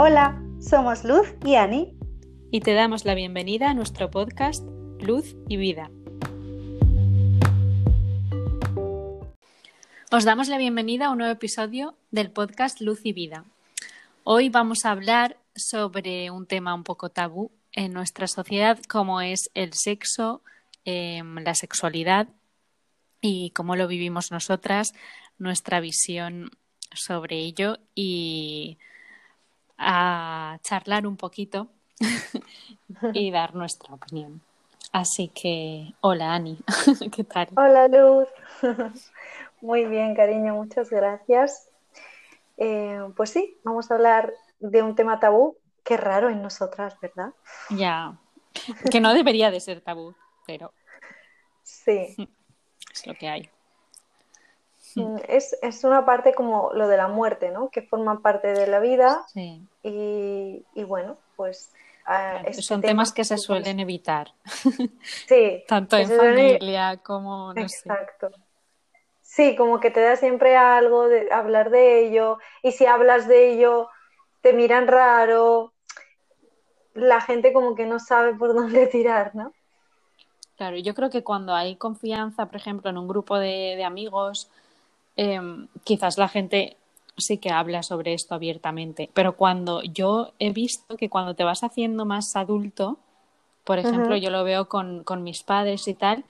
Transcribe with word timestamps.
Hola, 0.00 0.40
somos 0.60 1.02
Luz 1.02 1.26
y 1.44 1.56
Ani. 1.56 1.92
Y 2.52 2.60
te 2.60 2.72
damos 2.72 3.04
la 3.04 3.16
bienvenida 3.16 3.70
a 3.70 3.74
nuestro 3.74 4.12
podcast 4.12 4.64
Luz 5.00 5.34
y 5.48 5.56
Vida. 5.56 5.90
Os 10.12 10.24
damos 10.24 10.46
la 10.46 10.56
bienvenida 10.56 11.06
a 11.06 11.10
un 11.10 11.18
nuevo 11.18 11.32
episodio 11.32 11.96
del 12.12 12.30
podcast 12.30 12.80
Luz 12.80 13.00
y 13.02 13.12
Vida. 13.12 13.44
Hoy 14.22 14.50
vamos 14.50 14.84
a 14.84 14.92
hablar 14.92 15.36
sobre 15.56 16.30
un 16.30 16.46
tema 16.46 16.74
un 16.74 16.84
poco 16.84 17.08
tabú 17.08 17.50
en 17.72 17.92
nuestra 17.92 18.28
sociedad, 18.28 18.78
como 18.88 19.20
es 19.20 19.50
el 19.54 19.72
sexo, 19.72 20.42
em, 20.84 21.38
la 21.38 21.56
sexualidad 21.56 22.28
y 23.20 23.50
cómo 23.50 23.74
lo 23.74 23.88
vivimos 23.88 24.30
nosotras, 24.30 24.92
nuestra 25.38 25.80
visión 25.80 26.52
sobre 26.94 27.38
ello 27.38 27.78
y 27.96 28.78
a 29.78 30.58
charlar 30.62 31.06
un 31.06 31.16
poquito 31.16 31.68
y 33.14 33.30
dar 33.30 33.54
nuestra 33.54 33.94
opinión. 33.94 34.42
Así 34.92 35.28
que, 35.28 35.94
hola 36.00 36.34
Ani, 36.34 36.58
¿qué 37.12 37.24
tal? 37.24 37.48
Hola 37.56 37.88
Luz. 37.88 38.28
Muy 39.60 39.84
bien, 39.84 40.14
cariño, 40.14 40.54
muchas 40.54 40.90
gracias. 40.90 41.68
Eh, 42.56 43.00
pues 43.16 43.30
sí, 43.30 43.56
vamos 43.64 43.90
a 43.90 43.94
hablar 43.94 44.32
de 44.60 44.82
un 44.82 44.94
tema 44.94 45.20
tabú. 45.20 45.56
Qué 45.84 45.96
raro 45.96 46.28
en 46.28 46.42
nosotras, 46.42 46.98
¿verdad? 47.00 47.32
Ya, 47.70 48.18
que 48.90 49.00
no 49.00 49.14
debería 49.14 49.50
de 49.50 49.60
ser 49.60 49.80
tabú, 49.80 50.14
pero... 50.46 50.72
Sí. 51.62 52.16
Es 52.92 53.06
lo 53.06 53.14
que 53.14 53.28
hay. 53.28 53.50
Mm, 54.96 55.16
es, 55.28 55.56
es, 55.62 55.84
una 55.84 56.04
parte 56.04 56.34
como 56.34 56.70
lo 56.72 56.88
de 56.88 56.96
la 56.96 57.08
muerte, 57.08 57.50
¿no? 57.50 57.68
Que 57.70 57.82
forma 57.82 58.20
parte 58.20 58.48
de 58.52 58.66
la 58.66 58.80
vida. 58.80 59.24
Sí. 59.32 59.62
Y, 59.82 60.64
y 60.74 60.84
bueno, 60.84 61.16
pues... 61.36 61.70
Uh, 62.06 62.46
este 62.46 62.62
son 62.62 62.80
temas 62.80 63.12
que 63.12 63.22
se 63.24 63.36
suelen 63.36 63.80
evitar. 63.80 64.32
Sí. 65.26 65.64
Tanto 65.68 65.96
en 65.98 66.08
familia 66.08 66.96
como... 67.02 67.52
No 67.52 67.60
Exacto. 67.60 68.30
Sí, 69.20 69.54
como 69.56 69.78
que 69.78 69.90
te 69.90 70.00
da 70.00 70.16
siempre 70.16 70.56
algo 70.56 71.06
de 71.06 71.30
hablar 71.30 71.70
de 71.70 72.06
ello. 72.06 72.38
Y 72.62 72.72
si 72.72 72.86
hablas 72.86 73.28
de 73.28 73.52
ello, 73.52 73.88
te 74.40 74.54
miran 74.54 74.86
raro. 74.86 75.74
La 76.94 77.20
gente 77.20 77.52
como 77.52 77.74
que 77.74 77.84
no 77.84 77.98
sabe 77.98 78.34
por 78.34 78.54
dónde 78.54 78.86
tirar, 78.86 79.34
¿no? 79.34 79.52
Claro, 80.56 80.76
yo 80.78 80.94
creo 80.94 81.10
que 81.10 81.22
cuando 81.22 81.54
hay 81.54 81.76
confianza, 81.76 82.46
por 82.46 82.56
ejemplo, 82.56 82.90
en 82.90 82.98
un 82.98 83.06
grupo 83.06 83.38
de, 83.38 83.74
de 83.76 83.84
amigos, 83.84 84.50
eh, 85.18 85.40
quizás 85.82 86.16
la 86.16 86.28
gente 86.28 86.76
sí 87.16 87.38
que 87.38 87.50
habla 87.50 87.82
sobre 87.82 88.14
esto 88.14 88.36
abiertamente, 88.36 89.10
pero 89.12 89.36
cuando 89.36 89.82
yo 89.82 90.32
he 90.38 90.52
visto 90.52 90.96
que 90.96 91.10
cuando 91.10 91.34
te 91.34 91.42
vas 91.42 91.64
haciendo 91.64 92.06
más 92.06 92.36
adulto, 92.36 92.98
por 93.64 93.80
ejemplo, 93.80 94.14
uh 94.14 94.18
-huh. 94.18 94.20
yo 94.20 94.30
lo 94.30 94.44
veo 94.44 94.68
con, 94.68 95.02
con, 95.02 95.24
mis 95.24 95.42
padres 95.42 95.88
y 95.88 95.94
tal, 95.94 96.24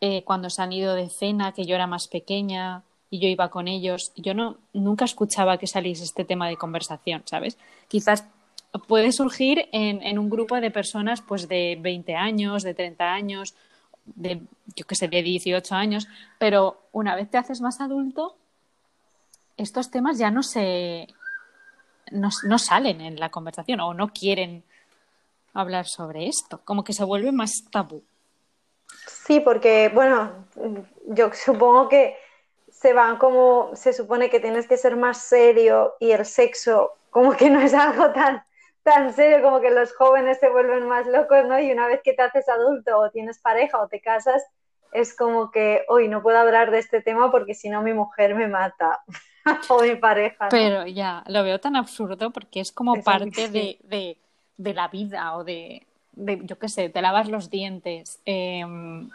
eh, 0.00 0.22
cuando 0.24 0.48
se 0.48 0.62
han 0.62 0.72
ido 0.72 0.94
de 0.94 1.10
cena, 1.10 1.52
que 1.52 1.66
yo 1.66 1.74
era 1.74 1.86
más 1.86 2.08
pequeña 2.08 2.82
y 3.10 3.18
yo 3.18 3.28
iba 3.28 3.50
con 3.50 3.68
ellos, 3.68 4.12
yo 4.16 4.32
no 4.32 4.56
nunca 4.72 5.04
escuchaba 5.04 5.58
que 5.58 5.66
saliese 5.66 6.02
este 6.02 6.24
tema 6.24 6.48
de 6.48 6.56
conversación, 6.56 7.22
¿sabes? 7.26 7.58
Quizás 7.88 8.24
puede 8.88 9.12
surgir 9.12 9.68
en, 9.70 10.02
en, 10.02 10.18
un 10.18 10.30
grupo 10.30 10.58
de 10.60 10.70
personas 10.70 11.20
pues 11.20 11.46
de 11.46 11.76
20 11.78 12.16
años, 12.16 12.62
de 12.62 12.72
30 12.72 13.12
años, 13.12 13.54
de 14.06 14.42
yo 14.74 14.86
qué 14.86 14.94
sé, 14.94 15.08
de 15.08 15.22
18 15.22 15.74
años, 15.74 16.08
pero 16.38 16.82
una 16.92 17.14
vez 17.16 17.30
te 17.30 17.38
haces 17.38 17.60
más 17.60 17.80
adulto, 17.80 18.36
estos 19.56 19.90
temas 19.90 20.18
ya 20.18 20.30
no 20.30 20.42
se 20.42 21.08
no, 22.10 22.28
no, 22.44 22.58
salen 22.58 23.00
en 23.00 23.18
la 23.18 23.30
conversación 23.30 23.80
o 23.80 23.94
no 23.94 24.08
quieren 24.08 24.62
hablar 25.54 25.86
sobre 25.86 26.26
esto, 26.26 26.60
como 26.64 26.84
que 26.84 26.92
se 26.92 27.04
vuelve 27.04 27.32
más 27.32 27.52
tabú. 27.70 28.02
Sí, 29.06 29.40
porque 29.40 29.90
bueno, 29.94 30.46
yo 31.06 31.30
supongo 31.32 31.88
que 31.88 32.16
se 32.70 32.92
van 32.92 33.16
como 33.16 33.70
se 33.74 33.92
supone 33.92 34.28
que 34.28 34.40
tienes 34.40 34.66
que 34.68 34.76
ser 34.76 34.96
más 34.96 35.18
serio 35.18 35.94
y 36.00 36.10
el 36.10 36.26
sexo 36.26 36.92
como 37.10 37.32
que 37.32 37.48
no 37.48 37.60
es 37.60 37.72
algo 37.72 38.10
tan 38.12 38.44
tan 38.84 39.12
serio 39.14 39.42
como 39.42 39.60
que 39.60 39.70
los 39.70 39.94
jóvenes 39.94 40.38
se 40.38 40.50
vuelven 40.50 40.86
más 40.86 41.06
locos, 41.06 41.44
¿no? 41.46 41.58
Y 41.58 41.72
una 41.72 41.88
vez 41.88 42.00
que 42.04 42.12
te 42.12 42.22
haces 42.22 42.48
adulto 42.48 42.98
o 42.98 43.10
tienes 43.10 43.38
pareja 43.40 43.80
o 43.80 43.88
te 43.88 44.00
casas, 44.00 44.44
es 44.92 45.16
como 45.16 45.50
que 45.50 45.84
hoy 45.88 46.06
no 46.06 46.22
puedo 46.22 46.38
hablar 46.38 46.70
de 46.70 46.78
este 46.78 47.00
tema 47.00 47.30
porque 47.30 47.54
si 47.54 47.68
no 47.68 47.82
mi 47.82 47.94
mujer 47.94 48.34
me 48.34 48.46
mata 48.46 49.02
o 49.70 49.82
mi 49.82 49.96
pareja. 49.96 50.44
¿no? 50.44 50.50
Pero 50.50 50.86
ya, 50.86 51.24
lo 51.26 51.42
veo 51.42 51.58
tan 51.58 51.76
absurdo 51.76 52.30
porque 52.30 52.60
es 52.60 52.70
como 52.70 52.96
es 52.96 53.04
parte 53.04 53.48
de, 53.48 53.78
de, 53.82 54.18
de, 54.58 54.74
la 54.74 54.88
vida 54.88 55.34
o 55.34 55.44
de, 55.44 55.86
de 56.12 56.40
yo 56.44 56.58
qué 56.58 56.68
sé, 56.68 56.90
te 56.90 57.00
lavas 57.00 57.28
los 57.28 57.48
dientes, 57.50 58.20
eh, 58.26 58.64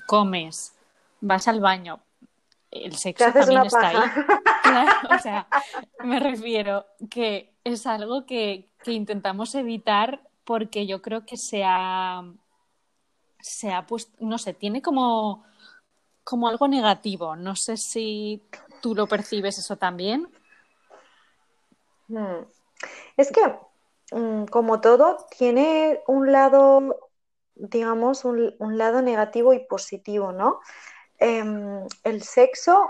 comes, 0.07 0.75
vas 1.21 1.47
al 1.47 1.59
baño. 1.59 1.99
El 2.71 2.95
sexo 2.97 3.31
también 3.31 3.65
está 3.65 3.87
ahí. 3.87 3.97
Claro, 4.61 4.91
o 5.09 5.17
sea, 5.17 5.47
me 6.03 6.19
refiero 6.19 6.85
que 7.09 7.53
es 7.73 7.85
algo 7.85 8.25
que, 8.25 8.69
que 8.83 8.91
intentamos 8.91 9.55
evitar 9.55 10.21
porque 10.43 10.87
yo 10.87 11.01
creo 11.01 11.25
que 11.25 11.37
se 11.37 11.63
ha, 11.65 12.23
se 13.39 13.71
ha 13.71 13.85
puesto, 13.85 14.11
no 14.19 14.37
sé, 14.37 14.53
tiene 14.53 14.81
como, 14.81 15.43
como 16.23 16.47
algo 16.47 16.67
negativo. 16.67 17.35
No 17.35 17.55
sé 17.55 17.77
si 17.77 18.43
tú 18.81 18.95
lo 18.95 19.07
percibes 19.07 19.57
eso 19.59 19.77
también. 19.77 20.27
Hmm. 22.07 22.45
Es 23.17 23.31
que, 23.31 23.41
mm, 24.11 24.45
como 24.45 24.81
todo, 24.81 25.25
tiene 25.37 26.01
un 26.07 26.31
lado, 26.31 27.09
digamos, 27.55 28.25
un, 28.25 28.55
un 28.57 28.77
lado 28.77 29.01
negativo 29.01 29.53
y 29.53 29.59
positivo, 29.59 30.31
¿no? 30.31 30.61
Eh, 31.19 31.43
el 32.03 32.23
sexo 32.23 32.89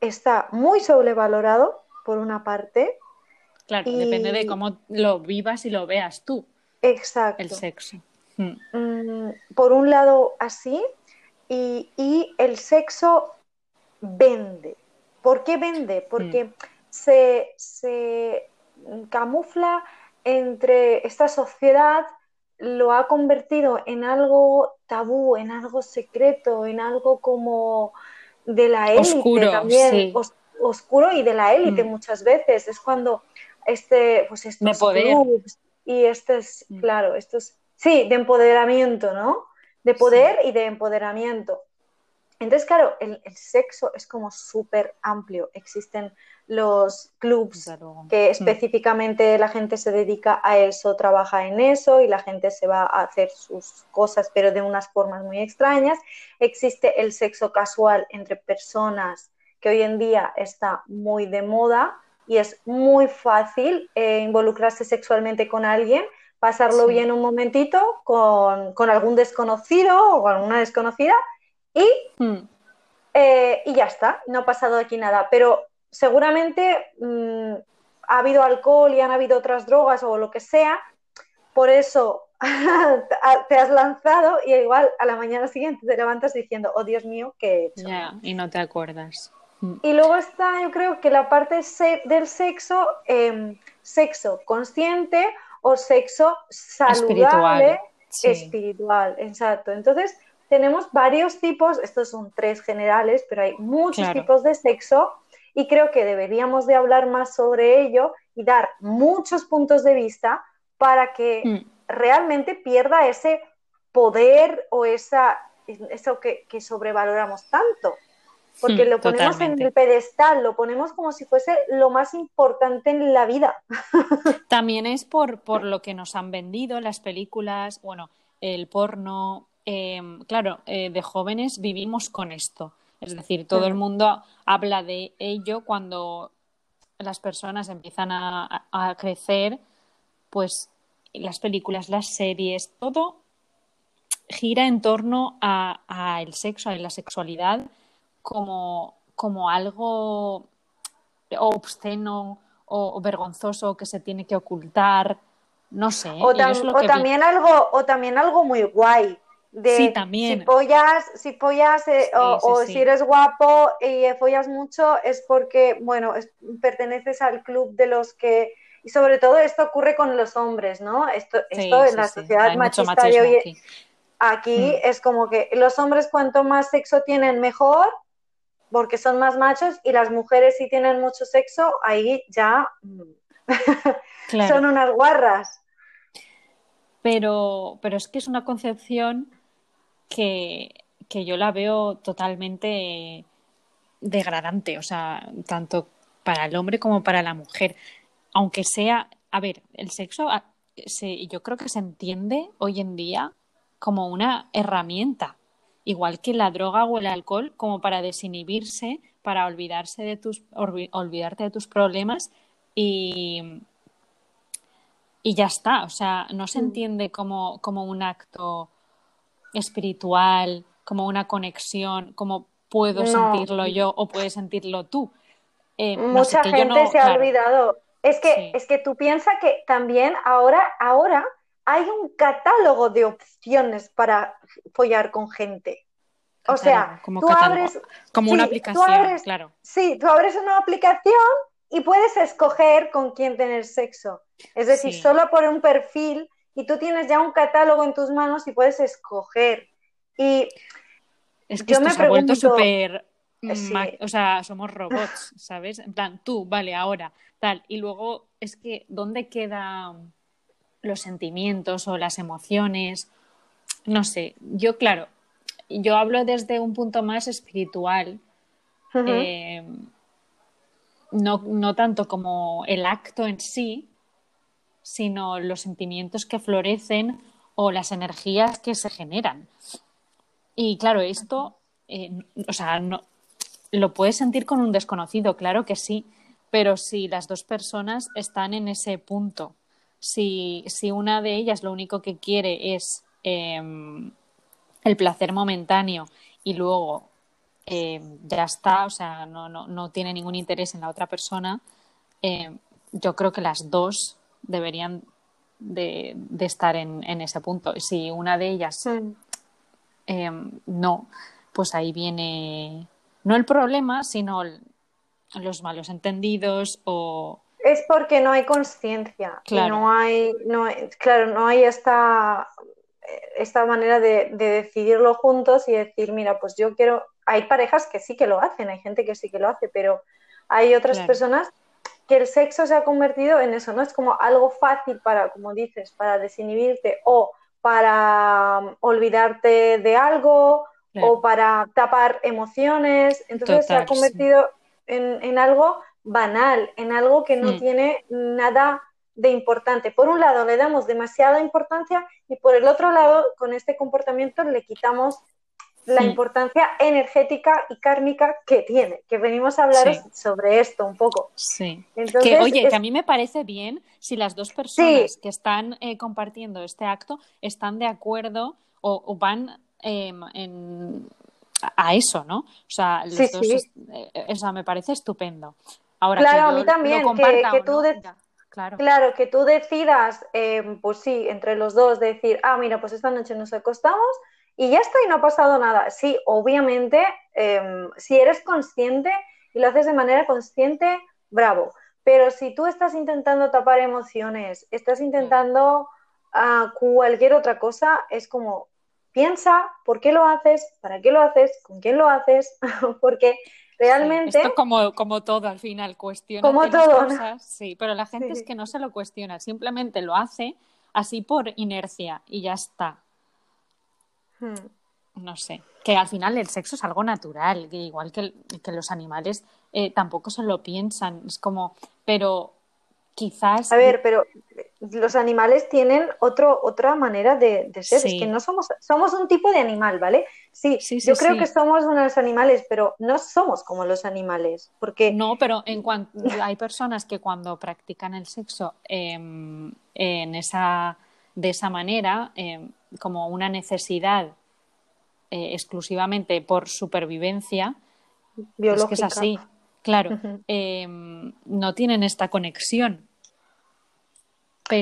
está 0.00 0.48
muy 0.52 0.80
sobrevalorado, 0.80 1.84
por 2.04 2.16
una 2.16 2.42
parte, 2.42 2.98
Claro, 3.68 3.90
y... 3.90 3.96
depende 3.96 4.32
de 4.32 4.46
cómo 4.46 4.78
lo 4.88 5.20
vivas 5.20 5.64
y 5.66 5.70
lo 5.70 5.86
veas 5.86 6.24
tú. 6.24 6.44
Exacto. 6.82 7.42
El 7.42 7.50
sexo. 7.50 7.98
Mm. 8.36 9.30
Por 9.54 9.72
un 9.72 9.90
lado, 9.90 10.32
así, 10.40 10.82
y, 11.48 11.90
y, 11.96 12.34
el 12.38 12.56
sexo 12.56 13.34
vende. 14.00 14.76
¿Por 15.22 15.44
qué 15.44 15.56
vende? 15.56 16.06
Porque 16.08 16.44
mm. 16.44 16.52
se, 16.88 17.48
se 17.56 18.48
camufla 19.10 19.84
entre 20.24 21.06
esta 21.06 21.28
sociedad, 21.28 22.06
lo 22.58 22.92
ha 22.92 23.06
convertido 23.06 23.80
en 23.86 24.04
algo 24.04 24.74
tabú, 24.86 25.36
en 25.36 25.50
algo 25.50 25.82
secreto, 25.82 26.66
en 26.66 26.80
algo 26.80 27.18
como 27.20 27.92
de 28.46 28.68
la 28.68 28.92
élite 28.92 29.18
oscuro, 29.18 29.50
también, 29.50 29.90
sí. 29.90 30.12
os, 30.14 30.32
oscuro 30.60 31.12
y 31.12 31.22
de 31.22 31.34
la 31.34 31.54
élite 31.54 31.84
mm. 31.84 31.88
muchas 31.88 32.24
veces. 32.24 32.68
Es 32.68 32.80
cuando 32.80 33.22
este, 33.68 34.24
pues 34.28 34.44
estos 34.46 34.66
de 34.66 34.74
poder. 34.78 35.04
clubs 35.04 35.58
y 35.84 36.04
estos, 36.04 36.64
Mm. 36.68 36.80
claro, 36.80 37.14
estos, 37.14 37.54
sí, 37.76 38.08
de 38.08 38.14
empoderamiento, 38.16 39.12
¿no? 39.12 39.46
De 39.84 39.94
poder 39.94 40.38
sí. 40.42 40.48
y 40.48 40.52
de 40.52 40.64
empoderamiento. 40.64 41.62
Entonces, 42.40 42.66
claro, 42.68 42.94
el, 43.00 43.20
el 43.24 43.36
sexo 43.36 43.90
es 43.94 44.06
como 44.06 44.30
súper 44.30 44.94
amplio. 45.02 45.50
Existen 45.54 46.12
los 46.46 47.10
clubs 47.18 47.64
Claro. 47.64 48.06
que 48.08 48.28
Mm. 48.28 48.30
específicamente 48.30 49.36
la 49.38 49.48
gente 49.48 49.76
se 49.76 49.90
dedica 49.90 50.40
a 50.44 50.56
eso, 50.58 50.94
trabaja 50.94 51.46
en 51.46 51.58
eso 51.60 52.00
y 52.00 52.06
la 52.06 52.20
gente 52.20 52.50
se 52.52 52.66
va 52.68 52.82
a 52.82 53.02
hacer 53.02 53.30
sus 53.30 53.84
cosas, 53.90 54.30
pero 54.34 54.52
de 54.52 54.62
unas 54.62 54.88
formas 54.88 55.24
muy 55.24 55.40
extrañas. 55.40 55.98
Existe 56.38 57.00
el 57.00 57.12
sexo 57.12 57.50
casual 57.52 58.06
entre 58.10 58.36
personas 58.36 59.30
que 59.60 59.70
hoy 59.70 59.82
en 59.82 59.98
día 59.98 60.32
está 60.36 60.82
muy 60.86 61.26
de 61.26 61.42
moda 61.42 61.98
y 62.28 62.36
es 62.36 62.60
muy 62.66 63.08
fácil 63.08 63.90
eh, 63.94 64.18
involucrarse 64.20 64.84
sexualmente 64.84 65.48
con 65.48 65.64
alguien, 65.64 66.04
pasarlo 66.38 66.86
Sí. 66.86 66.92
bien 66.92 67.10
un 67.10 67.20
momentito 67.22 68.00
con, 68.04 68.74
con 68.74 68.90
algún 68.90 69.16
desconocido 69.16 70.16
o 70.18 70.28
alguna 70.28 70.58
desconocida 70.60 71.14
y, 71.74 71.88
Mm. 72.18 72.46
eh, 73.14 73.62
y 73.66 73.74
ya 73.74 73.86
está, 73.86 74.22
no 74.26 74.40
ha 74.40 74.44
pasado 74.44 74.78
aquí 74.78 74.96
nada. 74.98 75.28
Pero 75.30 75.64
seguramente 75.90 76.86
mm, 77.00 77.54
ha 78.08 78.18
habido 78.18 78.42
alcohol 78.42 78.92
y 78.94 79.00
han 79.00 79.10
habido 79.10 79.38
otras 79.38 79.66
drogas 79.66 80.02
o 80.02 80.18
lo 80.18 80.30
que 80.30 80.40
sea, 80.40 80.78
por 81.54 81.70
eso 81.70 82.24
te 83.48 83.56
has 83.56 83.70
lanzado 83.70 84.38
y 84.46 84.54
igual 84.54 84.90
a 84.98 85.06
la 85.06 85.16
mañana 85.16 85.48
siguiente 85.48 85.86
te 85.86 85.96
levantas 85.96 86.32
diciendo, 86.34 86.70
oh 86.74 86.84
Dios 86.84 87.04
mío, 87.04 87.34
¿qué 87.38 87.48
he 87.48 87.66
hecho? 87.66 87.88
Ya, 87.88 88.14
y 88.22 88.34
no 88.34 88.48
te 88.48 88.58
acuerdas. 88.58 89.32
Mm. 89.60 89.74
Y 89.82 89.92
luego 89.92 90.16
está, 90.16 90.62
yo 90.62 90.70
creo 90.70 91.00
que 91.00 91.10
la 91.10 91.28
parte 91.28 91.60
del 92.04 92.26
sexo, 92.26 92.86
eh, 93.06 93.58
sexo 93.82 94.40
consciente 94.44 95.34
o 95.62 95.76
sexo 95.76 96.36
saludable, 96.50 97.72
Espiritual. 97.72 97.80
Sí. 98.10 98.28
espiritual, 98.28 99.16
exacto. 99.18 99.72
Entonces, 99.72 100.16
tenemos 100.48 100.90
varios 100.92 101.40
tipos, 101.40 101.78
estos 101.78 102.10
son 102.10 102.32
tres 102.34 102.62
generales, 102.62 103.24
pero 103.28 103.42
hay 103.42 103.54
muchos 103.58 104.04
Claro. 104.04 104.20
tipos 104.20 104.42
de 104.42 104.54
sexo 104.54 105.12
y 105.54 105.68
creo 105.68 105.90
que 105.90 106.04
deberíamos 106.04 106.66
de 106.66 106.74
hablar 106.74 107.06
más 107.06 107.34
sobre 107.34 107.82
ello 107.82 108.14
y 108.34 108.44
dar 108.44 108.70
muchos 108.80 109.44
puntos 109.44 109.84
de 109.84 109.94
vista 109.94 110.44
para 110.78 111.12
que 111.12 111.42
mm. 111.44 111.70
realmente 111.88 112.54
pierda 112.54 113.08
ese 113.08 113.42
poder 113.92 114.66
o 114.70 114.84
esa, 114.84 115.38
eso 115.66 116.20
que, 116.20 116.46
sobrevaloramos 116.60 117.50
tanto. 117.50 117.94
Porque 118.60 118.84
lo 118.84 119.00
ponemos 119.00 119.40
en 119.40 119.60
el 119.60 119.72
pedestal, 119.72 120.42
lo 120.42 120.56
ponemos 120.56 120.92
como 120.92 121.12
si 121.12 121.24
fuese 121.24 121.56
lo 121.70 121.90
más 121.90 122.14
importante 122.14 122.90
en 122.90 123.12
la 123.14 123.26
vida. 123.26 123.54
También 124.48 124.86
es 124.86 125.04
por, 125.04 125.40
por 125.40 125.62
lo 125.62 125.80
que 125.80 125.94
nos 125.94 126.16
han 126.16 126.30
vendido 126.30 126.80
las 126.80 127.00
películas, 127.00 127.80
bueno, 127.82 128.10
el 128.40 128.66
porno. 128.66 129.46
Em, 129.64 130.20
claro, 130.24 130.60
eh, 130.66 130.90
de 130.90 131.02
jóvenes 131.02 131.60
vivimos 131.60 132.08
con 132.08 132.32
esto. 132.32 132.72
Es 133.00 133.14
decir, 133.14 133.46
todo 133.46 133.66
el 133.66 133.74
mundo 133.74 134.22
habla 134.44 134.82
de 134.82 135.12
ello 135.18 135.64
cuando 135.64 136.32
las 136.98 137.20
personas 137.20 137.68
empiezan 137.68 138.10
a, 138.10 138.96
crecer, 138.98 139.58
pues 140.30 140.68
las 141.12 141.38
películas, 141.38 141.88
las 141.88 142.08
series, 142.08 142.72
todo 142.80 143.20
gira 144.28 144.66
en 144.66 144.82
torno 144.82 145.38
a, 145.40 146.18
el 146.20 146.34
sexo, 146.34 146.70
a 146.70 146.76
la 146.76 146.90
sexualidad 146.90 147.66
como, 148.28 148.94
como 149.14 149.48
algo 149.48 150.48
obsceno 151.38 152.38
o, 152.66 153.00
vergonzoso 153.00 153.74
que 153.74 153.86
se 153.86 154.00
tiene 154.00 154.26
que 154.26 154.36
ocultar. 154.36 155.16
No 155.70 155.90
sé. 155.90 156.10
O, 156.20 156.34
también 156.34 157.22
algo, 157.22 157.70
o 157.72 157.86
también 157.86 158.18
algo 158.18 158.44
muy 158.44 158.64
guay 158.64 159.18
sí, 159.64 159.92
también. 159.94 160.40
Si 160.40 160.44
follas, 160.44 161.04
si 161.14 161.32
follas 161.32 161.88
eh, 161.88 162.10
o, 162.14 162.66
si 162.66 162.78
eres 162.78 163.02
guapo 163.02 163.70
y 163.80 164.04
follas 164.18 164.46
mucho 164.46 165.02
es 165.02 165.24
porque, 165.26 165.78
bueno, 165.80 166.12
perteneces 166.60 167.22
al 167.22 167.42
club 167.42 167.74
de 167.76 167.86
los 167.86 168.12
que... 168.12 168.52
Y 168.84 168.90
sobre 168.90 169.16
todo 169.16 169.38
esto 169.38 169.62
ocurre 169.62 169.96
con 169.96 170.18
los 170.18 170.36
hombres, 170.36 170.82
¿no? 170.82 171.08
Esto, 171.08 171.38
esto 171.48 171.84
en 171.86 171.96
la 171.96 172.08
sociedad 172.08 172.54
machista 172.56 173.04
de 173.04 173.20
hoy... 173.22 173.62
Aquí, 174.20 174.74
mm. 174.74 174.80
es 174.86 175.00
como 175.00 175.30
que 175.30 175.48
los 175.52 175.78
hombres 175.78 176.08
cuanto 176.10 176.42
más 176.44 176.68
sexo 176.68 177.02
tienen 177.02 177.40
mejor, 177.40 177.86
porque 178.70 178.98
son 178.98 179.18
más 179.18 179.36
machos, 179.36 179.76
y 179.84 179.92
las 179.92 180.10
mujeres 180.10 180.56
si 180.58 180.68
tienen 180.68 181.00
mucho 181.00 181.24
sexo, 181.24 181.72
ahí 181.82 182.22
ya 182.28 182.68
mm, 182.82 183.02
son 184.48 184.66
unas 184.66 184.90
guarras. 184.92 185.60
Pero, 187.02 187.78
pero 187.80 187.96
es 187.96 188.08
que 188.08 188.18
es 188.18 188.28
una 188.28 188.44
concepción 188.44 189.30
que, 190.08 190.74
yo 191.10 191.36
la 191.36 191.52
veo 191.52 191.96
totalmente 191.96 193.24
degradante, 194.00 194.78
o 194.78 194.82
sea, 194.82 195.30
tanto 195.46 195.88
para 196.22 196.46
el 196.46 196.56
hombre 196.56 196.78
como 196.78 197.02
para 197.02 197.22
la 197.22 197.34
mujer. 197.34 197.76
Aunque 198.34 198.64
sea, 198.64 199.08
a 199.30 199.40
ver, 199.40 199.62
el 199.74 199.90
sexo 199.90 200.28
se, 200.86 201.26
yo 201.28 201.42
creo 201.42 201.56
que 201.56 201.68
se 201.68 201.78
entiende 201.78 202.50
hoy 202.58 202.80
en 202.80 202.96
día 202.96 203.32
como 203.78 204.08
una 204.08 204.50
herramienta, 204.52 205.37
igual 205.88 206.20
que 206.20 206.34
la 206.34 206.50
droga 206.50 206.84
o 206.84 206.98
el 206.98 207.06
alcohol, 207.06 207.54
como 207.56 207.80
para 207.80 208.02
desinhibirse, 208.02 209.00
para 209.22 209.46
olvidarse 209.46 210.02
de 210.02 210.18
tus, 210.18 210.42
olvidarte 210.54 211.44
de 211.44 211.50
tus 211.50 211.66
problemas 211.66 212.30
y, 212.74 213.62
y 215.22 215.34
ya 215.34 215.46
está. 215.46 215.84
O 215.84 215.88
sea, 215.88 216.26
no 216.34 216.46
se 216.46 216.60
mm. 216.60 216.64
entiende 216.64 217.10
como, 217.10 217.58
como 217.62 217.84
un 217.84 218.02
acto 218.02 218.68
espiritual, 219.54 220.66
como 220.84 221.06
una 221.06 221.26
conexión, 221.26 222.12
como 222.12 222.48
puedo 222.68 223.06
sentirlo 223.06 223.66
yo 223.66 223.94
o 223.96 224.08
puedes 224.08 224.34
sentirlo 224.34 224.84
tú. 224.84 225.10
Eh, 225.78 225.96
Mucha 225.96 226.44
gente 226.44 226.86
se 226.88 226.98
ha 226.98 227.14
olvidado. 227.14 227.78
Es 228.02 228.20
que, 228.20 228.52
es 228.54 228.66
que 228.66 228.76
tú 228.76 228.94
piensas 228.94 229.32
que 229.40 229.64
también 229.66 230.12
ahora, 230.26 230.62
ahora 230.80 231.24
hay 231.70 231.82
un 231.82 232.08
catálogo 232.16 232.88
de 232.88 233.04
opciones 233.04 233.90
para 233.90 234.38
follar 234.72 235.10
con 235.10 235.30
gente. 235.30 235.84
o 236.46 236.56
sea, 236.56 236.98
como 237.04 237.20
tú 237.20 237.28
abres, 237.28 237.78
como 238.10 238.32
una 238.32 238.44
aplicación, 238.44 239.18
claro. 239.18 239.52
Sí, 239.60 239.98
tú 240.00 240.06
abres 240.06 240.34
una 240.34 240.56
aplicación 240.56 241.12
y 241.68 241.82
puedes 241.82 242.16
escoger 242.16 242.90
con 242.90 243.10
quién 243.10 243.36
tener 243.36 243.66
sexo. 243.66 244.22
Es 244.54 244.66
decir, 244.66 244.94
solo 244.94 245.28
por 245.28 245.44
un 245.44 245.60
perfil 245.60 246.30
y 246.54 246.64
tú 246.64 246.78
tienes 246.78 247.06
ya 247.06 247.20
un 247.20 247.32
catálogo 247.32 247.84
en 247.84 247.92
tus 247.92 248.08
manos 248.08 248.48
y 248.48 248.52
puedes 248.52 248.80
escoger. 248.80 249.68
Y 250.16 250.48
es 251.48 251.62
que 251.62 251.74
yo 251.74 251.82
me 251.82 251.90
se 251.90 252.02
ha 252.02 252.08
vuelto 252.08 252.34
súper 252.34 253.04
o 254.00 254.08
sea, 254.08 254.42
somos 254.42 254.72
robots, 254.72 255.34
¿sabes? 255.36 255.80
En 255.80 255.92
plan, 255.92 256.20
tú, 256.24 256.46
vale, 256.46 256.74
ahora, 256.74 257.12
tal. 257.38 257.62
Y 257.68 257.76
luego 257.76 258.30
es 258.40 258.56
que, 258.56 258.86
¿dónde 258.88 259.28
quedan 259.28 260.14
los 260.82 261.00
sentimientos 261.00 261.88
o 261.88 261.98
las 261.98 262.18
emociones? 262.18 263.10
No 263.84 264.04
sé, 264.04 264.34
yo, 264.40 264.78
claro, 264.78 265.08
yo 265.68 265.96
hablo 265.96 266.24
desde 266.24 266.60
un 266.60 266.74
punto 266.74 267.02
más 267.02 267.28
espiritual, 267.28 268.20
eh, 268.94 269.64
no, 271.12 271.38
no 271.38 271.74
tanto 271.74 272.08
como 272.08 272.64
el 272.66 272.86
acto 272.86 273.26
en 273.26 273.40
sí, 273.40 273.88
sino 274.82 275.38
los 275.38 275.60
sentimientos 275.60 276.24
que 276.24 276.38
florecen 276.38 277.20
o 277.54 277.70
las 277.70 277.92
energías 277.92 278.58
que 278.58 278.74
se 278.74 278.88
generan. 278.88 279.48
Y 280.54 280.78
claro, 280.78 281.00
esto, 281.00 281.56
eh, 281.88 282.10
o 282.46 282.52
sea, 282.52 282.80
no, 282.80 283.02
lo 283.70 283.94
puedes 283.94 284.16
sentir 284.16 284.46
con 284.46 284.60
un 284.60 284.72
desconocido, 284.72 285.36
claro 285.36 285.64
que 285.64 285.76
sí, 285.76 286.06
pero 286.50 286.76
si 286.76 287.08
las 287.08 287.28
dos 287.28 287.44
personas 287.44 288.08
están 288.14 288.54
en 288.54 288.68
ese 288.68 288.98
punto, 288.98 289.54
si, 289.98 290.64
si 290.66 290.90
una 290.90 291.22
de 291.22 291.36
ellas 291.36 291.62
lo 291.62 291.72
único 291.72 292.02
que 292.02 292.16
quiere 292.16 292.74
es 292.74 293.04
em, 293.22 294.12
el 294.84 294.96
placer 294.96 295.32
momentáneo 295.32 296.06
y 296.44 296.54
luego 296.54 297.08
em, 297.66 298.18
ya 298.26 298.44
está, 298.44 298.86
o 298.86 298.90
sea, 298.90 299.26
no, 299.26 299.48
no, 299.48 299.66
no, 299.66 299.90
tiene 299.90 300.12
ningún 300.12 300.34
interés 300.34 300.74
en 300.74 300.80
la 300.80 300.88
otra 300.88 301.06
persona, 301.06 301.60
em, 302.22 302.58
yo 302.92 303.14
creo 303.14 303.32
que 303.32 303.40
las 303.40 303.70
dos 303.70 304.16
deberían 304.42 305.02
de, 305.58 306.16
estar 306.40 306.76
en, 306.76 307.20
ese 307.20 307.40
punto. 307.40 307.74
Si 307.78 308.10
una 308.10 308.38
de 308.38 308.48
ellas 308.48 308.86
em, 310.06 310.50
no, 310.66 311.08
pues 311.52 311.74
ahí 311.74 311.92
viene 311.92 312.86
no 313.24 313.36
el 313.36 313.44
problema, 313.44 314.04
sino 314.04 314.42
los 315.34 315.62
malos 315.62 315.88
entendidos 315.88 316.80
o 316.84 317.40
es 317.60 317.84
porque 317.88 318.20
no 318.20 318.32
hay 318.32 318.44
conciencia 318.44 319.42
no 319.50 319.90
hay 319.90 320.34
no 320.46 320.66
claro 320.98 321.26
no 321.26 321.46
hay 321.46 321.64
esta 321.64 322.48
esta 323.36 323.64
manera 323.64 324.00
de, 324.00 324.30
decidirlo 324.32 325.14
juntos 325.14 325.68
y 325.68 325.72
decir 325.72 326.12
mira 326.12 326.38
pues 326.38 326.56
yo 326.56 326.74
quiero 326.74 327.04
hay 327.26 327.42
parejas 327.44 327.86
que 327.86 328.00
sí 328.00 328.16
que 328.16 328.26
lo 328.26 328.40
hacen 328.40 328.68
hay 328.68 328.78
gente 328.80 329.04
que 329.04 329.14
sí 329.14 329.30
que 329.30 329.38
lo 329.38 329.48
hace 329.48 329.68
pero 329.68 330.02
hay 330.48 330.74
otras 330.74 330.98
personas 331.00 331.50
que 332.08 332.16
el 332.16 332.26
sexo 332.26 332.66
se 332.66 332.74
ha 332.74 332.84
convertido 332.84 333.38
en 333.38 333.52
eso, 333.52 333.74
¿no? 333.74 333.82
Es 333.82 333.92
como 333.92 334.18
algo 334.18 334.48
fácil 334.50 334.98
para, 335.00 335.28
como 335.28 335.52
dices, 335.52 335.92
para 335.92 336.18
desinhibirte 336.18 337.00
o 337.04 337.32
para 337.60 338.60
um, 338.62 338.76
olvidarte 338.80 339.78
de 339.78 339.96
algo 339.96 340.66
o 341.00 341.20
para 341.20 341.68
tapar 341.74 342.18
emociones. 342.22 343.22
Entonces 343.28 343.66
se 343.66 343.74
ha 343.74 343.84
convertido 343.84 344.48
en, 344.86 345.38
algo 345.38 345.80
banal, 346.04 346.70
en 346.76 346.92
algo 346.92 347.24
que 347.24 347.36
no 347.36 347.52
mm. 347.52 347.58
tiene 347.58 348.04
nada 348.08 348.82
de 349.14 349.30
importante. 349.30 349.90
Por 349.90 350.08
un 350.08 350.20
lado 350.20 350.44
le 350.44 350.56
damos 350.56 350.86
demasiada 350.86 351.40
importancia 351.40 352.06
y 352.28 352.36
por 352.36 352.54
el 352.54 352.66
otro 352.66 352.92
lado 352.92 353.24
con 353.36 353.52
este 353.52 353.76
comportamiento 353.76 354.44
le 354.44 354.62
quitamos 354.62 355.18
la 355.88 356.04
importancia 356.04 356.68
energética 356.78 357.64
y 357.70 357.76
kármica 357.76 358.36
que 358.46 358.62
tiene, 358.62 359.00
que 359.08 359.16
venimos 359.16 359.58
a 359.58 359.64
hablar 359.64 360.04
sobre 360.12 360.60
esto 360.60 360.84
un 360.84 360.96
poco. 360.96 361.30
Sí. 361.34 361.82
que, 362.22 362.38
oye, 362.38 362.68
que 362.68 362.76
a 362.76 362.78
mí 362.78 362.90
me 362.90 363.02
parece 363.02 363.42
bien 363.42 363.82
si 363.98 364.16
las 364.16 364.36
dos 364.36 364.52
personas 364.52 365.16
que 365.16 365.28
están 365.30 365.78
eh, 365.80 365.96
compartiendo 365.96 366.62
este 366.62 366.84
acto 366.84 367.18
están 367.40 367.78
de 367.78 367.86
acuerdo 367.86 368.56
o, 368.82 369.16
van 369.16 369.58
em, 369.80 370.22
a 371.76 371.94
eso, 371.94 372.24
¿no? 372.24 372.40
O 372.40 372.46
sea, 372.68 373.04
los 373.06 373.32
dos, 373.32 373.46
eh, 373.92 374.52
me 374.52 374.64
parece 374.64 374.92
estupendo. 374.92 375.56
Ahora, 376.00 376.20
claro, 376.20 376.48
a 376.48 376.52
mí 376.52 376.64
también, 376.64 377.02
que, 377.14 377.62
tú 377.64 377.82
claro. 378.50 378.76
claro. 378.76 379.14
que 379.14 379.26
tú 379.26 379.44
decidas, 379.44 380.24
em, 380.32 380.80
pues 380.80 380.98
sí, 380.98 381.28
entre 381.28 381.56
los 381.56 381.74
dos, 381.74 381.98
decir, 381.98 382.38
ah, 382.42 382.56
mira, 382.56 382.80
pues 382.80 382.92
esta 382.92 383.10
noche 383.10 383.34
nos 383.34 383.52
acostamos 383.52 384.08
y 384.56 384.70
ya 384.70 384.78
está 384.78 384.98
y 385.04 385.08
no 385.08 385.16
ha 385.16 385.20
pasado 385.20 385.58
nada. 385.58 385.90
Sí, 385.90 386.18
obviamente, 386.26 387.04
em, 387.34 387.90
si 387.96 388.18
eres 388.18 388.42
consciente 388.42 389.12
y 389.54 389.60
lo 389.60 389.68
haces 389.68 389.86
de 389.86 389.92
manera 389.92 390.26
consciente, 390.26 391.00
bravo. 391.30 391.72
Pero 392.04 392.30
si 392.30 392.54
tú 392.54 392.66
estás 392.66 392.94
intentando 392.94 393.50
tapar 393.50 393.80
emociones, 393.80 394.66
estás 394.70 395.00
intentando 395.00 395.88
ah, 396.32 396.72
cualquier 396.78 397.34
otra 397.34 397.58
cosa, 397.58 398.06
es 398.10 398.28
como, 398.28 398.68
piensa 399.12 399.70
por 399.84 400.00
qué 400.00 400.12
lo 400.12 400.24
haces, 400.24 400.66
para 400.80 401.00
qué 401.00 401.10
lo 401.10 401.20
haces, 401.20 401.60
con 401.64 401.80
quién 401.80 401.98
lo 401.98 402.08
haces, 402.08 402.58
porque 403.00 403.38
realmente... 403.78 404.38
esto 404.38 404.54
como, 404.54 404.94
como 404.94 405.22
todo 405.22 405.48
al 405.48 405.58
final, 405.58 405.96
cuestiona 405.96 406.46
como 406.46 406.68
todo, 406.68 407.06
cosas, 407.06 407.42
sí, 407.42 407.76
pero 407.76 407.94
la 407.94 408.06
gente 408.06 408.32
es 408.32 408.42
que 408.42 408.54
no 408.54 408.66
se 408.66 408.78
lo 408.78 408.92
cuestiona, 408.92 409.40
simplemente 409.40 410.02
lo 410.02 410.14
hace 410.14 410.56
así 410.92 411.22
por 411.22 411.52
inercia 411.56 412.22
y 412.26 412.42
ya 412.42 412.54
está. 412.54 412.98
Hmm. 414.40 414.54
No 415.16 415.36
sé, 415.36 415.62
que 415.84 415.96
al 415.96 416.06
final 416.06 416.38
el 416.38 416.48
sexo 416.48 416.76
es 416.76 416.84
algo 416.84 417.02
natural, 417.02 417.68
que 417.70 417.76
igual 417.76 418.12
que, 418.12 418.32
que 418.62 418.72
los 418.72 418.90
animales 418.90 419.44
eh, 419.72 419.92
tampoco 419.92 420.30
se 420.30 420.42
lo 420.42 420.62
piensan, 420.62 421.22
es 421.26 421.38
como, 421.38 421.74
pero 422.04 422.52
quizás... 423.18 423.72
A 423.72 423.76
ver, 423.76 424.00
pero 424.00 424.24
los 424.80 425.16
animales 425.16 425.68
tienen 425.68 426.08
otro, 426.20 426.60
otra 426.62 426.94
manera 426.94 427.34
de, 427.34 427.70
ser. 427.82 427.98
Es 427.98 428.04
que 428.04 428.26
no 428.26 428.38
somos, 428.38 428.68
somos 428.80 429.12
un 429.12 429.26
tipo 429.26 429.50
de 429.50 429.58
animal, 429.58 429.98
¿vale? 429.98 430.24
Sí, 430.60 430.78
yo 430.98 431.14
creo 431.14 431.38
que 431.38 431.46
somos 431.46 431.84
unos 431.84 432.18
animales, 432.18 432.66
pero 432.68 432.96
no 432.98 433.18
somos 433.18 433.62
como 433.62 433.84
los 433.84 434.04
animales. 434.04 434.72
Porque... 434.80 435.12
No, 435.12 435.36
pero 435.38 435.62
en 435.66 435.82
cuanto 435.82 436.18
hay 436.42 436.56
personas 436.56 437.04
que 437.04 437.20
cuando 437.20 437.60
practican 437.60 438.12
el 438.14 438.26
sexo 438.26 438.74
em, 438.82 439.72
en 439.94 440.34
esa, 440.34 440.98
de 441.36 441.50
esa 441.50 441.70
manera, 441.70 442.32
em, 442.34 442.72
como 442.98 443.28
una 443.28 443.48
necesidad 443.48 444.32
eh, 445.30 445.50
exclusivamente 445.52 446.40
por 446.40 446.68
supervivencia, 446.68 447.76
Biológica. 448.56 448.94
es 448.94 448.98
que 448.98 449.06
es 449.06 449.16
así. 449.16 449.38
Claro, 449.82 450.18
em, 450.48 451.34
no 451.44 451.74
tienen 451.74 452.02
esta 452.02 452.28
conexión 452.28 453.07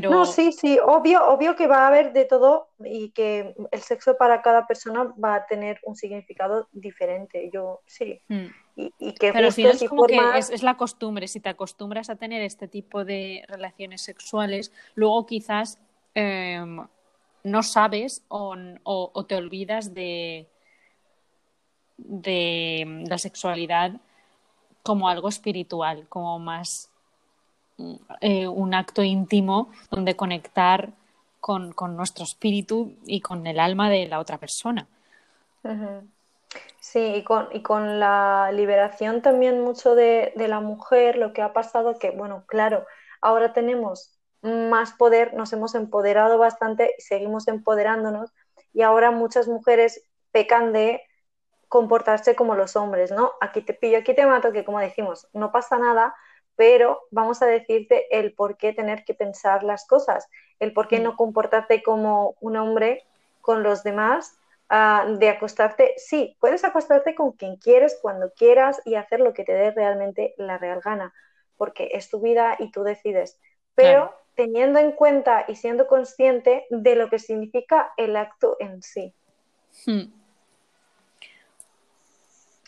no, 0.03 0.25
sí, 0.25 0.53
sí, 0.53 0.79
obvio, 0.85 1.27
obvio 1.29 1.55
que 1.57 1.67
va 1.67 1.85
a 1.85 1.87
haber 1.89 2.13
de 2.13 2.25
todo 2.25 2.69
y 2.85 3.11
que 3.11 3.55
el 3.71 3.81
sexo 3.81 4.17
para 4.17 4.43
cada 4.43 4.67
persona 4.67 5.13
va 5.23 5.37
a 5.37 5.47
tener 5.47 5.81
un 5.85 5.97
significado 5.97 6.69
diferente. 6.73 7.51
Yo 7.53 7.81
sí. 7.87 8.21
Hmm. 8.29 8.47
Y, 8.77 9.15
que 9.15 9.33
Pero 9.33 9.49
al 9.49 9.59
es 9.59 9.89
como 9.89 10.05
que 10.05 10.19
es, 10.37 10.63
la 10.63 10.77
costumbre. 10.77 11.29
Si 11.29 11.41
te 11.41 11.49
acostumbras 11.49 12.11
a 12.11 12.17
tener 12.17 12.43
este 12.43 12.69
tipo 12.69 13.05
de 13.05 13.45
relaciones 13.49 14.03
sexuales, 14.03 14.73
luego 14.95 15.25
quizás 15.25 15.79
em, 16.15 16.87
no 17.43 17.63
sabes 17.63 18.25
o, 18.29 19.25
te 19.27 19.35
olvidas 19.35 19.95
de, 19.95 20.49
de 21.97 23.05
la 23.09 23.19
sexualidad 23.19 23.93
como 24.83 25.09
algo 25.09 25.29
espiritual, 25.29 26.07
como 26.09 26.39
más 26.39 26.91
eh, 28.21 28.49
un 28.49 28.75
acto 28.75 29.03
íntimo 29.03 29.71
donde 29.91 30.17
conectar 30.17 30.91
con, 31.41 31.75
nuestro 31.97 32.25
espíritu 32.25 32.97
y 33.07 33.21
con 33.21 33.47
el 33.47 33.61
alma 33.61 33.89
de 33.89 34.07
la 34.07 34.19
otra 34.19 34.39
persona. 34.39 34.89
Sí, 36.81 37.01
y 37.01 37.25
con, 37.25 37.49
y 37.53 37.63
con 37.63 38.01
la 38.01 38.51
liberación 38.53 39.23
también 39.23 39.61
mucho 39.61 39.95
de, 39.95 40.33
la 40.37 40.61
mujer, 40.61 41.17
lo 41.17 41.33
que 41.33 41.43
ha 41.43 41.53
pasado 41.53 41.99
que, 41.99 42.11
bueno, 42.11 42.45
claro, 42.47 42.87
ahora 43.21 43.53
tenemos 43.53 44.19
más 44.43 44.93
poder, 44.93 45.35
nos 45.35 45.53
hemos 45.53 45.75
empoderado 45.75 46.39
bastante, 46.39 46.95
seguimos 46.99 47.49
empoderándonos 47.49 48.33
y 48.73 48.83
ahora 48.83 49.11
muchas 49.11 49.49
mujeres 49.49 50.03
pecan 50.31 50.73
de 50.73 51.03
comportarse 51.69 52.37
como 52.37 52.55
los 52.55 52.77
hombres, 52.77 53.11
¿no? 53.11 53.33
Aquí 53.41 53.63
te 53.63 53.75
pillo, 53.75 53.99
aquí 53.99 54.15
te 54.15 54.27
mato, 54.27 54.53
que 54.53 54.65
como 54.65 54.79
decimos, 54.79 55.29
no 55.33 55.51
pasa 55.51 55.79
nada, 55.79 56.15
pero 56.57 57.03
vamos 57.11 57.43
a 57.43 57.47
decirte 57.47 58.07
el 58.19 58.33
por 58.33 58.57
qué 58.57 58.73
tener 58.73 59.05
que 59.05 59.15
pensar 59.15 59.63
las 59.63 59.87
cosas, 59.87 60.29
el 60.59 60.73
por 60.73 60.89
qué 60.89 60.99
mm. 60.99 61.03
no 61.03 61.17
comportarte 61.17 61.83
como 61.83 62.35
un 62.41 62.57
hombre 62.57 63.05
con 63.41 63.63
los 63.63 63.85
demás, 63.85 64.39
ah, 64.69 65.07
de 65.19 65.29
acostarte, 65.29 65.95
sí, 65.97 66.37
puedes 66.41 66.65
acostarte 66.65 67.15
con 67.15 67.33
quien 67.33 67.57
quieres, 67.57 67.99
cuando 68.01 68.33
quieras 68.33 68.81
y 68.85 68.97
hacer 68.97 69.21
lo 69.21 69.35
que 69.35 69.45
te 69.45 69.53
dé 69.53 69.71
realmente 69.71 70.35
la 70.39 70.59
real 70.59 70.81
gana, 70.83 71.15
porque 71.57 71.91
es 71.93 72.11
tu 72.11 72.21
vida 72.21 72.57
y 72.59 72.71
tú 72.71 72.83
decides, 72.83 73.39
pero 73.75 74.13
teniendo 74.35 74.79
en 74.79 74.93
cuenta 74.93 75.45
y 75.49 75.57
siendo 75.57 75.87
consciente 75.87 76.67
de 76.71 76.95
lo 76.97 77.09
que 77.09 77.19
significa 77.19 77.93
el 77.97 78.17
acto 78.17 78.57
en 78.59 78.83
sí. 78.83 79.15
Hmm. 79.85 80.26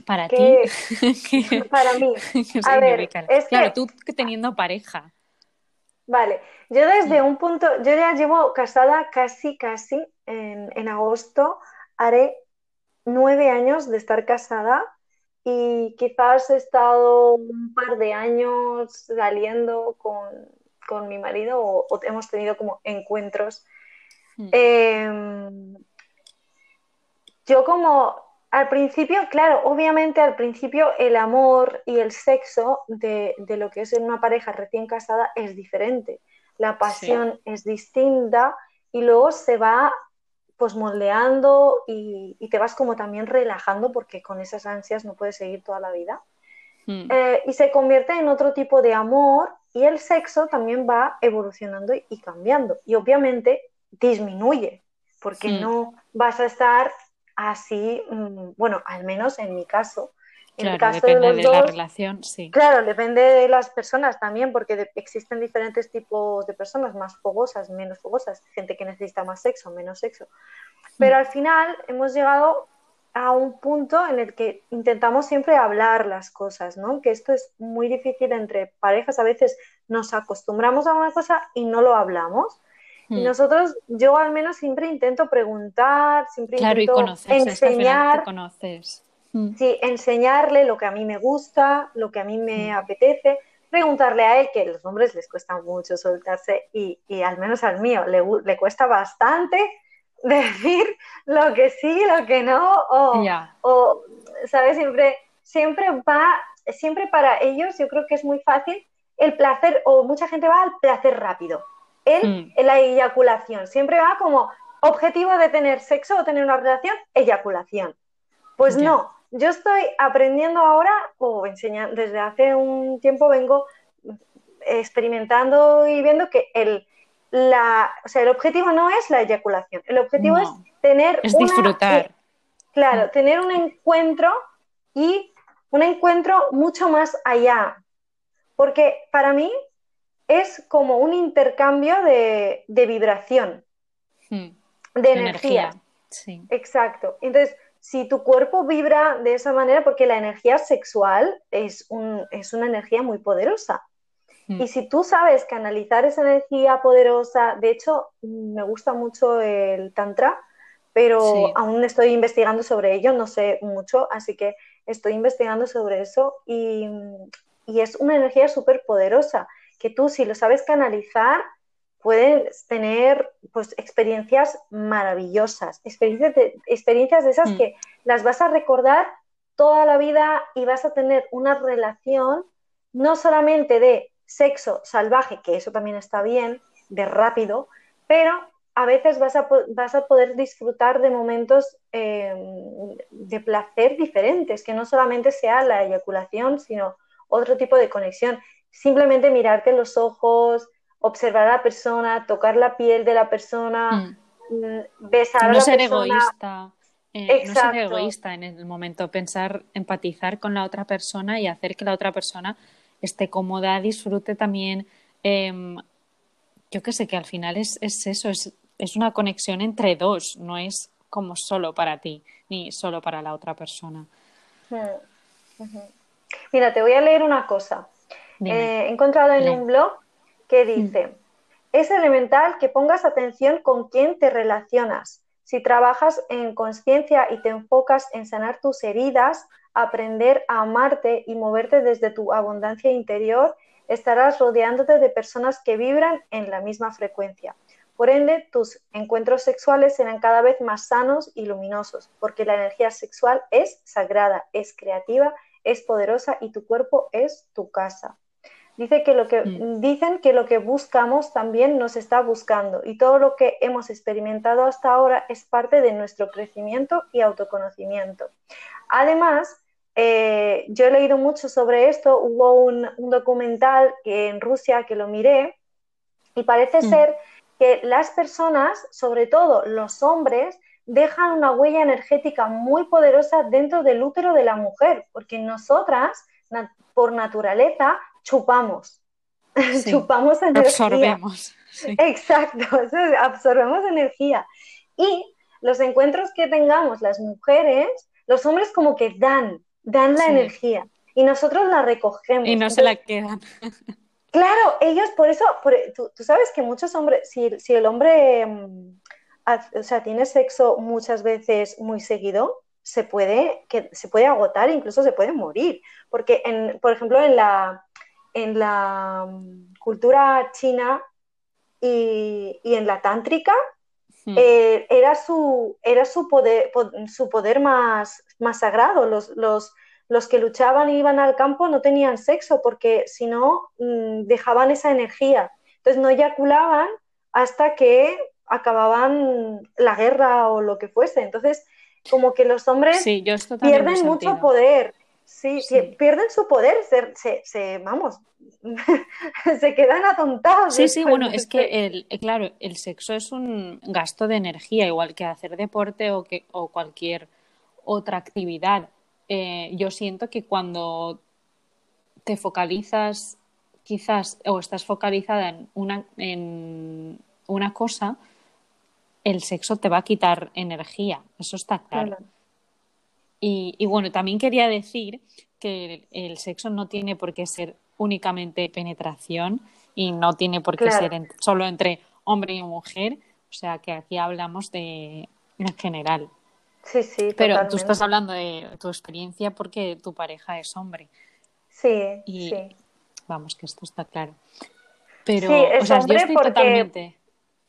Para 0.08 0.26
ti. 0.26 0.56
para 1.70 1.92
mí. 1.98 2.14
A 2.64 2.80
ver, 2.80 3.10
es 3.28 3.44
claro, 3.48 3.74
tú 3.74 3.86
teniendo 4.16 4.56
pareja. 4.56 5.12
Vale, 6.06 6.40
yo 6.70 6.86
desde 6.86 7.20
un 7.20 7.36
punto, 7.36 7.66
yo 7.82 7.94
ya 7.94 8.14
llevo 8.14 8.54
casada 8.54 9.10
casi, 9.10 9.58
casi, 9.58 10.02
en, 10.24 10.88
agosto 10.88 11.58
haré 11.98 12.34
nueve 13.04 13.50
años 13.50 13.90
de 13.90 13.98
estar 13.98 14.24
casada 14.24 14.82
y 15.44 15.94
quizás 15.98 16.48
he 16.48 16.56
estado 16.56 17.34
un 17.34 17.74
par 17.74 17.98
de 17.98 18.14
años 18.14 18.90
saliendo 19.14 19.98
con, 19.98 21.06
mi 21.06 21.18
marido 21.18 21.60
o, 21.60 21.86
hemos 22.02 22.30
tenido 22.30 22.56
como 22.56 22.80
encuentros. 22.82 23.62
Hmm. 24.38 24.48
Em, 24.52 25.76
yo 27.44 27.64
como 27.64 28.27
al 28.50 28.68
principio, 28.68 29.20
claro, 29.30 29.60
obviamente 29.64 30.20
al 30.20 30.34
principio 30.34 30.90
el 30.98 31.16
amor 31.16 31.82
y 31.84 31.98
el 31.98 32.12
sexo 32.12 32.80
de, 32.88 33.34
lo 33.46 33.70
que 33.70 33.82
es 33.82 33.92
en 33.92 34.04
una 34.04 34.20
pareja 34.20 34.52
recién 34.52 34.86
casada 34.86 35.30
es 35.34 35.54
diferente. 35.54 36.20
La 36.56 36.78
pasión 36.78 37.38
es 37.44 37.64
distinta 37.64 38.56
y 38.90 39.02
luego 39.02 39.32
se 39.32 39.58
va 39.58 39.92
pues 40.56 40.74
moldeando 40.74 41.84
y, 41.86 42.36
te 42.50 42.58
vas 42.58 42.74
como 42.74 42.96
también 42.96 43.26
relajando 43.26 43.92
porque 43.92 44.22
con 44.22 44.40
esas 44.40 44.66
ansias 44.66 45.04
no 45.04 45.14
puedes 45.14 45.36
seguir 45.36 45.62
toda 45.62 45.78
la 45.78 45.92
vida. 45.92 46.22
Hmm. 46.86 47.06
Eh, 47.10 47.42
y 47.46 47.52
se 47.52 47.70
convierte 47.70 48.14
en 48.14 48.28
otro 48.28 48.54
tipo 48.54 48.80
de 48.80 48.94
amor 48.94 49.50
y 49.74 49.84
el 49.84 49.98
sexo 49.98 50.46
también 50.46 50.88
va 50.88 51.18
evolucionando 51.20 51.92
y 51.94 52.20
cambiando. 52.20 52.78
Y 52.86 52.94
obviamente 52.94 53.60
disminuye 53.90 54.82
porque 55.20 55.50
no 55.60 55.94
vas 56.12 56.40
a 56.40 56.46
estar 56.46 56.90
así, 57.38 58.02
mm, 58.10 58.50
bueno, 58.56 58.82
al 58.84 59.04
menos 59.04 59.38
en 59.38 59.54
mi 59.54 59.64
caso. 59.64 60.12
En 60.56 60.66
el 60.66 60.76
caso 60.76 61.06
depende 61.06 61.34
de, 61.34 61.42
la 61.44 61.62
relación, 61.62 62.24
sí. 62.24 62.50
Claro, 62.50 62.84
depende 62.84 63.22
de 63.22 63.46
las 63.46 63.70
personas 63.70 64.18
también, 64.18 64.52
porque 64.52 64.90
existen 64.96 65.38
diferentes 65.38 65.88
tipos 65.92 66.44
de 66.48 66.54
personas, 66.54 66.96
más 66.96 67.16
fogosas, 67.18 67.70
menos 67.70 68.00
fogosas, 68.00 68.42
gente 68.54 68.76
que 68.76 68.84
necesita 68.84 69.22
más 69.22 69.40
sexo, 69.40 69.70
menos 69.70 70.00
sexo. 70.00 70.26
Pero 70.98 71.14
mm. 71.14 71.18
al 71.18 71.26
final 71.26 71.76
hemos 71.86 72.12
llegado 72.12 72.66
a 73.14 73.30
un 73.30 73.60
punto 73.60 74.04
en 74.04 74.18
el 74.18 74.34
que 74.34 74.64
intentamos 74.70 75.26
siempre 75.26 75.56
hablar 75.56 76.06
las 76.06 76.32
cosas, 76.32 76.76
¿no? 76.76 77.00
Que 77.00 77.12
esto 77.12 77.32
es 77.32 77.54
muy 77.58 77.88
difícil 77.88 78.32
entre 78.32 78.72
parejas, 78.80 79.20
a 79.20 79.22
veces 79.22 79.56
nos 79.86 80.12
acostumbramos 80.12 80.88
a 80.88 80.94
una 80.94 81.12
cosa 81.12 81.48
y 81.54 81.64
no 81.66 81.82
lo 81.82 81.94
hablamos. 81.94 82.60
Y 83.08 83.16
hmm. 83.16 83.24
nosotros, 83.24 83.74
yo 83.88 84.16
al 84.16 84.32
menos 84.32 84.56
siempre 84.56 84.86
intento 84.86 85.28
preguntar, 85.28 86.26
siempre 86.28 86.58
intento 86.60 87.16
enseñar. 87.26 88.24
conoces. 88.24 89.02
Hmm. 89.32 89.54
Sí, 89.56 89.78
enseñarle 89.82 90.64
lo 90.64 90.76
que 90.76 90.86
a 90.86 90.90
mí 90.90 91.04
me 91.04 91.18
gusta, 91.18 91.90
lo 91.94 92.10
que 92.10 92.20
a 92.20 92.24
mí 92.24 92.38
me 92.38 92.72
apetece, 92.72 93.38
preguntarle 93.70 94.24
a 94.24 94.40
él, 94.40 94.48
que 94.52 94.62
a 94.62 94.64
los 94.66 94.84
hombres 94.84 95.14
les 95.14 95.28
cuesta 95.28 95.60
mucho 95.60 95.96
soltarse 95.96 96.68
y, 96.72 96.98
y 97.08 97.22
al 97.22 97.38
menos 97.38 97.64
al 97.64 97.80
mío 97.80 98.06
le, 98.06 98.22
le, 98.44 98.56
cuesta 98.56 98.86
bastante 98.86 99.58
decir 100.22 100.84
lo 101.26 101.54
que 101.54 101.70
sí, 101.70 102.02
lo 102.06 102.26
que 102.26 102.42
no, 102.42 102.72
o, 102.90 103.24
o 103.62 104.02
¿sabes? 104.46 104.76
Siempre, 104.76 105.16
siempre 105.42 105.90
va, 106.06 106.34
siempre 106.72 107.06
para 107.08 107.38
ellos 107.40 107.76
yo 107.78 107.88
creo 107.88 108.04
que 108.06 108.16
es 108.16 108.24
muy 108.24 108.40
fácil 108.40 108.86
el 109.16 109.36
placer, 109.36 109.82
o 109.84 110.04
mucha 110.04 110.28
gente 110.28 110.48
va 110.48 110.62
al 110.62 110.72
placer 110.80 111.18
rápido 111.18 111.64
en, 112.08 112.46
mm. 112.46 112.52
la 112.64 112.78
eyaculación. 112.78 113.66
Siempre 113.66 113.98
va 113.98 114.16
como 114.18 114.50
objetivo 114.80 115.36
de 115.38 115.48
tener 115.48 115.80
sexo 115.80 116.18
o 116.18 116.24
tener 116.24 116.44
una 116.44 116.56
relación, 116.56 116.94
eyaculación. 117.14 117.94
Pues 118.56 118.76
no, 118.76 119.12
yo 119.30 119.50
estoy 119.50 119.82
aprendiendo 119.98 120.60
ahora 120.60 120.92
o 121.18 121.46
enseñando, 121.46 121.94
desde 121.94 122.18
hace 122.18 122.54
un 122.54 123.00
tiempo 123.00 123.28
vengo 123.28 123.66
experimentando 124.66 125.86
y 125.86 126.02
viendo 126.02 126.28
que 126.28 126.48
el, 126.54 126.86
la, 127.30 127.90
o 128.04 128.08
sea, 128.08 128.22
el 128.22 128.28
objetivo 128.28 128.72
no 128.72 128.90
es 128.90 129.10
la 129.10 129.22
eyaculación, 129.22 129.82
el 129.86 129.98
objetivo 129.98 130.38
es 130.38 130.48
tener... 130.80 131.20
Es 131.22 131.36
disfrutar. 131.36 132.10
claro, 132.72 133.06
mm. 133.06 133.10
tener 133.10 133.40
un 133.40 133.50
encuentro 133.50 134.32
y 134.94 135.32
un 135.70 135.82
encuentro 135.82 136.46
mucho 136.50 136.88
más 136.88 137.16
allá. 137.24 137.76
Porque 138.56 138.96
para 139.12 139.32
mí 139.32 139.52
es 140.28 140.62
como 140.68 140.98
un 140.98 141.14
intercambio 141.14 141.96
de, 142.04 142.64
vibración, 142.68 143.64
hmm. 144.28 144.48
de, 144.94 145.12
energía. 145.12 145.70
Sí. 146.10 146.42
Exacto. 146.50 147.16
Entonces, 147.22 147.56
si 147.80 148.06
tu 148.06 148.22
cuerpo 148.22 148.64
vibra 148.64 149.18
de 149.18 149.34
esa 149.34 149.52
manera, 149.52 149.82
porque 149.82 150.06
la 150.06 150.18
energía 150.18 150.58
sexual 150.58 151.42
es, 151.50 151.86
un, 151.88 152.26
es 152.30 152.52
una 152.52 152.66
energía 152.66 153.02
muy 153.02 153.18
poderosa. 153.18 153.82
Hmm. 154.46 154.60
Y 154.60 154.68
si 154.68 154.88
tú 154.88 155.02
sabes 155.02 155.46
canalizar 155.46 156.04
esa 156.04 156.20
energía 156.20 156.82
poderosa, 156.82 157.56
de 157.58 157.70
hecho, 157.70 158.08
me 158.20 158.62
gusta 158.62 158.92
mucho 158.92 159.40
el 159.40 159.94
tantra, 159.94 160.38
pero 160.92 161.56
aún 161.56 161.84
estoy 161.84 162.08
investigando 162.08 162.62
sobre 162.62 162.94
ello, 162.94 163.12
no 163.12 163.26
sé 163.26 163.58
mucho, 163.62 164.08
así 164.10 164.36
que 164.36 164.56
estoy 164.84 165.12
investigando 165.12 165.66
sobre 165.66 166.00
eso 166.00 166.34
y, 166.44 166.88
y 167.66 167.80
es 167.80 167.96
una 167.96 168.16
energía 168.16 168.48
súper 168.48 168.82
poderosa 168.84 169.46
que 169.78 169.90
tú 169.90 170.08
si 170.08 170.24
lo 170.24 170.34
sabes 170.34 170.62
canalizar 170.62 171.42
puedes 172.00 172.66
tener 172.66 173.30
pues 173.52 173.74
experiencias 173.76 174.58
maravillosas, 174.70 175.80
experiencias 175.84 176.34
de, 176.34 176.60
experiencias 176.66 177.24
de 177.24 177.30
esas 177.30 177.50
mm. 177.50 177.56
que 177.56 177.76
las 178.04 178.22
vas 178.22 178.40
a 178.40 178.48
recordar 178.48 179.06
toda 179.56 179.84
la 179.84 179.98
vida 179.98 180.42
y 180.54 180.64
vas 180.64 180.84
a 180.84 180.94
tener 180.94 181.26
una 181.32 181.58
relación 181.58 182.44
no 182.92 183.16
solamente 183.16 183.80
de 183.80 184.12
sexo 184.24 184.80
salvaje, 184.84 185.40
que 185.42 185.56
eso 185.56 185.72
también 185.72 185.96
está 185.96 186.22
bien, 186.22 186.62
de 186.88 187.04
rápido, 187.04 187.68
pero 188.06 188.32
a 188.74 188.86
veces 188.86 189.18
vas 189.18 189.34
a, 189.34 189.48
vas 189.70 189.94
a 189.96 190.06
poder 190.06 190.36
disfrutar 190.36 191.00
de 191.00 191.10
momentos 191.10 191.76
eh, 191.90 192.32
de 193.10 193.40
placer 193.40 193.96
diferentes, 193.96 194.62
que 194.62 194.74
no 194.74 194.86
solamente 194.86 195.32
sea 195.32 195.64
la 195.64 195.82
eyaculación, 195.82 196.60
sino 196.60 196.96
otro 197.26 197.56
tipo 197.56 197.76
de 197.76 197.88
conexión. 197.88 198.38
Simplemente 198.80 199.30
mirarte 199.30 199.70
en 199.70 199.76
los 199.76 199.96
ojos, 199.96 200.68
observar 201.00 201.48
a 201.48 201.56
la 201.56 201.62
persona, 201.62 202.26
tocar 202.26 202.56
la 202.56 202.76
piel 202.76 203.04
de 203.04 203.14
la 203.14 203.28
persona, 203.28 203.90
mm. 203.92 204.16
Mm, 204.50 204.80
besar 205.10 205.50
a 205.50 205.52
la 205.52 205.60
ser 205.60 205.80
Egoísta. 205.80 206.72
Eh, 207.14 207.44
no 207.46 207.54
ser 207.54 207.74
egoísta 207.74 208.34
en 208.34 208.44
el 208.44 208.64
momento, 208.66 209.10
pensar, 209.10 209.64
empatizar 209.74 210.38
con 210.38 210.54
la 210.54 210.62
otra 210.62 210.84
persona 210.84 211.40
y 211.40 211.46
hacer 211.46 211.74
que 211.74 211.84
la 211.84 211.94
otra 211.94 212.12
persona 212.12 212.56
esté 213.00 213.28
cómoda, 213.28 213.80
disfrute 213.80 214.34
también. 214.34 214.86
Em, 215.22 215.76
yo 216.70 216.82
que 216.82 216.92
sé 216.92 217.08
que 217.08 217.16
al 217.16 217.24
final 217.24 217.56
es, 217.56 217.78
es 217.80 218.06
eso, 218.06 218.28
es, 218.28 218.52
es, 218.76 218.94
una 218.94 219.12
conexión 219.12 219.62
entre 219.62 219.96
dos, 219.96 220.36
no 220.36 220.58
es 220.58 220.90
como 221.08 221.34
solo 221.34 221.74
para 221.74 221.98
ti 221.98 222.22
ni 222.50 222.70
solo 222.70 223.00
para 223.00 223.22
la 223.22 223.34
otra 223.34 223.54
persona. 223.54 224.04
Mira, 226.52 226.72
te 226.72 226.82
voy 226.82 226.92
a 226.92 227.00
leer 227.00 227.22
una 227.22 227.46
cosa. 227.46 227.88
Eh, 228.44 228.86
he 228.86 228.88
encontrado 228.88 229.32
en 229.32 229.48
un 229.48 229.66
blog 229.66 229.92
que 230.46 230.64
mm. 230.64 230.68
dice, 230.68 231.14
es 231.72 231.90
elemental 231.90 232.58
que 232.58 232.68
pongas 232.68 233.04
atención 233.04 233.60
con 233.62 233.88
quién 233.88 234.18
te 234.18 234.30
relacionas. 234.30 235.22
Si 235.44 235.62
trabajas 235.62 236.22
en 236.28 236.54
conciencia 236.54 237.28
y 237.30 237.40
te 237.40 237.48
enfocas 237.48 238.06
en 238.12 238.26
sanar 238.26 238.60
tus 238.60 238.84
heridas, 238.84 239.48
aprender 239.74 240.44
a 240.48 240.60
amarte 240.60 241.24
y 241.26 241.34
moverte 241.34 241.82
desde 241.82 242.10
tu 242.10 242.32
abundancia 242.32 242.90
interior, 242.90 243.56
estarás 243.86 244.38
rodeándote 244.38 244.98
de 244.98 245.08
personas 245.08 245.60
que 245.64 245.76
vibran 245.76 246.22
en 246.30 246.50
la 246.50 246.60
misma 246.60 246.92
frecuencia. 246.92 247.54
Por 247.96 248.10
ende, 248.10 248.46
tus 248.52 248.80
encuentros 248.92 249.42
sexuales 249.42 249.96
serán 249.96 250.20
cada 250.20 250.40
vez 250.40 250.60
más 250.60 250.86
sanos 250.86 251.32
y 251.34 251.46
luminosos, 251.46 252.10
porque 252.20 252.44
la 252.44 252.54
energía 252.54 252.90
sexual 252.90 253.42
es 253.50 253.80
sagrada, 253.84 254.46
es 254.52 254.74
creativa, 254.76 255.34
es 255.64 255.82
poderosa 255.82 256.38
y 256.40 256.52
tu 256.52 256.66
cuerpo 256.66 257.08
es 257.12 257.48
tu 257.54 257.70
casa. 257.70 258.16
Dice 258.78 259.02
que 259.02 259.12
lo 259.12 259.26
que. 259.26 259.42
Dicen 259.80 260.20
que 260.20 260.32
lo 260.32 260.46
que 260.46 260.58
buscamos 260.58 261.32
también 261.32 261.78
nos 261.78 261.96
está 261.96 262.20
buscando 262.22 262.80
y 262.84 262.96
todo 262.96 263.18
lo 263.18 263.34
que 263.34 263.58
hemos 263.60 263.90
experimentado 263.90 264.64
hasta 264.64 264.94
ahora 264.94 265.24
es 265.28 265.44
parte 265.44 265.80
de 265.80 265.92
nuestro 265.92 266.30
crecimiento 266.30 267.02
y 267.12 267.20
autoconocimiento. 267.20 268.30
Además, 268.88 269.60
eh, 269.96 270.64
yo 270.68 270.86
he 270.86 270.92
leído 270.92 271.18
mucho 271.18 271.48
sobre 271.48 271.88
esto, 271.88 272.20
hubo 272.20 272.52
un, 272.54 272.88
documental 273.10 273.92
que 274.04 274.28
en 274.28 274.40
Rusia 274.40 274.84
que 274.84 274.94
lo 274.94 275.08
miré 275.08 275.56
y 276.36 276.44
parece 276.44 276.78
mm. 276.78 276.88
ser 276.88 277.16
que 277.58 277.80
las 277.82 278.10
personas, 278.10 278.86
sobre 278.92 279.26
todo 279.26 279.64
los 279.66 280.04
hombres, 280.04 280.56
dejan 280.86 281.32
una 281.32 281.50
huella 281.50 281.82
energética 281.82 282.46
muy 282.46 282.84
poderosa 282.84 283.42
dentro 283.42 283.82
del 283.82 284.04
útero 284.04 284.34
de 284.34 284.44
la 284.44 284.54
mujer, 284.54 285.06
porque 285.10 285.40
nosotras, 285.40 286.28
por 286.94 287.10
naturaleza, 287.10 287.98
chupamos. 288.28 289.02
chupamos 289.88 290.42
energía. 290.42 290.68
Absorbemos. 290.68 291.54
Exacto, 291.84 292.66
absorbemos 293.18 293.84
energía. 293.84 294.46
Y 294.96 295.34
los 295.60 295.80
encuentros 295.80 296.30
que 296.34 296.46
tengamos 296.46 297.00
las 297.00 297.18
mujeres, 297.18 297.88
los 298.26 298.44
hombres 298.46 298.70
como 298.72 298.96
que 298.96 299.14
dan, 299.18 299.64
dan 299.82 300.14
la 300.14 300.26
energía 300.26 300.86
y 301.14 301.24
nosotros 301.24 301.66
la 301.66 301.82
recogemos. 301.82 302.48
Y 302.48 302.56
no 302.56 302.70
se 302.70 302.82
la 302.82 302.96
quedan. 302.96 303.40
Claro, 304.30 304.76
ellos 304.82 305.08
por 305.16 305.30
eso, 305.30 305.42
tú, 305.94 306.22
sabes 306.22 306.52
que 306.54 306.60
muchos 306.60 306.94
hombres, 306.94 307.30
si, 307.30 307.58
si 307.58 307.74
el 307.74 307.86
hombre 307.86 308.44
mm, 308.44 309.00
o 309.74 309.82
sea, 309.82 310.02
tiene 310.02 310.26
sexo 310.26 310.76
muchas 310.76 311.22
veces 311.22 311.76
muy 311.80 311.98
seguido, 311.98 312.62
se 312.82 313.04
puede, 313.04 313.64
que, 313.68 313.88
se 313.92 314.08
puede 314.08 314.26
agotar, 314.26 314.70
incluso 314.70 315.02
se 315.02 315.12
puede 315.12 315.32
morir. 315.32 315.80
Porque, 316.08 316.42
en, 316.44 316.78
por 316.80 316.92
ejemplo, 316.92 317.22
en 317.22 317.36
la, 317.36 317.86
en 318.34 318.58
la 318.58 319.26
mm, 319.28 319.74
cultura 319.80 320.50
china 320.52 321.02
y, 321.80 322.60
en 322.64 322.86
la 322.86 323.00
tántrica, 323.00 323.54
hmm. 324.26 324.34
eh, 324.36 324.86
era, 324.90 325.14
su, 325.14 325.78
era 325.82 326.04
su 326.04 326.28
poder, 326.28 326.70
su 327.06 327.28
poder 327.28 327.60
más, 327.60 328.24
más 328.38 328.60
sagrado. 328.60 329.06
Los, 329.06 329.30
los, 329.36 329.72
los, 330.08 330.28
que 330.28 330.38
luchaban 330.38 330.90
y 330.90 330.98
iban 330.98 331.18
al 331.18 331.36
campo 331.36 331.68
no 331.68 331.80
tenían 331.80 332.18
sexo 332.18 332.60
porque 332.62 333.04
si 333.06 333.26
no 333.26 333.70
mm, 333.78 334.24
dejaban 334.24 334.70
esa 334.70 334.90
energía. 334.90 335.52
Entonces 335.76 336.02
no 336.02 336.08
eyaculaban 336.08 336.88
hasta 337.32 337.74
que 337.74 338.18
acababan 338.46 339.60
la 339.76 339.94
guerra 339.94 340.48
o 340.48 340.60
lo 340.60 340.78
que 340.78 340.88
fuese. 340.88 341.20
Entonces, 341.22 341.64
como 342.10 342.34
que 342.34 342.44
los 342.44 342.66
hombres 342.68 343.02
pierden 343.60 344.04
mucho 344.04 344.38
poder. 344.40 344.94
Sí, 345.28 345.60
pierden 345.98 346.30
su 346.30 346.48
poder, 346.48 346.78
se, 346.88 347.42
se, 347.44 347.78
vamos, 347.78 348.18
se 349.60 349.74
quedan 349.74 350.04
atontados. 350.06 350.74
Sí, 350.74 350.88
sí, 350.88 351.04
bueno, 351.04 351.28
es 351.28 351.46
que, 351.46 351.64
el, 351.86 352.06
eh, 352.08 352.18
claro, 352.18 352.50
el 352.58 352.76
sexo 352.76 353.12
es 353.12 353.30
un 353.30 353.78
gasto 353.82 354.26
de 354.26 354.36
energía, 354.36 354.86
igual 354.86 355.14
que 355.14 355.26
hacer 355.26 355.56
deporte 355.56 356.12
o, 356.12 356.24
que, 356.24 356.46
o 356.50 356.68
cualquier 356.68 357.28
otra 357.84 358.16
actividad. 358.16 358.88
Eh, 359.28 359.70
yo 359.74 359.90
siento 359.90 360.30
que 360.30 360.44
cuando 360.44 361.20
te 362.24 362.38
focalizas 362.38 363.36
quizás 363.84 364.38
o 364.46 364.58
estás 364.58 364.86
focalizada 364.86 365.50
en 365.50 365.68
una, 365.74 366.04
en 366.16 367.18
una 367.46 367.74
cosa, 367.74 368.16
el 369.24 369.42
sexo 369.42 369.76
te 369.76 369.90
va 369.90 369.98
a 369.98 370.02
quitar 370.02 370.50
energía, 370.54 371.20
eso 371.38 371.56
está 371.56 371.80
claro. 371.80 372.16
Y, 373.40 373.86
bueno, 373.86 374.10
también 374.10 374.38
quería 374.38 374.68
decir 374.68 375.20
que 375.60 376.08
el, 376.10 376.38
sexo 376.38 376.70
no 376.70 376.88
tiene 376.88 377.16
por 377.16 377.34
qué 377.34 377.46
ser 377.46 377.76
únicamente 377.96 378.68
penetración 378.68 379.60
y 379.94 380.12
no 380.12 380.34
tiene 380.34 380.60
por 380.60 380.76
qué 380.76 380.90
ser 380.90 381.10
solo 381.40 381.66
entre 381.66 382.00
hombre 382.24 382.54
y 382.54 382.62
mujer, 382.62 383.18
o 383.50 383.52
sea 383.52 383.78
que 383.78 383.92
aquí 383.92 384.18
hablamos 384.18 384.70
de 384.70 385.28
en 385.58 385.76
general. 385.76 386.28
Sí, 386.84 387.02
sí. 387.02 387.28
Pero 387.36 387.68
tú 387.68 387.76
estás 387.76 388.00
hablando 388.02 388.32
de 388.32 388.68
tu 388.80 388.88
experiencia 388.88 389.50
porque 389.50 389.96
tu 390.02 390.12
pareja 390.14 390.58
es 390.58 390.76
hombre. 390.76 391.08
Sí, 391.68 392.22
y, 392.26 392.52
Vamos, 393.28 393.54
que 393.54 393.66
esto 393.66 393.84
está 393.84 394.04
claro. 394.06 394.34
Pero, 395.24 395.48
o 395.80 395.84
sea, 395.84 396.00
yo 396.06 396.14
estoy 396.14 396.34
totalmente. 396.34 397.17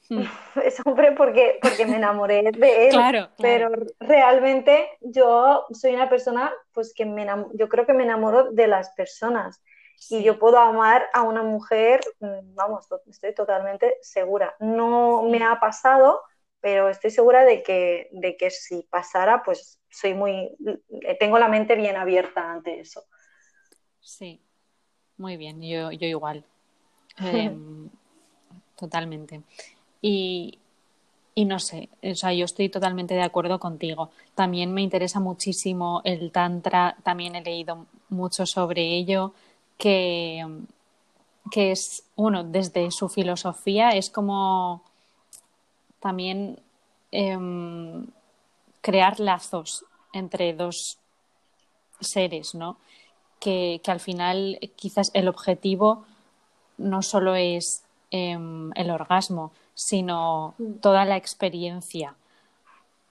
Mm. 0.09 0.23
es 0.63 0.81
hombre 0.85 1.13
porque, 1.13 1.59
porque 1.61 1.85
me 1.85 1.97
enamoré 1.97 2.51
de 2.51 2.87
él. 2.87 2.91
Claro, 2.91 3.29
Pero 3.37 3.69
realmente 3.99 4.89
yo 5.01 5.65
soy 5.71 5.93
una 5.93 6.09
persona, 6.09 6.51
pues 6.73 6.93
que 6.93 7.05
me 7.05 7.27
yo 7.53 7.69
creo 7.69 7.85
que 7.85 7.93
me 7.93 8.03
enamoro 8.03 8.51
de 8.51 8.67
las 8.67 8.89
personas. 8.91 9.61
Y 10.09 10.23
yo 10.23 10.39
puedo 10.39 10.57
amar 10.57 11.07
a 11.13 11.23
una 11.23 11.43
mujer, 11.43 11.99
mm, 12.21 12.55
vamos, 12.55 12.87
estoy 13.07 13.33
totalmente 13.33 13.97
segura. 14.01 14.55
No 14.59 15.23
me 15.23 15.43
ha 15.43 15.59
pasado, 15.59 16.21
pero 16.61 16.87
estoy 16.89 17.11
segura 17.11 17.43
de 17.43 17.61
que, 17.63 18.07
de 18.11 18.37
que 18.37 18.49
si 18.49 18.83
pasara, 18.89 19.43
pues 19.43 19.79
soy 19.89 20.13
muy, 20.13 20.55
tengo 21.19 21.37
la 21.37 21.49
mente 21.49 21.75
bien 21.75 21.97
abierta 21.97 22.49
ante 22.49 22.79
eso. 22.79 23.03
Sí, 23.99 24.41
muy 25.17 25.35
bien, 25.35 25.61
yo, 25.61 25.91
yo 25.91 26.07
igual. 26.07 26.45
Em, 27.17 27.89
totalmente. 28.77 29.41
Y, 30.01 30.59
y 31.35 31.45
no 31.45 31.59
sé, 31.59 31.89
o 32.03 32.15
sea, 32.15 32.33
yo 32.33 32.45
estoy 32.45 32.69
totalmente 32.69 33.13
de 33.13 33.21
acuerdo 33.21 33.59
contigo. 33.59 34.09
También 34.35 34.73
me 34.73 34.81
interesa 34.81 35.19
muchísimo 35.19 36.01
el 36.03 36.31
Tantra, 36.31 36.97
también 37.03 37.35
he 37.35 37.41
leído 37.41 37.85
mucho 38.09 38.45
sobre 38.45 38.95
ello, 38.95 39.33
que, 39.77 40.45
que 41.49 41.71
es, 41.71 42.03
uno, 42.15 42.43
desde 42.43 42.91
su 42.91 43.07
filosofía 43.09 43.91
es 43.91 44.09
como 44.09 44.83
también 45.99 46.59
em, 47.12 48.05
crear 48.81 49.19
lazos 49.19 49.85
entre 50.13 50.53
dos 50.53 50.97
seres, 51.99 52.55
¿no? 52.55 52.77
Que, 53.39 53.79
que, 53.83 53.91
al 53.91 53.99
final 54.01 54.59
quizás 54.75 55.12
el 55.13 55.27
objetivo 55.29 56.03
no 56.77 57.01
solo 57.01 57.35
es 57.35 57.83
em, 58.12 58.71
el 58.75 58.91
orgasmo, 58.91 59.51
sino 59.79 60.55
mm. 60.57 60.73
toda 60.81 61.05
la 61.05 61.15
experiencia 61.15 62.13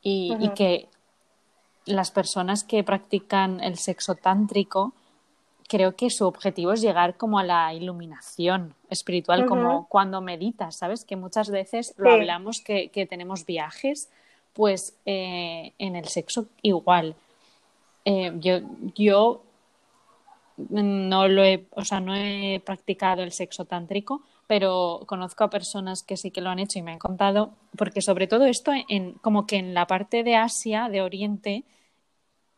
y, 0.03 0.51
que 0.55 0.87
las 1.87 2.11
personas 2.11 2.63
que 2.63 2.85
practican 2.85 3.61
el 3.63 3.79
sexo 3.79 4.17
tántrico, 4.17 4.93
creo 5.67 5.97
que 5.97 6.11
su 6.11 6.27
objetivo 6.27 6.73
es 6.73 6.83
llegar 6.83 7.17
como 7.17 7.39
a 7.39 7.45
la 7.45 7.73
iluminación 7.73 8.75
espiritual, 8.91 9.47
como 9.47 9.89
cuando 9.89 10.21
meditas, 10.21 10.77
¿sabes? 10.77 11.07
Que 11.07 11.17
muchas 11.17 11.49
veces 11.51 11.95
lo 11.97 12.11
hablamos 12.11 12.61
que, 12.61 13.07
tenemos 13.09 13.47
viajes, 13.47 14.11
pues 14.53 14.95
eh, 15.07 15.73
en 15.79 15.97
el 15.97 16.07
sexo 16.09 16.49
igual. 16.61 17.17
Eh, 18.05 18.33
yo, 18.37 18.61
yo 18.95 19.43
no 20.59 21.29
lo 21.29 21.45
he, 21.45 21.65
o 21.71 21.85
sea, 21.85 22.01
no 22.01 22.15
he 22.15 22.61
practicado 22.65 23.23
el 23.23 23.33
sexo 23.33 23.65
tántrico, 23.65 24.21
pero 24.49 25.03
conozco 25.07 25.45
a 25.45 25.51
personas 25.51 26.03
que 26.03 26.17
sí 26.17 26.31
que 26.31 26.41
lo 26.41 26.49
han 26.49 26.59
hecho 26.59 26.79
y 26.79 26.83
me 26.83 26.91
han 26.91 26.99
contado, 26.99 27.53
porque 27.77 28.01
sobre 28.01 28.27
todo 28.27 28.47
esto 28.47 28.73
en, 28.89 29.13
como 29.13 29.47
que 29.47 29.57
en 29.57 29.75
la 29.75 29.87
parte 29.87 30.25
de 30.25 30.37
Asia, 30.37 30.89
de 30.89 31.03
Oriente, 31.03 31.65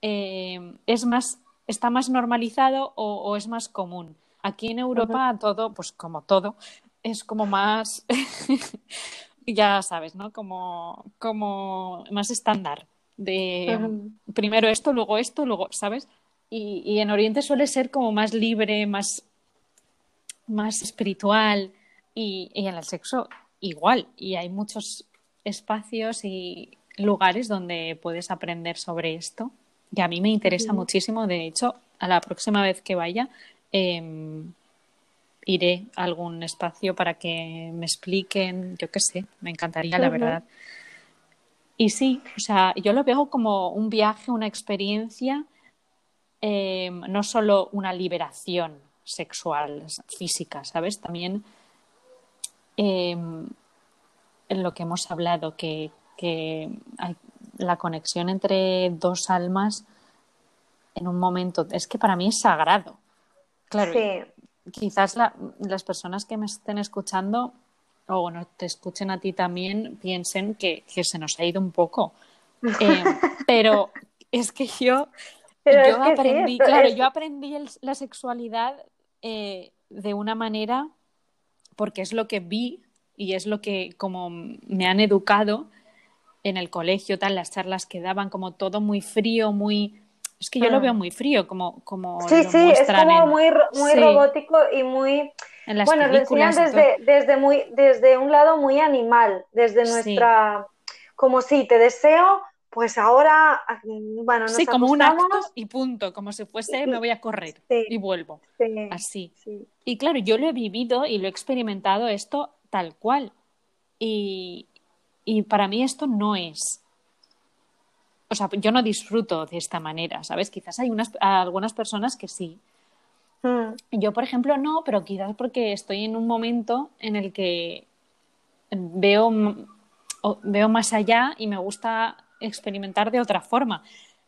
eh, 0.00 0.72
es 0.86 1.04
más, 1.04 1.40
está 1.66 1.90
más 1.90 2.08
normalizado 2.08 2.92
o, 2.94 3.36
es 3.36 3.48
más 3.48 3.68
común. 3.68 4.16
Aquí 4.40 4.70
en 4.70 4.78
Europa 4.78 5.36
todo, 5.38 5.74
pues 5.74 5.90
como 5.90 6.22
todo, 6.22 6.54
es 7.02 7.24
como 7.24 7.44
más, 7.44 8.06
ya 9.46 9.82
sabes, 9.82 10.14
¿no? 10.14 10.32
Como, 10.32 11.04
como 11.18 12.04
más 12.12 12.30
estándar 12.30 12.86
de 13.16 13.78
primero 14.32 14.68
esto, 14.68 14.92
luego 14.92 15.18
esto, 15.18 15.44
luego, 15.44 15.66
¿sabes? 15.72 16.08
Y, 16.50 16.82
y, 16.86 17.00
en 17.00 17.10
Oriente 17.10 17.42
suele 17.42 17.66
ser 17.66 17.90
como 17.90 18.12
más 18.12 18.32
libre, 18.32 18.86
más, 18.86 19.24
más 20.46 20.82
espiritual 20.82 21.72
y, 22.20 22.50
y 22.54 22.66
en 22.66 22.74
el 22.74 22.84
sexo 22.84 23.28
igual. 23.60 24.06
Y 24.16 24.36
hay 24.36 24.48
muchos 24.48 25.06
espacios 25.44 26.24
y 26.24 26.76
lugares 26.96 27.48
donde 27.48 27.98
puedes 28.00 28.30
aprender 28.30 28.76
sobre 28.76 29.14
esto. 29.14 29.50
Y 29.94 30.00
a 30.00 30.08
mí 30.08 30.20
me 30.20 30.28
interesa 30.28 30.72
muchísimo. 30.72 31.26
De 31.26 31.46
hecho, 31.46 31.74
a 31.98 32.08
la 32.08 32.20
próxima 32.20 32.62
vez 32.62 32.80
que 32.82 32.94
vaya, 32.94 33.28
em, 33.72 34.52
iré 35.44 35.86
a 35.96 36.04
algún 36.04 36.42
espacio 36.42 36.94
para 36.94 37.14
que 37.14 37.70
me 37.72 37.86
expliquen, 37.86 38.76
yo 38.78 38.90
qué 38.90 39.00
sé, 39.00 39.24
me 39.40 39.50
encantaría, 39.50 39.98
la 39.98 40.08
verdad. 40.08 40.44
Y 41.76 41.90
sí, 41.90 42.20
o 42.36 42.40
sea, 42.40 42.74
yo 42.76 42.92
lo 42.92 43.04
veo 43.04 43.30
como 43.30 43.70
un 43.70 43.88
viaje, 43.88 44.30
una 44.30 44.46
experiencia, 44.46 45.44
em, 46.40 47.00
no 47.00 47.22
solo 47.22 47.70
una 47.72 47.92
liberación 47.92 48.78
sexual, 49.02 49.84
física, 50.06 50.62
¿sabes? 50.64 51.00
También 51.00 51.42
em, 52.76 53.46
en 54.48 54.62
lo 54.62 54.74
que 54.74 54.82
hemos 54.82 55.10
hablado, 55.10 55.56
que, 55.56 55.90
que 56.16 56.70
hay 56.98 57.16
la 57.60 57.76
conexión 57.76 58.28
entre 58.28 58.90
dos 58.90 59.30
almas 59.30 59.84
en 60.94 61.06
un 61.06 61.18
momento, 61.18 61.66
es 61.70 61.86
que 61.86 61.98
para 61.98 62.16
mí 62.16 62.28
es 62.28 62.40
sagrado. 62.40 62.98
Claro, 63.68 63.92
quizás 64.72 65.16
las 65.16 65.84
personas 65.84 66.24
que 66.24 66.36
me 66.36 66.46
estén 66.46 66.78
escuchando 66.78 67.52
o 68.06 68.30
no 68.30 68.46
te 68.56 68.66
escuchen 68.66 69.10
a 69.10 69.20
ti 69.20 69.32
también 69.32 69.96
piensen 70.02 70.54
que, 70.54 70.82
se 70.86 71.18
nos 71.18 71.38
ha 71.38 71.44
ido 71.44 71.60
un 71.60 71.70
poco. 71.70 72.12
Eh, 72.80 73.04
pero 73.46 73.90
es 74.32 74.52
que 74.52 74.66
yo, 74.66 75.08
yo 75.64 76.02
aprendí, 76.02 76.58
claro, 76.58 76.88
yo 76.88 77.04
aprendí 77.04 77.56
la 77.80 77.94
sexualidad 77.94 78.74
eh, 79.22 79.70
de 79.88 80.14
una 80.14 80.34
manera 80.34 80.88
porque 81.80 82.02
es 82.02 82.12
lo 82.12 82.28
que 82.28 82.40
vi 82.40 82.82
y 83.16 83.32
es 83.32 83.46
lo 83.46 83.62
que 83.62 83.94
como 83.96 84.28
me 84.28 84.86
han 84.86 85.00
educado 85.00 85.70
en 86.42 86.58
el 86.58 86.68
colegio, 86.68 87.18
tal, 87.18 87.34
las 87.34 87.52
charlas 87.52 87.86
que 87.86 88.02
daban, 88.02 88.28
como 88.28 88.52
todo 88.52 88.82
muy 88.82 89.00
frío, 89.00 89.50
muy... 89.50 89.98
Es 90.38 90.50
que 90.50 90.60
yo 90.60 90.68
lo 90.68 90.82
veo 90.82 90.92
mm. 90.92 90.98
muy 90.98 91.10
frío, 91.10 91.48
como, 91.48 91.82
como 91.84 92.20
sí, 92.28 92.44
sí, 92.44 92.70
es 92.70 92.86
como 92.86 93.26
muy, 93.28 93.50
muy 93.72 93.94
robótico 93.94 94.58
y 94.70 94.82
muy... 94.82 95.32
bueno, 95.86 96.08
lo 96.08 96.18
enseñan 96.18 96.54
desde, 96.54 96.96
desde, 97.00 97.38
muy, 97.38 97.64
desde 97.70 98.18
un 98.18 98.30
lado 98.30 98.58
muy 98.58 98.78
animal, 98.78 99.46
desde 99.52 99.84
nuestra... 99.84 100.66
Como 101.16 101.40
si 101.40 101.66
te 101.66 101.78
deseo, 101.78 102.42
pues 102.70 102.98
ahora, 102.98 103.60
bueno, 103.84 104.44
nos 104.44 104.54
Sí, 104.54 104.64
como 104.64 104.86
un 104.86 105.02
acto 105.02 105.26
y 105.56 105.66
punto, 105.66 106.12
como 106.12 106.32
si 106.32 106.44
fuese 106.44 106.86
me 106.86 106.98
voy 106.98 107.10
a 107.10 107.20
correr 107.20 107.60
y 107.68 107.98
vuelvo. 107.98 108.40
Así. 108.90 109.32
Y 109.84 109.98
claro, 109.98 110.20
yo 110.20 110.38
lo 110.38 110.48
he 110.48 110.52
vivido 110.52 111.04
y 111.04 111.18
lo 111.18 111.26
he 111.26 111.30
experimentado 111.30 112.06
esto 112.06 112.50
tal 112.70 112.94
cual. 112.94 113.32
Y, 113.98 114.68
y 115.24 115.42
para 115.42 115.66
mí 115.66 115.82
esto 115.82 116.06
no 116.06 116.36
es. 116.36 116.80
O 118.28 118.36
sea, 118.36 118.48
yo 118.52 118.70
no 118.70 118.84
disfruto 118.84 119.46
de 119.46 119.56
esta 119.56 119.80
manera, 119.80 120.22
¿sabes? 120.22 120.50
Quizás 120.50 120.78
hay 120.78 120.90
unas, 120.90 121.10
algunas 121.20 121.72
personas 121.72 122.16
que 122.16 122.28
sí. 122.28 122.60
Hmm. 123.42 123.72
Yo, 123.90 124.12
por 124.12 124.22
ejemplo, 124.22 124.56
no, 124.56 124.82
pero 124.84 125.04
quizás 125.04 125.34
porque 125.34 125.72
estoy 125.72 126.04
en 126.04 126.14
un 126.14 126.28
momento 126.28 126.90
en 127.00 127.16
el 127.16 127.32
que 127.32 127.88
veo, 128.70 129.32
veo 130.44 130.68
más 130.68 130.92
allá 130.92 131.34
y 131.36 131.48
me 131.48 131.56
gusta 131.56 132.16
experimentar 132.40 133.10
de 133.10 133.20
otra 133.20 133.40
forma. 133.40 133.82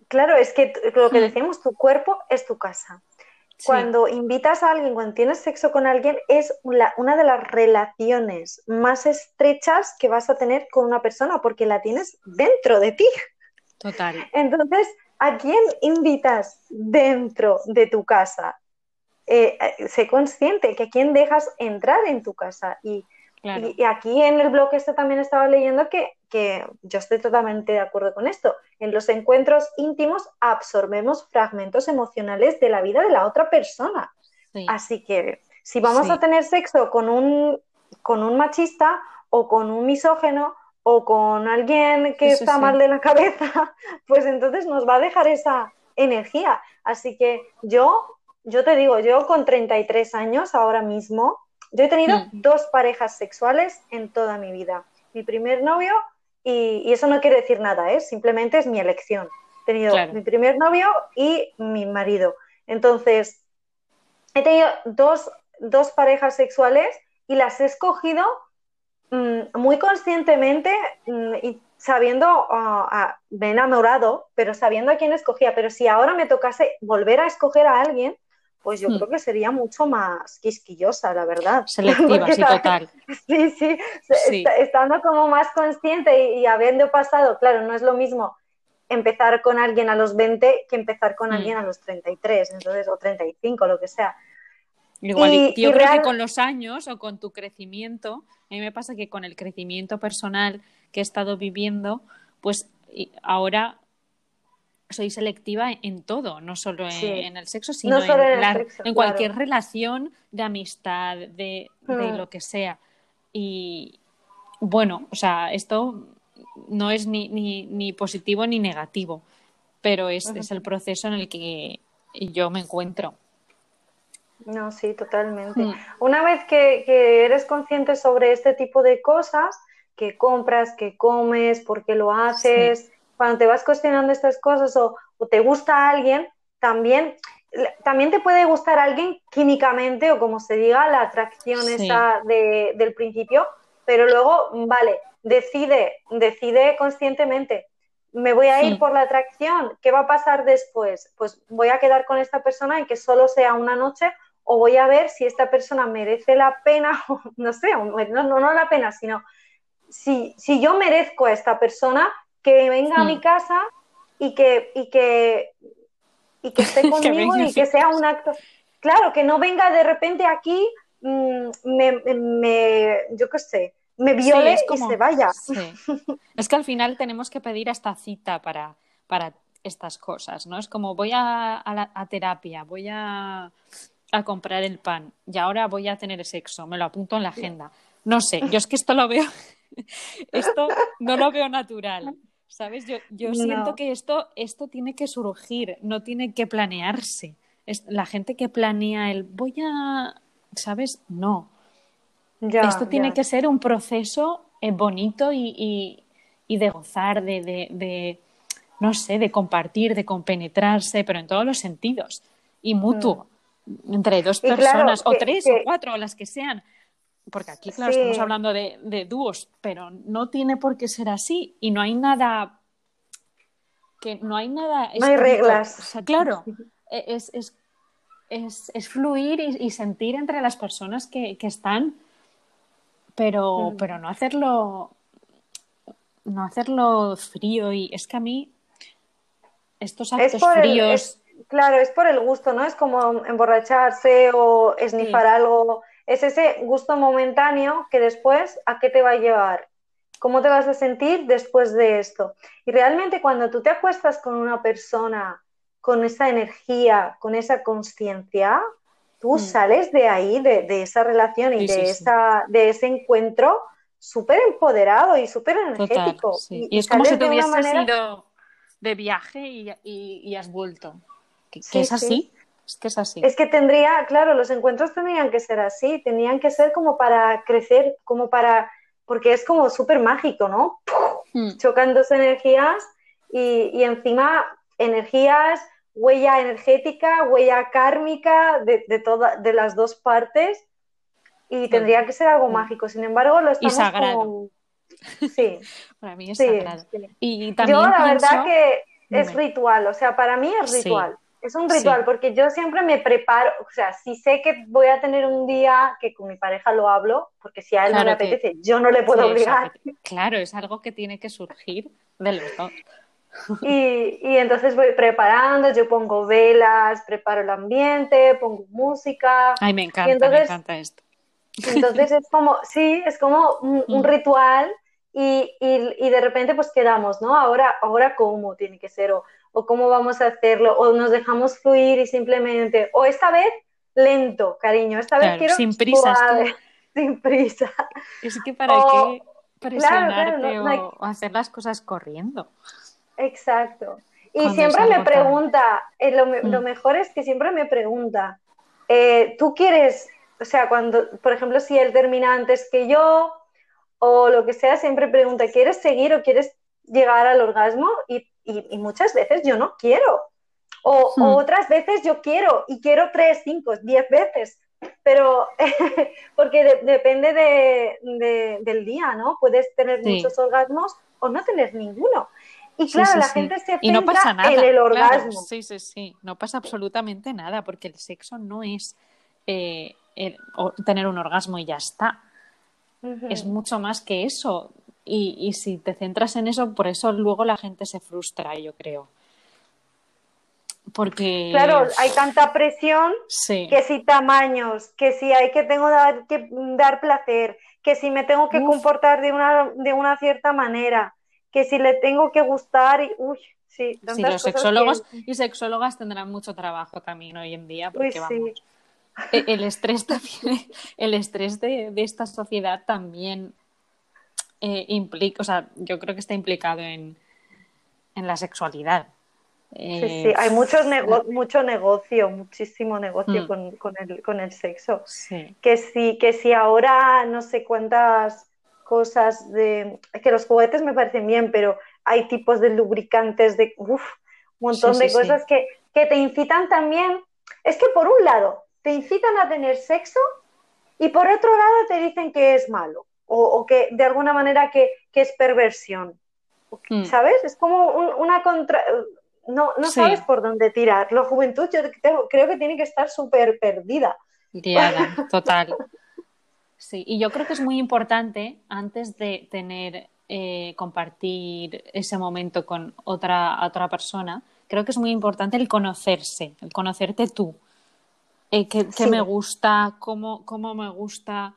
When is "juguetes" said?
430.46-430.80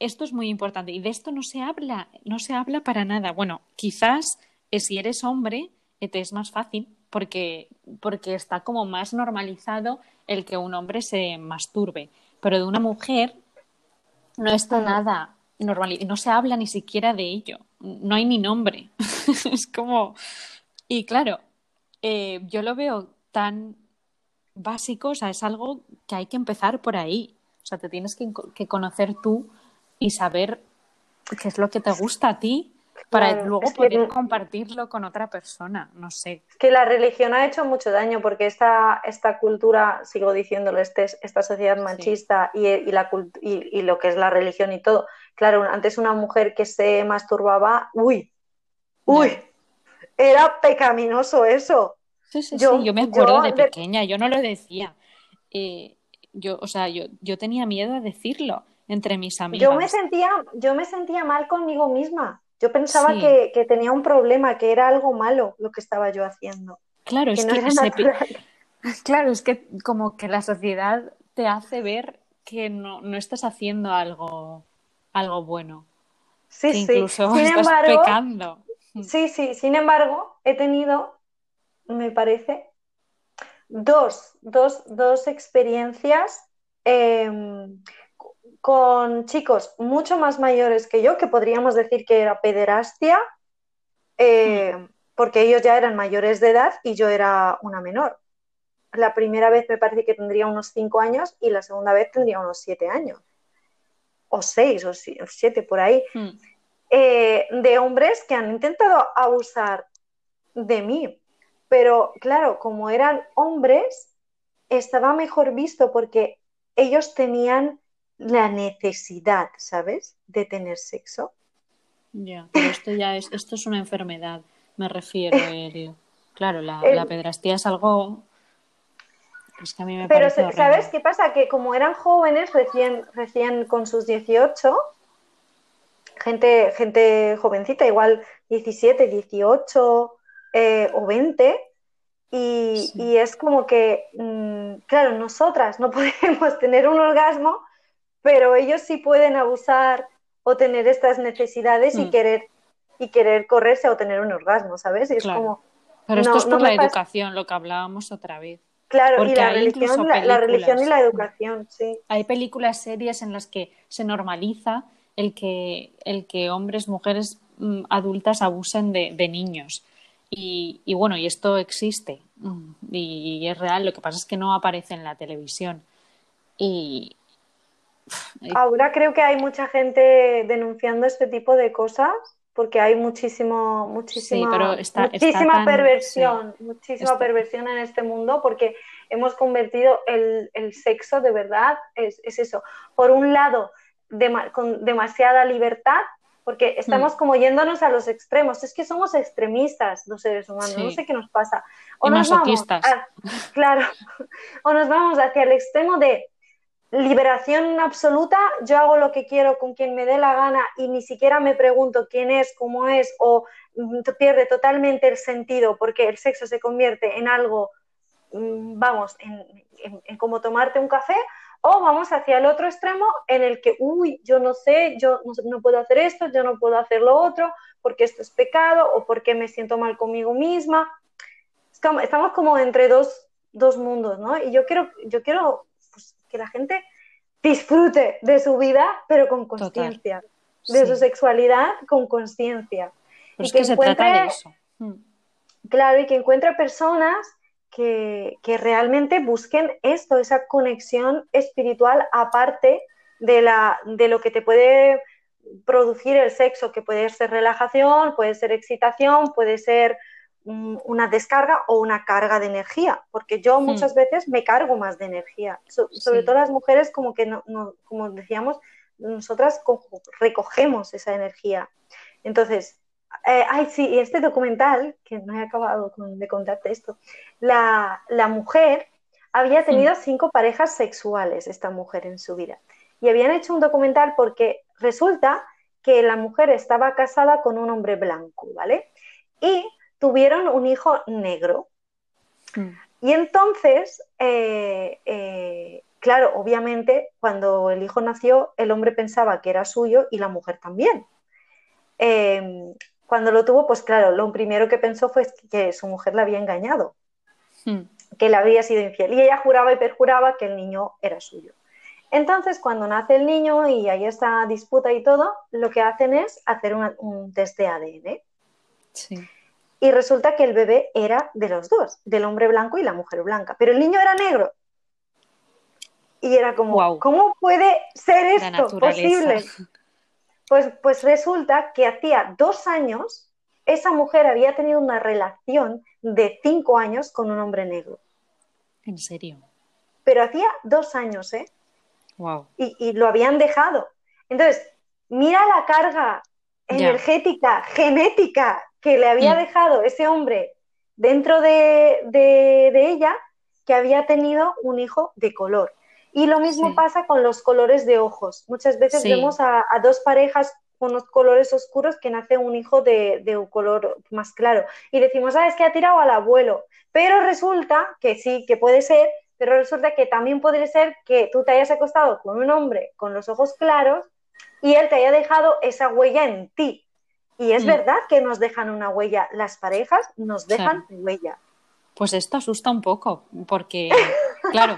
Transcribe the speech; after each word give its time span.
Eh, 0.00 0.06
esto 0.06 0.24
es 0.24 0.32
muy 0.32 0.48
importante 0.48 0.92
y 0.92 1.00
de 1.00 1.10
esto 1.10 1.30
no 1.30 1.42
se 1.42 1.62
habla, 1.62 2.08
no 2.24 2.38
se 2.38 2.54
habla 2.54 2.80
para 2.80 3.04
nada. 3.04 3.32
Bueno, 3.32 3.60
quizás 3.76 4.38
si 4.72 4.98
eres 4.98 5.24
hombre 5.24 5.70
te 6.08 6.20
es 6.20 6.32
más 6.32 6.50
fácil 6.50 6.88
porque, 7.10 7.68
porque 8.00 8.34
está 8.34 8.60
como 8.60 8.84
más 8.86 9.12
normalizado 9.12 10.00
el 10.26 10.44
que 10.44 10.56
un 10.56 10.74
hombre 10.74 11.02
se 11.02 11.36
masturbe, 11.38 12.08
pero 12.40 12.56
de 12.56 12.64
una 12.64 12.80
mujer 12.80 13.34
no 14.36 14.50
está 14.50 14.80
nada 14.80 15.34
normal, 15.58 15.98
no 16.06 16.16
se 16.16 16.30
habla 16.30 16.56
ni 16.56 16.66
siquiera 16.66 17.12
de 17.12 17.24
ello, 17.24 17.58
no 17.80 18.14
hay 18.14 18.24
ni 18.24 18.38
nombre. 18.38 18.88
es 19.52 19.66
como. 19.66 20.14
Y 20.88 21.04
claro, 21.04 21.40
eh, 22.00 22.40
yo 22.46 22.62
lo 22.62 22.74
veo 22.74 23.08
tan 23.32 23.76
básico, 24.54 25.10
o 25.10 25.14
sea, 25.14 25.30
es 25.30 25.42
algo 25.42 25.80
que 26.06 26.14
hay 26.14 26.26
que 26.26 26.36
empezar 26.36 26.80
por 26.80 26.96
ahí. 26.96 27.34
O 27.62 27.66
sea, 27.66 27.78
te 27.78 27.88
tienes 27.88 28.16
que 28.54 28.66
conocer 28.66 29.14
tú 29.22 29.50
y 30.00 30.10
saber 30.10 30.60
qué 31.40 31.46
es 31.46 31.58
lo 31.58 31.70
que 31.70 31.78
te 31.78 31.92
gusta 31.92 32.30
a 32.30 32.40
ti 32.40 32.74
para 33.08 33.44
luego 33.44 33.72
poder 33.72 34.08
compartirlo 34.08 34.88
con 34.88 35.04
otra 35.04 35.28
persona, 35.28 35.90
no 35.94 36.10
sé. 36.10 36.42
Que 36.58 36.70
la 36.70 36.84
religión 36.84 37.34
ha 37.34 37.44
hecho 37.46 37.64
mucho 37.64 37.90
daño 37.90 38.20
porque 38.20 38.46
esta, 38.46 39.00
esta 39.04 39.38
cultura, 39.38 40.00
sigo 40.04 40.32
diciéndolo, 40.32 40.78
este, 40.78 41.06
esta 41.22 41.42
sociedad 41.42 41.76
machista 41.76 42.50
y, 42.54 42.66
y, 42.66 42.92
la, 42.92 43.10
y, 43.40 43.82
lo 43.82 43.98
que 43.98 44.08
es 44.08 44.16
la 44.16 44.30
religión 44.30 44.72
y 44.72 44.80
todo. 44.80 45.06
Claro, 45.34 45.62
antes 45.62 45.98
una 45.98 46.12
mujer 46.12 46.54
que 46.54 46.64
se 46.64 47.04
masturbaba, 47.04 47.90
uy, 47.94 48.32
uy, 49.04 49.38
era 50.16 50.60
pecaminoso 50.60 51.44
eso. 51.44 51.96
Sí, 52.28 52.42
sí, 52.42 52.56
yo, 52.58 52.78
sí, 52.78 52.84
yo 52.84 52.94
me 52.94 53.02
acuerdo 53.02 53.42
de 53.42 53.52
pequeña, 53.52 54.04
yo 54.04 54.18
no 54.18 54.28
lo 54.28 54.40
decía. 54.40 54.94
Eh, 55.50 55.96
yo, 56.32 56.58
o 56.60 56.68
sea, 56.68 56.88
yo, 56.88 57.06
yo 57.20 57.38
tenía 57.38 57.66
miedo 57.66 57.94
a 57.94 58.00
decirlo 58.00 58.64
entre 58.90 59.18
mis 59.18 59.40
amigas. 59.40 59.70
Yo 59.70 59.76
me 59.76 59.88
sentía, 59.88 60.28
yo 60.54 60.74
me 60.74 60.84
sentía 60.84 61.24
mal 61.24 61.46
conmigo 61.46 61.88
misma. 61.88 62.42
Yo 62.60 62.72
pensaba 62.72 63.14
que, 63.14 63.64
tenía 63.68 63.92
un 63.92 64.02
problema, 64.02 64.58
que 64.58 64.72
era 64.72 64.88
algo 64.88 65.12
malo 65.12 65.54
lo 65.58 65.70
que 65.70 65.80
estaba 65.80 66.10
yo 66.10 66.24
haciendo. 66.24 66.78
Claro, 67.04 67.32
es 67.32 67.46
que 67.46 67.54
claro, 69.04 69.30
es 69.30 69.42
que 69.42 69.68
como 69.84 70.16
que 70.16 70.26
la 70.26 70.42
sociedad 70.42 71.12
te 71.34 71.46
hace 71.46 71.82
ver 71.82 72.18
que 72.44 72.68
no, 72.68 73.00
estás 73.16 73.44
haciendo 73.44 73.92
algo, 73.92 74.64
algo 75.12 75.44
bueno. 75.44 75.86
Sí, 76.48 76.72
sí. 76.72 76.92
Incluso 76.92 77.34
estás 77.36 77.68
pecando. 77.86 78.58
Sí, 79.04 79.28
sí. 79.28 79.54
Sin 79.54 79.76
embargo, 79.76 80.40
he 80.42 80.56
tenido, 80.56 81.16
me 81.86 82.10
parece, 82.10 82.68
dos, 83.68 84.36
dos, 84.40 84.82
dos 84.86 85.28
experiencias 85.28 86.44
em, 86.84 87.80
con 88.60 89.26
chicos 89.26 89.74
mucho 89.78 90.18
más 90.18 90.38
mayores 90.38 90.86
que 90.86 91.02
yo, 91.02 91.16
que 91.16 91.26
podríamos 91.26 91.74
decir 91.74 92.04
que 92.04 92.20
era 92.20 92.40
pederastia, 92.40 93.18
eh, 94.18 94.74
mm. 94.76 94.88
porque 95.14 95.42
ellos 95.42 95.62
ya 95.62 95.76
eran 95.76 95.96
mayores 95.96 96.40
de 96.40 96.50
edad 96.50 96.74
y 96.82 96.94
yo 96.94 97.08
era 97.08 97.58
una 97.62 97.80
menor. 97.80 98.18
La 98.92 99.14
primera 99.14 99.50
vez 99.50 99.66
me 99.68 99.78
parece 99.78 100.04
que 100.04 100.14
tendría 100.14 100.46
unos 100.46 100.68
cinco 100.68 101.00
años 101.00 101.36
y 101.40 101.50
la 101.50 101.62
segunda 101.62 101.92
vez 101.92 102.10
tendría 102.10 102.40
unos 102.40 102.60
siete 102.60 102.88
años, 102.88 103.20
o 104.28 104.42
seis 104.42 104.84
o 104.84 104.92
siete 104.94 105.62
por 105.62 105.80
ahí, 105.80 106.02
mm. 106.12 106.28
eh, 106.90 107.46
de 107.50 107.78
hombres 107.78 108.24
que 108.28 108.34
han 108.34 108.50
intentado 108.50 109.06
abusar 109.16 109.86
de 110.54 110.82
mí. 110.82 111.22
Pero 111.68 112.12
claro, 112.20 112.58
como 112.58 112.90
eran 112.90 113.22
hombres, 113.34 114.16
estaba 114.68 115.14
mejor 115.14 115.54
visto 115.54 115.92
porque 115.92 116.38
ellos 116.76 117.14
tenían 117.14 117.79
la 118.20 118.48
necesidad, 118.48 119.48
¿sabes?, 119.56 120.14
de 120.28 120.44
tener 120.44 120.76
sexo. 120.76 121.32
Ya, 122.12 122.48
pero 122.52 122.66
esto 122.66 122.92
ya 122.92 123.16
es, 123.16 123.32
esto 123.32 123.54
es 123.54 123.66
una 123.66 123.78
enfermedad, 123.78 124.42
me 124.76 124.88
refiero, 124.88 125.36
Elio. 125.52 125.96
Claro, 126.34 126.60
la, 126.60 126.82
la, 126.82 127.06
pedrastía 127.06 127.54
es 127.54 127.66
algo. 127.66 128.22
Es 129.62 129.74
que 129.74 129.82
a 129.82 129.86
mí 129.86 129.96
me 129.96 130.08
pero, 130.08 130.30
¿sabes 130.30 130.88
qué 130.88 131.00
pasa? 131.00 131.32
Que 131.32 131.48
como 131.48 131.74
eran 131.74 131.92
jóvenes, 131.92 132.52
recién, 132.52 133.04
recién 133.14 133.66
con 133.66 133.86
sus 133.86 134.06
18, 134.06 134.76
gente, 136.16 136.72
gente 136.76 137.36
jovencita, 137.40 137.86
igual 137.86 138.22
17, 138.48 139.08
18 139.08 140.12
eh, 140.54 140.90
o 140.94 141.06
20, 141.06 141.60
y, 142.32 142.92
y, 142.94 143.16
es 143.16 143.36
como 143.36 143.66
que, 143.66 144.06
mm, 144.14 144.82
claro, 144.86 145.18
nosotras 145.18 145.80
no 145.80 145.90
podemos 146.22 146.58
tener 146.58 146.88
un 146.88 147.00
orgasmo 147.00 147.60
pero 148.22 148.54
ellos 148.56 148.82
sí 148.82 148.96
pueden 148.96 149.36
abusar 149.36 150.06
o 150.42 150.56
tener 150.56 150.86
estas 150.86 151.18
necesidades 151.18 151.94
y 151.96 152.06
mm. 152.06 152.10
querer 152.10 152.48
y 152.98 153.08
querer 153.08 153.46
correrse 153.46 153.88
o 153.88 153.96
tener 153.96 154.20
un 154.20 154.30
orgasmo, 154.30 154.76
¿sabes? 154.76 155.10
es 155.10 155.24
como 155.24 155.62
pero 156.10 156.22
esto 156.22 156.38
es 156.38 156.44
por 156.44 156.60
la 156.60 156.74
educación, 156.74 157.36
lo 157.36 157.46
que 157.46 157.54
hablábamos 157.54 158.10
otra 158.10 158.40
vez. 158.40 158.60
Claro, 158.88 159.24
y 159.24 159.34
la 159.36 159.50
religión, 159.50 160.08
la, 160.08 160.38
religión 160.38 160.80
y 160.80 160.86
la 160.86 160.98
educación, 160.98 161.68
sí. 161.70 161.96
Hay 162.08 162.24
películas, 162.24 162.82
series 162.82 163.22
en 163.22 163.32
las 163.32 163.46
que 163.46 163.72
se 163.88 164.02
normaliza 164.02 164.86
el 165.14 165.32
que, 165.34 165.92
el 166.04 166.26
que 166.26 166.50
hombres, 166.50 166.88
mujeres 166.88 167.38
mm, 167.58 167.82
adultas 167.88 168.42
abusen 168.42 168.92
de, 168.92 169.28
niños. 169.28 169.84
Y, 170.28 170.80
y, 170.84 170.94
bueno, 170.94 171.16
y 171.16 171.26
esto 171.26 171.58
existe 171.58 172.20
mm, 172.38 172.72
y, 172.90 173.46
es 173.46 173.56
real, 173.56 173.84
lo 173.84 173.92
que 173.92 174.00
pasa 174.00 174.18
es 174.18 174.24
que 174.24 174.36
no 174.36 174.52
aparece 174.52 174.94
en 174.94 175.04
la 175.04 175.14
televisión. 175.14 175.82
Y, 176.58 177.14
Ahora 178.54 178.92
creo 178.92 179.12
que 179.12 179.22
hay 179.22 179.36
mucha 179.36 179.66
gente 179.68 180.44
denunciando 180.46 181.06
este 181.06 181.26
tipo 181.26 181.56
de 181.56 181.72
cosas 181.72 182.12
porque 182.52 182.80
hay 182.80 182.96
muchísimo, 182.96 183.86
muchísima, 183.88 184.76
muchísima 184.76 185.64
perversión, 185.64 186.54
muchísima 186.58 187.18
perversión 187.18 187.68
en 187.68 187.78
este 187.78 188.02
mundo 188.02 188.40
porque 188.42 188.76
hemos 189.08 189.34
convertido 189.34 190.00
el, 190.06 190.50
sexo 190.74 191.20
de 191.20 191.32
verdad, 191.32 191.78
es, 191.94 192.20
eso, 192.24 192.62
por 192.94 193.10
un 193.10 193.32
lado, 193.32 193.70
con 194.52 194.84
demasiada 194.84 195.44
libertad, 195.44 196.00
porque 196.44 196.74
estamos 196.78 197.14
mm. 197.14 197.16
como 197.16 197.36
yéndonos 197.36 197.82
a 197.82 197.88
los 197.88 198.08
extremos, 198.08 198.64
es 198.64 198.74
que 198.74 198.84
somos 198.84 199.14
extremistas 199.14 200.06
los 200.06 200.22
seres 200.22 200.48
humanos, 200.48 200.76
no 200.76 200.90
sé 200.90 201.06
qué 201.06 201.12
nos 201.12 201.30
pasa. 201.30 201.64
O 201.98 202.10
nos 202.10 202.28
vamos, 202.28 202.66
claro, 203.52 203.86
o 204.64 204.72
nos 204.72 204.88
vamos 204.88 205.18
hacia 205.18 205.44
el 205.44 205.52
extremo 205.52 205.98
de 205.98 206.28
liberación 206.90 207.78
absoluta, 207.78 208.38
yo 208.62 208.76
hago 208.76 208.96
lo 208.96 209.12
que 209.12 209.26
quiero 209.26 209.58
con 209.58 209.74
quien 209.74 209.94
me 209.94 210.06
dé 210.06 210.18
la 210.18 210.34
gana 210.34 210.66
y 210.76 210.88
ni 210.88 211.02
siquiera 211.02 211.38
me 211.38 211.54
pregunto 211.54 212.08
quién 212.10 212.30
es, 212.30 212.52
cómo 212.56 212.88
es 212.88 213.14
o 213.20 213.46
mm, 213.76 214.00
pierde 214.18 214.46
totalmente 214.46 215.06
el 215.06 215.16
sentido 215.16 215.76
porque 215.76 216.08
el 216.08 216.16
sexo 216.16 216.46
se 216.46 216.58
convierte 216.58 217.18
en 217.18 217.28
algo, 217.28 217.70
mm, 218.32 218.78
vamos, 218.78 219.16
en, 219.20 220.18
como 220.18 220.40
tomarte 220.40 220.80
un 220.80 220.88
café 220.88 221.14
o 221.60 221.80
vamos 221.80 222.10
hacia 222.12 222.38
el 222.38 222.46
otro 222.46 222.66
extremo 222.66 223.06
en 223.28 223.42
el 223.42 223.60
que, 223.60 223.76
uy, 223.78 224.20
yo 224.24 224.40
no 224.40 224.52
sé, 224.52 224.96
yo 224.98 225.20
no, 225.44 225.60
puedo 225.60 225.78
hacer 225.78 225.98
esto, 225.98 226.26
yo 226.32 226.42
no 226.42 226.58
puedo 226.58 226.76
hacer 226.76 227.02
lo 227.02 227.14
otro 227.14 227.52
porque 227.82 228.04
esto 228.04 228.20
es 228.22 228.30
pecado 228.30 228.90
o 228.94 229.06
porque 229.06 229.34
me 229.34 229.46
siento 229.46 229.78
mal 229.78 229.96
conmigo 229.96 230.34
misma. 230.34 230.90
Estamos 232.02 232.32
como 232.32 232.58
entre 232.58 232.88
dos, 232.88 233.28
dos 233.52 233.76
mundos, 233.76 234.18
¿no? 234.18 234.36
Y 234.38 234.52
yo 234.52 234.66
quiero, 234.66 234.90
yo 235.06 235.22
quiero 235.22 235.66
que 236.30 236.38
la 236.38 236.48
gente 236.48 236.82
disfrute 237.42 238.18
de 238.22 238.38
su 238.38 238.56
vida, 238.58 238.86
pero 239.08 239.28
con 239.28 239.46
conciencia, 239.46 240.22
de 240.68 240.86
su 240.86 240.96
sexualidad 240.96 241.68
con 241.88 242.06
conciencia. 242.06 242.92
Y 243.38 243.50
que, 243.50 243.64
se 243.64 243.76
trata 243.76 244.12
de 244.12 244.26
eso. 244.26 244.54
Mm. 244.78 244.94
Claro, 245.68 246.00
y 246.00 246.06
que 246.06 246.16
encuentre 246.16 246.54
personas 246.54 247.26
que, 247.70 248.38
realmente 248.60 249.20
busquen 249.20 249.72
esto, 249.82 250.18
esa 250.18 250.46
conexión 250.46 251.28
espiritual 251.32 252.06
aparte 252.12 252.82
de, 253.20 253.42
la, 253.42 253.78
de 253.84 254.08
lo 254.08 254.20
que 254.20 254.30
te 254.30 254.42
puede 254.42 255.00
producir 255.64 256.16
el 256.16 256.30
sexo, 256.30 256.72
que 256.72 256.82
puede 256.82 257.08
ser 257.08 257.30
relajación, 257.30 258.14
puede 258.14 258.34
ser 258.34 258.52
excitación, 258.52 259.32
puede 259.32 259.58
ser 259.58 259.96
una 260.44 261.08
descarga 261.08 261.64
o 261.68 261.78
una 261.80 262.04
carga 262.04 262.40
de 262.40 262.46
energía, 262.46 263.02
porque 263.10 263.40
yo 263.40 263.60
hmm. 263.60 263.64
muchas 263.64 263.94
veces 263.94 264.28
me 264.28 264.44
cargo 264.44 264.76
más 264.76 264.98
de 264.98 265.06
energía, 265.06 265.60
sobre 265.66 266.22
todo 266.22 266.34
las 266.34 266.50
mujeres 266.50 266.90
como 266.90 267.14
que, 267.14 267.26
no, 267.26 267.44
como 267.84 268.10
decíamos, 268.10 268.58
nosotras 268.98 269.62
recogemos 270.18 270.94
esa 270.94 271.14
energía. 271.14 271.70
Entonces, 272.22 272.78
eh, 273.26 273.44
ay, 273.48 273.66
sí, 273.66 273.98
este 273.98 274.20
documental, 274.20 274.96
que 275.04 275.18
no 275.18 275.38
he 275.38 275.42
acabado 275.42 275.92
de 275.96 276.28
contarte 276.28 276.70
esto, 276.70 276.98
la, 277.40 278.02
la 278.08 278.28
mujer 278.28 278.86
había 279.32 279.64
tenido 279.64 279.94
cinco 279.94 280.30
parejas 280.30 280.74
sexuales, 280.74 281.46
esta 281.46 281.70
mujer 281.70 282.06
en 282.06 282.18
su 282.18 282.36
vida. 282.36 282.60
Y 283.00 283.08
habían 283.08 283.30
hecho 283.30 283.54
un 283.54 283.60
documental 283.60 284.14
porque 284.16 284.62
resulta 284.78 285.44
que 285.82 286.02
la 286.02 286.16
mujer 286.16 286.50
estaba 286.50 286.94
casada 286.94 287.40
con 287.42 287.58
un 287.58 287.70
hombre 287.70 287.96
blanco, 287.96 288.48
¿vale? 288.54 288.90
Y 289.40 289.66
tuvieron 290.00 290.48
un 290.48 290.66
hijo 290.66 291.00
negro. 291.06 291.68
Mm. 292.56 292.70
Y 293.02 293.12
entonces, 293.12 294.02
eh, 294.18 294.98
eh, 295.04 295.84
claro, 296.00 296.32
obviamente, 296.34 297.10
cuando 297.20 297.70
el 297.70 297.82
hijo 297.84 298.00
nació, 298.00 298.52
el 298.56 298.72
hombre 298.72 298.90
pensaba 298.90 299.40
que 299.40 299.50
era 299.50 299.64
suyo 299.64 300.08
y 300.10 300.18
la 300.18 300.28
mujer 300.28 300.58
también. 300.58 301.06
Em, 301.98 302.74
cuando 303.06 303.30
lo 303.30 303.44
tuvo, 303.44 303.68
pues 303.68 303.82
claro, 303.82 304.10
lo 304.10 304.32
primero 304.32 304.68
que 304.68 304.78
pensó 304.78 305.08
fue 305.08 305.26
que 305.50 305.72
su 305.72 305.86
mujer 305.86 306.14
la 306.14 306.22
había 306.22 306.38
engañado. 306.38 306.94
Mm 307.64 307.82
que 308.18 308.28
le 308.28 308.36
había 308.36 308.62
sido 308.62 308.82
infiel. 308.82 309.14
Y 309.14 309.22
ella 309.22 309.38
juraba 309.38 309.72
y 309.72 309.76
perjuraba 309.76 310.36
que 310.36 310.46
el 310.46 310.56
niño 310.56 310.92
era 311.02 311.20
suyo. 311.20 311.52
Entonces, 312.10 312.58
cuando 312.58 312.88
nace 312.88 313.16
el 313.16 313.24
niño 313.24 313.68
y 313.68 313.88
hay 313.88 314.04
esta 314.04 314.44
disputa 314.46 314.92
y 314.92 315.02
todo, 315.02 315.32
lo 315.52 315.70
que 315.70 315.80
hacen 315.80 316.14
es 316.14 316.42
hacer 316.44 316.74
un 316.74 317.32
test 317.32 317.56
de 317.56 317.68
ADN. 317.68 318.20
Y 319.80 319.90
resulta 319.90 320.36
que 320.36 320.44
el 320.44 320.52
bebé 320.52 320.90
era 320.94 321.30
de 321.34 321.48
los 321.48 321.68
dos, 321.68 321.98
del 322.04 322.24
hombre 322.24 322.48
blanco 322.48 322.78
y 322.78 322.82
la 322.82 322.92
mujer 322.92 323.22
blanca, 323.22 323.56
pero 323.58 323.72
el 323.72 323.80
niño 323.80 323.98
era 323.98 324.14
negro. 324.14 324.52
Y 326.20 326.36
era 326.36 326.54
como, 326.54 326.98
¿cómo 326.98 327.34
puede 327.40 327.78
ser 327.94 328.26
esto 328.26 328.78
posible? 328.78 329.42
Pues, 330.48 330.70
pues 330.82 331.02
resulta 331.02 331.72
que 331.72 331.86
hacía 331.86 332.34
dos 332.36 332.66
años 332.66 333.30
esa 333.66 333.92
mujer 333.92 334.26
había 334.26 334.54
tenido 334.56 334.80
una 334.80 334.98
relación 334.98 335.84
de 336.02 336.40
cinco 336.42 336.78
años 336.78 337.12
con 337.12 337.30
un 337.30 337.38
hombre 337.38 337.66
negro. 337.66 338.00
¿En 338.84 338.98
serio? 338.98 339.38
Pero 340.04 340.22
hacía 340.24 340.48
dos 340.64 340.94
años, 340.94 341.32
¿eh? 341.34 341.46
Wow. 342.16 342.48
Y, 342.56 342.92
lo 342.92 343.06
habían 343.06 343.38
dejado. 343.38 343.88
Entonces, 344.28 344.62
mira 345.08 345.40
la 345.46 345.64
carga 345.66 346.22
energética, 346.66 347.62
genética 347.62 348.62
que 348.80 348.98
le 348.98 349.08
había 349.08 349.34
mm. 349.34 349.38
dejado 349.38 349.82
ese 349.82 350.06
hombre 350.08 350.52
dentro 350.96 351.40
de, 351.40 352.70
ella, 352.74 353.16
que 353.66 353.74
había 353.74 354.06
tenido 354.06 354.54
un 354.62 354.78
hijo 354.78 355.12
de 355.16 355.32
color. 355.32 355.72
Y 356.12 356.26
lo 356.26 356.40
mismo 356.40 356.74
pasa 356.74 357.06
con 357.06 357.22
los 357.22 357.42
colores 357.42 357.86
de 357.86 357.98
ojos. 357.98 358.44
Muchas 358.48 358.78
veces 358.78 359.04
vemos 359.04 359.38
a, 359.40 359.64
dos 359.82 360.00
parejas 360.00 360.52
con 360.78 360.90
unos 360.90 361.04
colores 361.04 361.52
oscuros 361.52 361.96
que 362.00 362.10
nace 362.10 362.36
un 362.36 362.56
hijo 362.56 362.82
de, 362.82 363.20
de, 363.22 363.36
un 363.36 363.46
color 363.46 363.98
más 364.10 364.32
claro. 364.32 364.64
Y 364.90 364.98
decimos, 364.98 365.36
ah, 365.36 365.46
es 365.46 365.54
que 365.54 365.64
ha 365.64 365.72
tirado 365.72 366.00
al 366.00 366.10
abuelo. 366.10 366.64
Pero 366.90 367.20
resulta 367.20 367.96
que 368.00 368.16
sí, 368.16 368.44
que 368.46 368.56
puede 368.56 368.82
ser, 368.82 369.08
pero 369.40 369.56
resulta 369.56 369.94
que 369.94 370.04
también 370.04 370.42
podría 370.42 370.66
ser 370.66 370.96
que 371.06 371.30
tú 371.32 371.44
te 371.44 371.52
hayas 371.52 371.70
acostado 371.70 372.20
con 372.22 372.36
un 372.36 372.50
hombre 372.50 372.92
con 372.96 373.14
los 373.14 373.30
ojos 373.30 373.54
claros 373.54 374.04
y 374.60 374.74
él 374.74 374.90
te 374.90 374.96
haya 374.96 375.12
dejado 375.12 375.56
esa 375.62 375.88
huella 375.88 376.24
en 376.24 376.50
ti. 376.50 376.86
Y 377.40 377.52
es 377.52 377.64
mm. 377.64 377.66
verdad 377.66 377.96
que 378.08 378.20
nos 378.20 378.38
dejan 378.38 378.70
una 378.70 378.90
huella, 378.90 379.28
las 379.32 379.56
parejas 379.56 380.06
nos 380.16 380.46
dejan 380.46 380.84
huella. 380.90 381.38
Pues 381.94 382.12
esto 382.12 382.36
asusta 382.36 382.70
un 382.70 382.82
poco, 382.82 383.24
porque, 383.48 383.90
claro, 384.52 384.76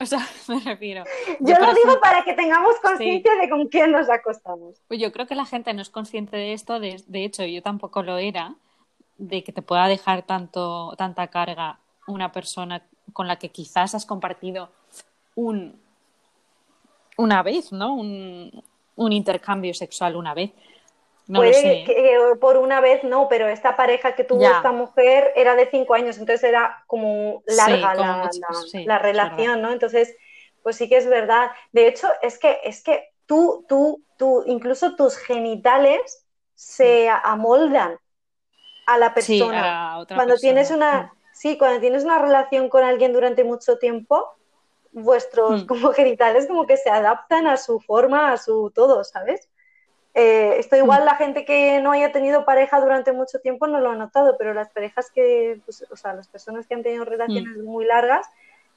o 0.00 0.06
sea, 0.06 0.20
me 0.48 0.60
refiero. 0.60 1.04
Yo, 1.40 1.58
lo 1.58 1.72
digo 1.72 2.00
para 2.00 2.24
que 2.24 2.34
tengamos 2.34 2.74
conciencia 2.82 3.34
de 3.36 3.48
con 3.48 3.68
quién 3.68 3.92
nos 3.92 4.10
acostamos. 4.10 4.82
Pues 4.88 5.00
yo 5.00 5.12
creo 5.12 5.26
que 5.26 5.34
la 5.34 5.46
gente 5.46 5.72
no 5.72 5.80
es 5.80 5.90
consciente 5.90 6.36
de 6.36 6.52
esto, 6.52 6.80
de, 6.80 7.02
de 7.06 7.24
hecho, 7.24 7.44
yo 7.44 7.62
tampoco 7.62 8.02
lo 8.02 8.18
era, 8.18 8.54
de 9.16 9.44
que 9.44 9.52
te 9.52 9.62
pueda 9.62 9.86
dejar 9.86 10.22
tanto, 10.22 10.94
tanta 10.98 11.28
carga 11.28 11.78
una 12.08 12.32
persona 12.32 12.82
con 13.12 13.28
la 13.28 13.36
que 13.36 13.50
quizás 13.50 13.94
has 13.94 14.06
compartido 14.06 14.70
un, 15.36 15.80
una 17.16 17.42
vez, 17.42 17.72
¿no? 17.72 17.94
Un, 17.94 18.62
intercambio 18.96 19.74
sexual 19.74 20.14
una 20.14 20.32
vez. 20.32 20.52
No 21.32 21.38
Puede 21.38 21.84
que 21.84 22.18
por 22.38 22.58
una 22.58 22.82
vez 22.82 23.02
no, 23.04 23.26
pero 23.26 23.48
esta 23.48 23.74
pareja 23.74 24.14
que 24.14 24.22
tuvo 24.22 24.44
esta 24.44 24.70
mujer 24.70 25.32
era 25.34 25.56
de 25.56 25.66
cinco 25.70 25.94
años, 25.94 26.18
entonces 26.18 26.44
era 26.44 26.84
como 26.86 27.42
larga 27.46 27.94
la, 28.84 28.98
relación, 28.98 29.62
¿no? 29.62 29.72
Entonces, 29.72 30.14
pues 30.62 30.76
sí 30.76 30.90
que 30.90 30.98
es 30.98 31.08
verdad. 31.08 31.50
De 31.72 31.88
hecho, 31.88 32.06
es 32.20 32.38
que, 32.38 32.58
es 32.64 32.82
que 32.82 33.14
tú, 33.24 33.64
tú, 33.66 34.04
tú, 34.18 34.44
incluso 34.44 34.94
tus 34.94 35.16
genitales 35.16 36.26
se 36.54 37.08
amoldan 37.08 37.98
a 38.86 38.98
la 38.98 39.14
persona. 39.14 40.04
cuando 40.14 40.36
tienes 40.36 40.70
una, 40.70 41.14
sí, 41.32 41.56
cuando 41.56 41.80
tienes 41.80 42.04
una 42.04 42.18
relación 42.18 42.68
con 42.68 42.84
alguien 42.84 43.14
durante 43.14 43.42
mucho 43.42 43.78
tiempo, 43.78 44.34
vuestros 44.92 45.62
hmm. 45.62 45.66
como 45.66 45.92
genitales 45.94 46.46
como 46.46 46.66
que 46.66 46.76
se 46.76 46.90
adaptan 46.90 47.46
a 47.46 47.56
su 47.56 47.80
forma, 47.80 48.32
a 48.32 48.36
su 48.36 48.70
todo, 48.74 49.02
¿sabes? 49.02 49.48
Eh, 50.14 50.56
esto 50.58 50.76
igual 50.76 51.02
hmm. 51.02 51.06
la 51.06 51.16
gente 51.16 51.44
que 51.44 51.80
no 51.80 51.92
haya 51.92 52.12
tenido 52.12 52.44
pareja 52.44 52.80
durante 52.80 53.12
mucho 53.12 53.38
tiempo 53.40 53.66
no 53.66 53.80
lo 53.80 53.90
ha 53.90 53.96
notado, 53.96 54.36
pero 54.38 54.52
las 54.52 54.70
parejas 54.70 55.10
que, 55.10 55.60
pues, 55.64 55.86
o 55.90 55.96
sea, 55.96 56.12
las 56.12 56.28
personas 56.28 56.66
que 56.66 56.74
han 56.74 56.82
tenido 56.82 57.04
relaciones 57.04 57.56
hmm. 57.56 57.64
muy 57.64 57.84
largas, 57.84 58.26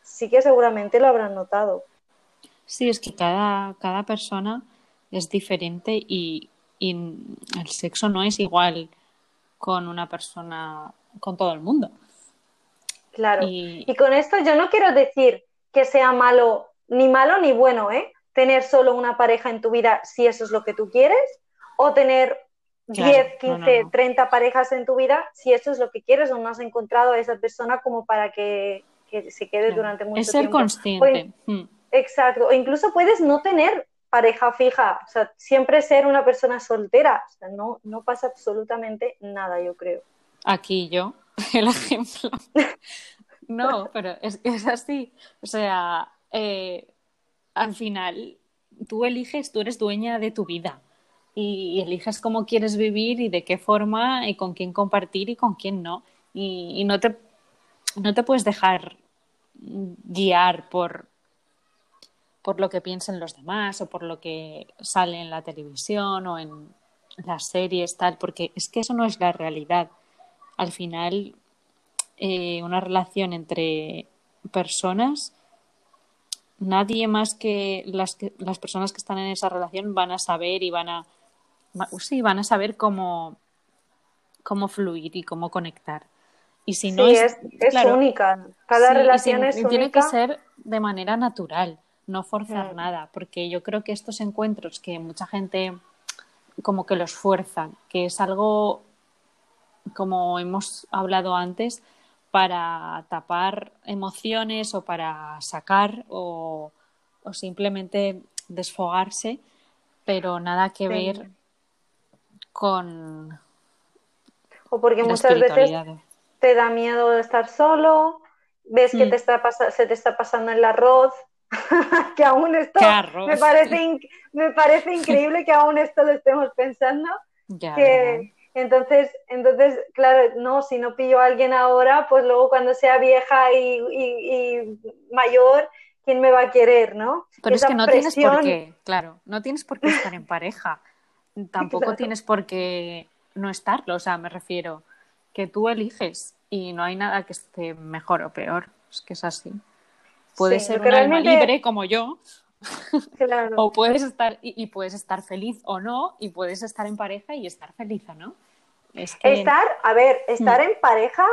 sí 0.01 0.29
que 0.29 0.41
seguramente 0.41 0.99
lo 0.99 1.07
habrán 1.07 1.36
notado. 1.36 1.83
Sí, 2.65 2.89
es 2.89 2.99
que 2.99 3.13
cada, 3.13 3.75
cada 3.79 4.03
persona 4.03 4.63
es 5.11 5.29
diferente 5.29 5.91
y, 5.93 6.49
y 6.79 6.95
el 7.59 7.67
sexo 7.67 8.09
no 8.09 8.23
es 8.23 8.39
igual 8.39 8.89
con 9.57 9.88
una 9.88 10.07
persona, 10.07 10.91
con 11.19 11.38
todo 11.38 11.53
el 11.53 11.59
mundo. 11.59 11.89
Claro. 13.15 13.47
Y... 13.49 13.86
con 13.95 14.13
esto 14.13 14.38
yo 14.45 14.55
no 14.55 14.69
quiero 14.69 14.91
decir 14.91 15.43
que 15.73 15.86
sea 15.86 16.11
malo, 16.11 16.67
ni 16.88 17.07
malo 17.07 17.39
ni 17.39 17.53
bueno, 17.53 17.91
¿eh? 17.91 18.11
Tener 18.36 18.61
solo 18.61 18.93
una 18.93 19.17
pareja 19.17 19.49
en 19.49 19.61
tu 19.61 19.71
vida 19.71 20.01
si 20.03 20.27
eso 20.27 20.43
es 20.43 20.51
lo 20.51 20.63
que 20.63 20.75
tú 20.75 20.91
quieres, 20.91 21.17
o 21.77 21.93
tener 21.93 22.38
10, 22.88 23.39
15, 23.39 23.86
30 23.91 24.29
parejas 24.29 24.71
en 24.71 24.86
tu 24.86 24.95
vida 24.95 25.25
si 25.33 25.53
eso 25.53 25.71
es 25.71 25.79
lo 25.79 25.89
que 25.89 26.03
quieres 26.03 26.31
o 26.31 26.38
no 26.38 26.49
has 26.49 26.59
encontrado 26.59 27.13
a 27.13 27.17
esa 27.17 27.38
persona 27.38 27.81
como 27.81 28.05
para 28.05 28.31
que, 28.31 28.83
se 29.29 29.49
quede 29.49 29.71
durante 29.71 30.05
mucho 30.05 30.29
tiempo. 30.29 30.29
Es 30.29 30.31
ser 30.31 30.49
consciente. 30.49 31.31
Hmm. 31.47 31.63
Exacto. 31.91 32.47
O 32.47 32.51
incluso 32.51 32.93
puedes 32.93 33.21
no 33.21 33.41
tener 33.41 33.88
pareja 34.09 34.53
fija, 34.53 34.99
o 35.05 35.09
sea, 35.09 35.31
siempre 35.36 35.81
ser 35.81 36.05
una 36.05 36.23
persona 36.23 36.59
soltera, 36.59 37.23
o 37.27 37.31
sea, 37.38 37.49
no, 37.49 37.81
no 37.83 38.03
pasa 38.03 38.27
absolutamente 38.27 39.17
nada, 39.19 39.61
yo 39.61 39.75
creo. 39.75 40.03
Aquí 40.45 40.89
yo, 40.89 41.13
el 41.53 41.67
ejemplo. 41.67 42.29
No, 43.47 43.91
pero 43.93 44.15
es, 44.23 44.39
es 44.43 44.65
así. 44.65 45.13
O 45.39 45.45
sea, 45.45 46.11
eh, 46.31 46.95
al 47.56 47.74
final 47.74 48.38
tú 48.88 49.06
eliges, 49.06 49.51
tú 49.51 49.62
eres 49.62 49.80
dueña 49.80 50.20
de 50.20 50.32
tu 50.32 50.45
vida 50.45 50.82
y, 51.34 51.82
eliges 51.82 52.22
cómo 52.22 52.45
quieres 52.45 52.78
vivir 52.78 53.20
y 53.20 53.30
de 53.30 53.43
qué 53.43 53.58
forma 53.58 54.30
y 54.30 54.36
con 54.36 54.53
quién 54.53 54.74
compartir 54.74 55.30
y 55.30 55.36
con 55.36 55.56
quién 55.56 55.82
no. 55.82 56.03
Y, 56.34 56.84
no, 56.84 56.99
te, 56.99 57.18
no 57.95 58.14
te 58.14 58.24
puedes 58.24 58.43
dejar 58.43 58.97
guiar 59.53 60.70
por, 60.70 61.08
por 62.41 62.60
lo 62.60 62.70
que 62.70 62.82
piensen 62.82 63.20
los 63.20 63.36
demás 63.36 63.82
o 63.82 63.89
por 63.89 64.03
lo 64.03 64.20
que 64.20 64.68
sale 64.82 65.22
en 65.22 65.30
la 65.30 65.41
televisión 65.41 66.28
o 66.28 66.38
en 66.38 66.70
las 67.26 67.47
series, 67.47 67.95
tal, 67.95 68.18
porque 68.18 68.51
es 68.56 68.68
que 68.68 68.82
eso 68.82 68.93
no 68.93 69.06
es 69.06 69.20
la 69.20 69.32
realidad. 69.32 69.89
Al 70.58 70.72
final, 70.72 71.36
eh, 72.18 72.62
una 72.64 72.82
relación 72.82 73.32
entre 73.34 74.08
personas, 74.51 75.34
nadie 76.60 77.08
más 77.08 77.36
que 77.36 77.84
las, 77.86 78.18
las 78.38 78.60
personas 78.60 78.91
que 78.91 78.97
están 78.97 79.18
en 79.18 79.32
esa 79.32 79.49
relación 79.49 79.93
van 79.93 80.12
a 80.12 80.20
saber 80.20 80.64
y 80.64 80.72
van 80.72 80.89
a, 80.89 81.06
sí, 81.99 82.22
van 82.22 82.39
a 82.39 82.43
saber 82.43 82.78
cómo, 82.78 83.38
cómo 84.43 84.68
fluir 84.68 85.16
y 85.16 85.24
cómo 85.24 85.49
conectar. 85.49 86.03
Y 86.66 86.74
si 86.76 86.91
no 86.91 87.08
es, 87.08 87.38
es, 87.60 87.86
única. 87.86 88.47
Cada 88.66 88.93
relación 88.93 89.43
es 89.43 89.56
única. 89.56 89.70
Tiene 89.70 89.91
que 89.91 90.01
ser 90.01 90.39
de 90.58 90.80
manera 90.80 91.16
natural 91.16 91.80
no 92.08 92.24
forzar 92.24 92.74
mm. 92.74 92.76
nada, 92.76 93.10
porque 93.14 93.49
yo 93.49 93.64
creo 93.64 93.84
que 93.84 93.91
estos 93.91 94.22
encuentros 94.22 94.80
que 94.80 94.99
mucha 94.99 95.26
gente 95.26 95.74
como 96.62 96.86
que 96.86 96.95
los 96.95 97.14
fuerza, 97.14 97.70
que 97.89 98.06
es 98.06 98.22
algo, 98.22 98.82
como 99.93 100.39
hemos 100.39 100.88
hablado 100.91 101.36
antes, 101.36 101.84
para 102.36 103.05
tapar 103.07 103.71
emociones 103.86 104.75
o 104.75 104.83
para 104.83 105.39
sacar 105.39 106.03
o, 106.09 106.73
simplemente 107.31 108.19
desfogarse, 108.49 109.39
pero 110.03 110.41
nada 110.41 110.71
que 110.71 110.89
ver 110.89 111.29
con. 112.51 113.39
O 114.69 114.81
porque 114.81 115.05
muchas 115.05 115.39
veces 115.39 115.71
te 116.39 116.55
da 116.55 116.69
miedo 116.69 117.17
estar 117.17 117.47
solo, 117.47 118.19
ves 118.65 118.91
que 118.91 119.05
mm. 119.05 119.11
te 119.11 119.15
está 119.15 119.41
se 119.71 119.88
te 119.88 119.93
está 119.93 120.17
pasando 120.17 120.51
el 120.51 120.65
arroz, 120.65 121.13
que 122.17 122.25
aún 122.25 122.53
esto 122.53 122.81
me 123.27 123.38
parece, 123.38 123.97
me 124.33 124.51
parece 124.51 124.93
increíble 124.93 125.45
que 125.45 125.53
aún 125.53 125.77
esto 125.77 126.03
lo 126.03 126.11
estemos 126.11 126.49
pensando. 126.53 127.09
que, 127.47 128.34
entonces, 128.56 129.12
entonces, 129.28 129.78
claro, 129.93 130.34
no, 130.38 130.62
si 130.62 130.78
no 130.78 130.95
pillo 130.95 131.20
a 131.20 131.26
alguien 131.26 131.51
ahora, 131.51 132.08
pues 132.10 132.24
luego 132.24 132.47
cuando 132.47 132.74
sea 132.74 132.97
vieja 132.97 133.51
y, 133.53 134.80
mayor, 135.12 135.70
¿quién 136.06 136.22
me 136.22 136.32
va 136.32 136.43
a 136.43 136.51
querer, 136.51 136.95
no? 136.95 137.28
Pero 137.43 137.58
es 137.58 137.66
que 137.66 137.76
no 137.76 137.86
tienes 137.86 138.16
por 138.16 138.41
qué, 138.41 138.74
claro, 138.86 139.20
no 139.26 139.41
tienes 139.41 139.66
por 139.66 139.82
qué 139.82 139.89
estar 139.89 140.14
en 140.14 140.26
pareja. 140.26 140.80
Tampoco 141.51 141.95
tienes 141.95 142.22
por 142.22 142.45
qué 142.45 143.10
no 143.34 143.49
estarlo, 143.49 143.95
o 143.95 143.99
sea, 143.99 144.18
me 144.18 144.30
refiero 144.30 144.84
que 145.34 145.47
tú 145.47 145.68
eliges 145.68 146.34
y 146.49 146.72
no 146.72 146.82
hay 146.82 146.95
nada 146.95 147.24
que 147.24 147.34
esté 147.34 147.74
mejor 147.74 148.22
o 148.22 148.32
peor, 148.32 148.70
es 148.89 149.01
que 149.01 149.14
es 149.14 149.26
así. 149.26 149.51
Puedes 150.38 150.66
ser 150.66 150.80
un 150.80 150.93
alma 150.93 151.20
libre 151.20 151.60
como 151.60 151.84
yo, 151.84 152.20
o 153.58 153.72
puedes 153.74 154.01
estar 154.01 154.39
y, 154.41 154.68
puedes 154.68 154.93
estar 154.93 155.22
feliz 155.22 155.60
o 155.66 155.82
no, 155.82 156.16
y 156.20 156.30
puedes 156.30 156.64
estar 156.64 156.88
en 156.88 156.95
pareja 156.95 157.36
y 157.36 157.45
estar 157.45 157.74
feliz 157.74 158.03
o 158.08 158.14
no. 158.14 158.34
Estar, 158.96 159.68
a 159.84 159.93
ver, 159.93 160.22
estar 160.28 160.60
mm. 160.60 160.64
en 160.64 160.80
pareja, 160.80 161.26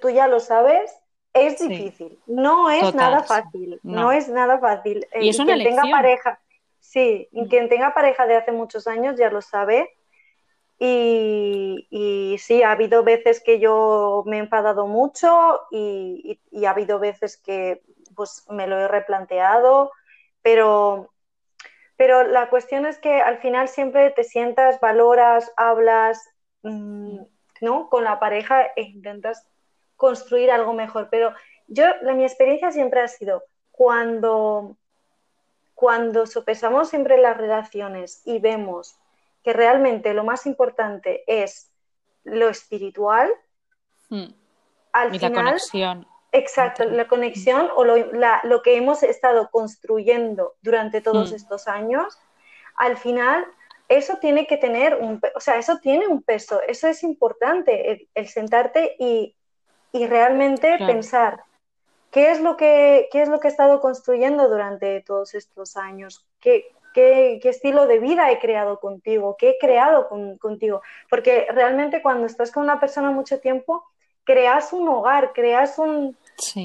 tú 0.00 0.10
ya 0.10 0.26
lo 0.26 0.40
sabes, 0.40 0.94
es 1.32 1.58
difícil. 1.58 2.18
No 2.26 2.70
es 2.70 2.94
nada 2.94 3.22
fácil. 3.22 3.80
No. 3.82 4.12
es 4.12 4.28
nada 4.28 4.58
fácil. 4.58 5.06
Y 5.20 5.28
es 5.28 5.38
una 5.38 5.54
quien 5.54 5.68
tenga 5.68 5.82
pareja, 5.90 6.40
sí, 6.80 7.28
y 7.32 7.42
mm. 7.42 7.48
quien 7.48 7.68
tenga 7.68 7.94
pareja 7.94 8.26
de 8.26 8.36
hace 8.36 8.52
muchos 8.52 8.86
años 8.86 9.16
ya 9.18 9.30
lo 9.30 9.42
sabe. 9.42 9.90
Y, 10.78 11.86
y, 11.90 12.36
sí, 12.38 12.62
ha 12.62 12.72
habido 12.72 13.04
veces 13.04 13.40
que 13.40 13.60
yo 13.60 14.24
me 14.26 14.36
he 14.36 14.40
enfadado 14.40 14.88
mucho 14.88 15.60
y, 15.70 16.40
y, 16.50 16.64
ha 16.64 16.70
habido 16.70 16.98
veces 16.98 17.36
que 17.36 17.82
pues 18.14 18.44
me 18.48 18.66
lo 18.66 18.78
he 18.78 18.88
replanteado 18.88 19.92
pero, 20.44 21.10
pero 21.96 22.22
la 22.22 22.50
cuestión 22.50 22.84
es 22.84 22.98
que 22.98 23.22
al 23.22 23.38
final 23.38 23.66
siempre 23.66 24.10
te 24.10 24.24
sientas, 24.24 24.78
valoras, 24.78 25.50
hablas, 25.56 26.22
¿no? 26.64 27.88
Con 27.88 28.04
la 28.04 28.18
pareja 28.18 28.62
e 28.76 28.82
intentas 28.82 29.46
construir 29.96 30.50
algo 30.50 30.72
mejor. 30.72 31.08
Pero 31.10 31.34
yo, 31.66 31.84
mi 32.14 32.24
experiencia 32.24 32.70
siempre 32.72 33.00
ha 33.00 33.08
sido 33.08 33.44
cuando, 33.70 34.76
cuando 35.74 36.26
sopesamos 36.26 36.88
siempre 36.88 37.18
las 37.18 37.36
relaciones 37.36 38.22
y 38.24 38.38
vemos 38.38 38.96
que 39.42 39.52
realmente 39.52 40.14
lo 40.14 40.24
más 40.24 40.46
importante 40.46 41.24
es 41.26 41.70
lo 42.24 42.48
espiritual, 42.48 43.30
hmm. 44.08 44.24
al 44.92 45.14
y 45.14 45.18
final, 45.18 45.32
la 45.32 45.44
conexión. 45.44 46.06
Exacto, 46.34 46.84
la 46.84 47.06
conexión 47.06 47.70
o 47.76 47.84
lo, 47.84 48.62
que 48.62 48.76
hemos 48.76 49.04
estado 49.04 49.50
construyendo 49.52 50.54
durante 50.62 51.00
todos 51.00 51.30
mm. 51.30 51.34
estos 51.36 51.68
años, 51.68 52.18
al 52.74 52.96
final 52.96 53.46
eso 53.96 54.18
tiene 54.20 54.46
que 54.46 54.56
tener 54.56 54.96
un, 54.96 55.20
o 55.34 55.40
sea, 55.40 55.58
eso 55.58 55.78
tiene 55.78 56.06
un 56.06 56.22
peso, 56.22 56.60
eso 56.66 56.88
es 56.88 57.02
importante, 57.02 58.08
el, 58.14 58.28
sentarte 58.28 58.96
y, 58.98 59.34
realmente 59.92 60.76
pensar 60.78 61.44
qué 62.10 62.32
es, 62.32 62.40
lo 62.40 62.56
que, 62.56 63.08
qué 63.12 63.22
es 63.22 63.28
lo 63.28 63.38
que 63.38 63.46
he 63.46 63.50
estado 63.50 63.80
construyendo 63.80 64.48
durante 64.48 65.00
todos 65.02 65.34
estos 65.34 65.76
años, 65.76 66.26
qué, 66.40 66.66
qué, 66.92 67.40
estilo 67.44 67.86
de 67.86 68.00
vida 68.00 68.32
he 68.32 68.40
creado 68.40 68.80
contigo, 68.80 69.36
qué 69.38 69.50
he 69.50 69.58
creado 69.58 70.08
contigo, 70.40 70.82
porque 71.08 71.46
realmente 71.50 72.02
cuando 72.02 72.26
estás 72.26 72.50
con 72.50 72.64
una 72.64 72.80
persona 72.80 73.12
mucho 73.12 73.38
tiempo, 73.38 73.84
creas 74.24 74.72
un 74.72 74.88
hogar, 74.88 75.32
creas 75.32 75.78
un, 75.78 76.16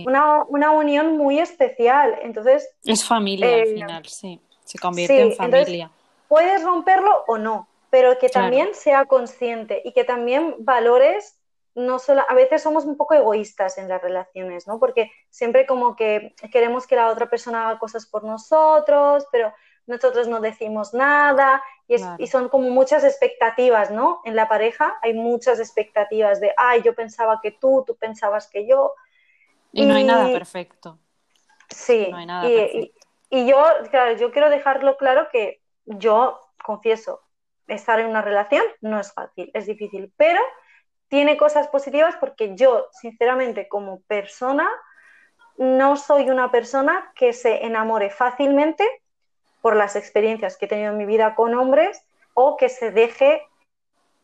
una, 0.06 0.44
una, 0.46 0.72
unión 0.72 1.18
muy 1.18 1.40
especial. 1.40 2.18
Entonces. 2.24 2.70
Es 2.84 3.06
familia 3.06 3.48
al 3.48 3.60
eh, 3.60 3.74
final, 3.74 4.06
sí. 4.06 4.40
Se 4.64 4.80
convierte 4.80 5.22
en 5.22 5.34
familia. 5.34 5.92
Puedes 6.30 6.64
romperlo 6.64 7.26
o 7.28 7.38
no, 7.38 7.68
pero 7.90 8.18
que 8.18 8.30
también 8.30 8.74
sea 8.74 9.06
consciente 9.06 9.82
y 9.84 9.92
que 9.92 10.06
también 10.06 10.56
valores. 10.60 11.36
No 11.76 12.00
solo, 12.00 12.24
a 12.28 12.34
veces 12.34 12.64
somos 12.64 12.86
un 12.86 12.98
poco 12.98 13.14
egoístas 13.14 13.78
en 13.78 13.88
las 13.88 14.02
relaciones, 14.02 14.68
¿no? 14.68 14.80
Porque 14.80 15.12
siempre 15.30 15.66
como 15.66 15.96
que 15.96 16.34
queremos 16.52 16.88
que 16.88 16.96
la 16.96 17.08
otra 17.10 17.30
persona 17.30 17.68
haga 17.68 17.80
cosas 17.80 18.06
por 18.06 18.24
nosotros, 18.24 19.28
pero 19.32 19.54
nosotros 19.86 20.28
no 20.28 20.40
decimos 20.40 20.94
nada 20.94 21.62
y, 21.88 21.96
y, 22.18 22.28
son 22.28 22.50
como 22.50 22.70
muchas 22.70 23.04
expectativas, 23.04 23.92
¿no? 23.92 24.22
En 24.26 24.36
la 24.36 24.48
pareja 24.48 24.98
hay 25.02 25.14
muchas 25.14 25.60
expectativas 25.60 26.40
de, 26.40 26.54
ay, 26.58 26.82
yo 26.84 26.94
pensaba 26.94 27.40
que 27.42 27.52
tú, 27.52 27.84
tú 27.88 27.96
pensabas 27.96 28.48
que 28.48 28.68
yo. 28.68 28.94
Y, 29.72 29.86
no 29.86 29.96
hay 29.96 30.04
nada 30.04 30.28
perfecto. 30.32 31.00
Sí, 31.70 32.08
no 32.12 32.18
hay 32.18 32.26
nada 32.26 32.50
y, 32.50 32.56
perfecto. 32.56 33.08
Y, 33.30 33.48
yo, 33.48 33.64
claro, 33.90 34.18
yo 34.18 34.32
quiero 34.32 34.50
dejarlo 34.50 34.98
claro 34.98 35.28
que 35.32 35.59
yo 35.90 36.40
confieso, 36.64 37.22
estar 37.68 38.00
en 38.00 38.08
una 38.08 38.22
relación 38.22 38.64
no 38.82 39.00
es 39.00 39.14
fácil, 39.14 39.52
es 39.54 39.66
difícil, 39.66 40.12
pero 40.18 40.42
tiene 41.08 41.38
cosas 41.38 41.68
positivas 41.68 42.16
porque 42.20 42.56
yo, 42.56 42.88
sinceramente, 42.92 43.68
como 43.68 44.02
persona, 44.02 44.70
no 45.58 45.98
soy 45.98 46.30
una 46.30 46.52
persona 46.52 47.12
que 47.16 47.34
se 47.34 47.66
enamore 47.66 48.10
fácilmente 48.10 48.88
por 49.62 49.76
las 49.76 49.96
experiencias 49.96 50.56
que 50.56 50.66
he 50.66 50.70
tenido 50.70 50.92
en 50.92 50.98
mi 50.98 51.06
vida 51.06 51.36
con 51.36 51.54
hombres 51.56 52.02
o 52.34 52.56
que 52.56 52.70
se 52.70 52.92
deje 52.92 53.42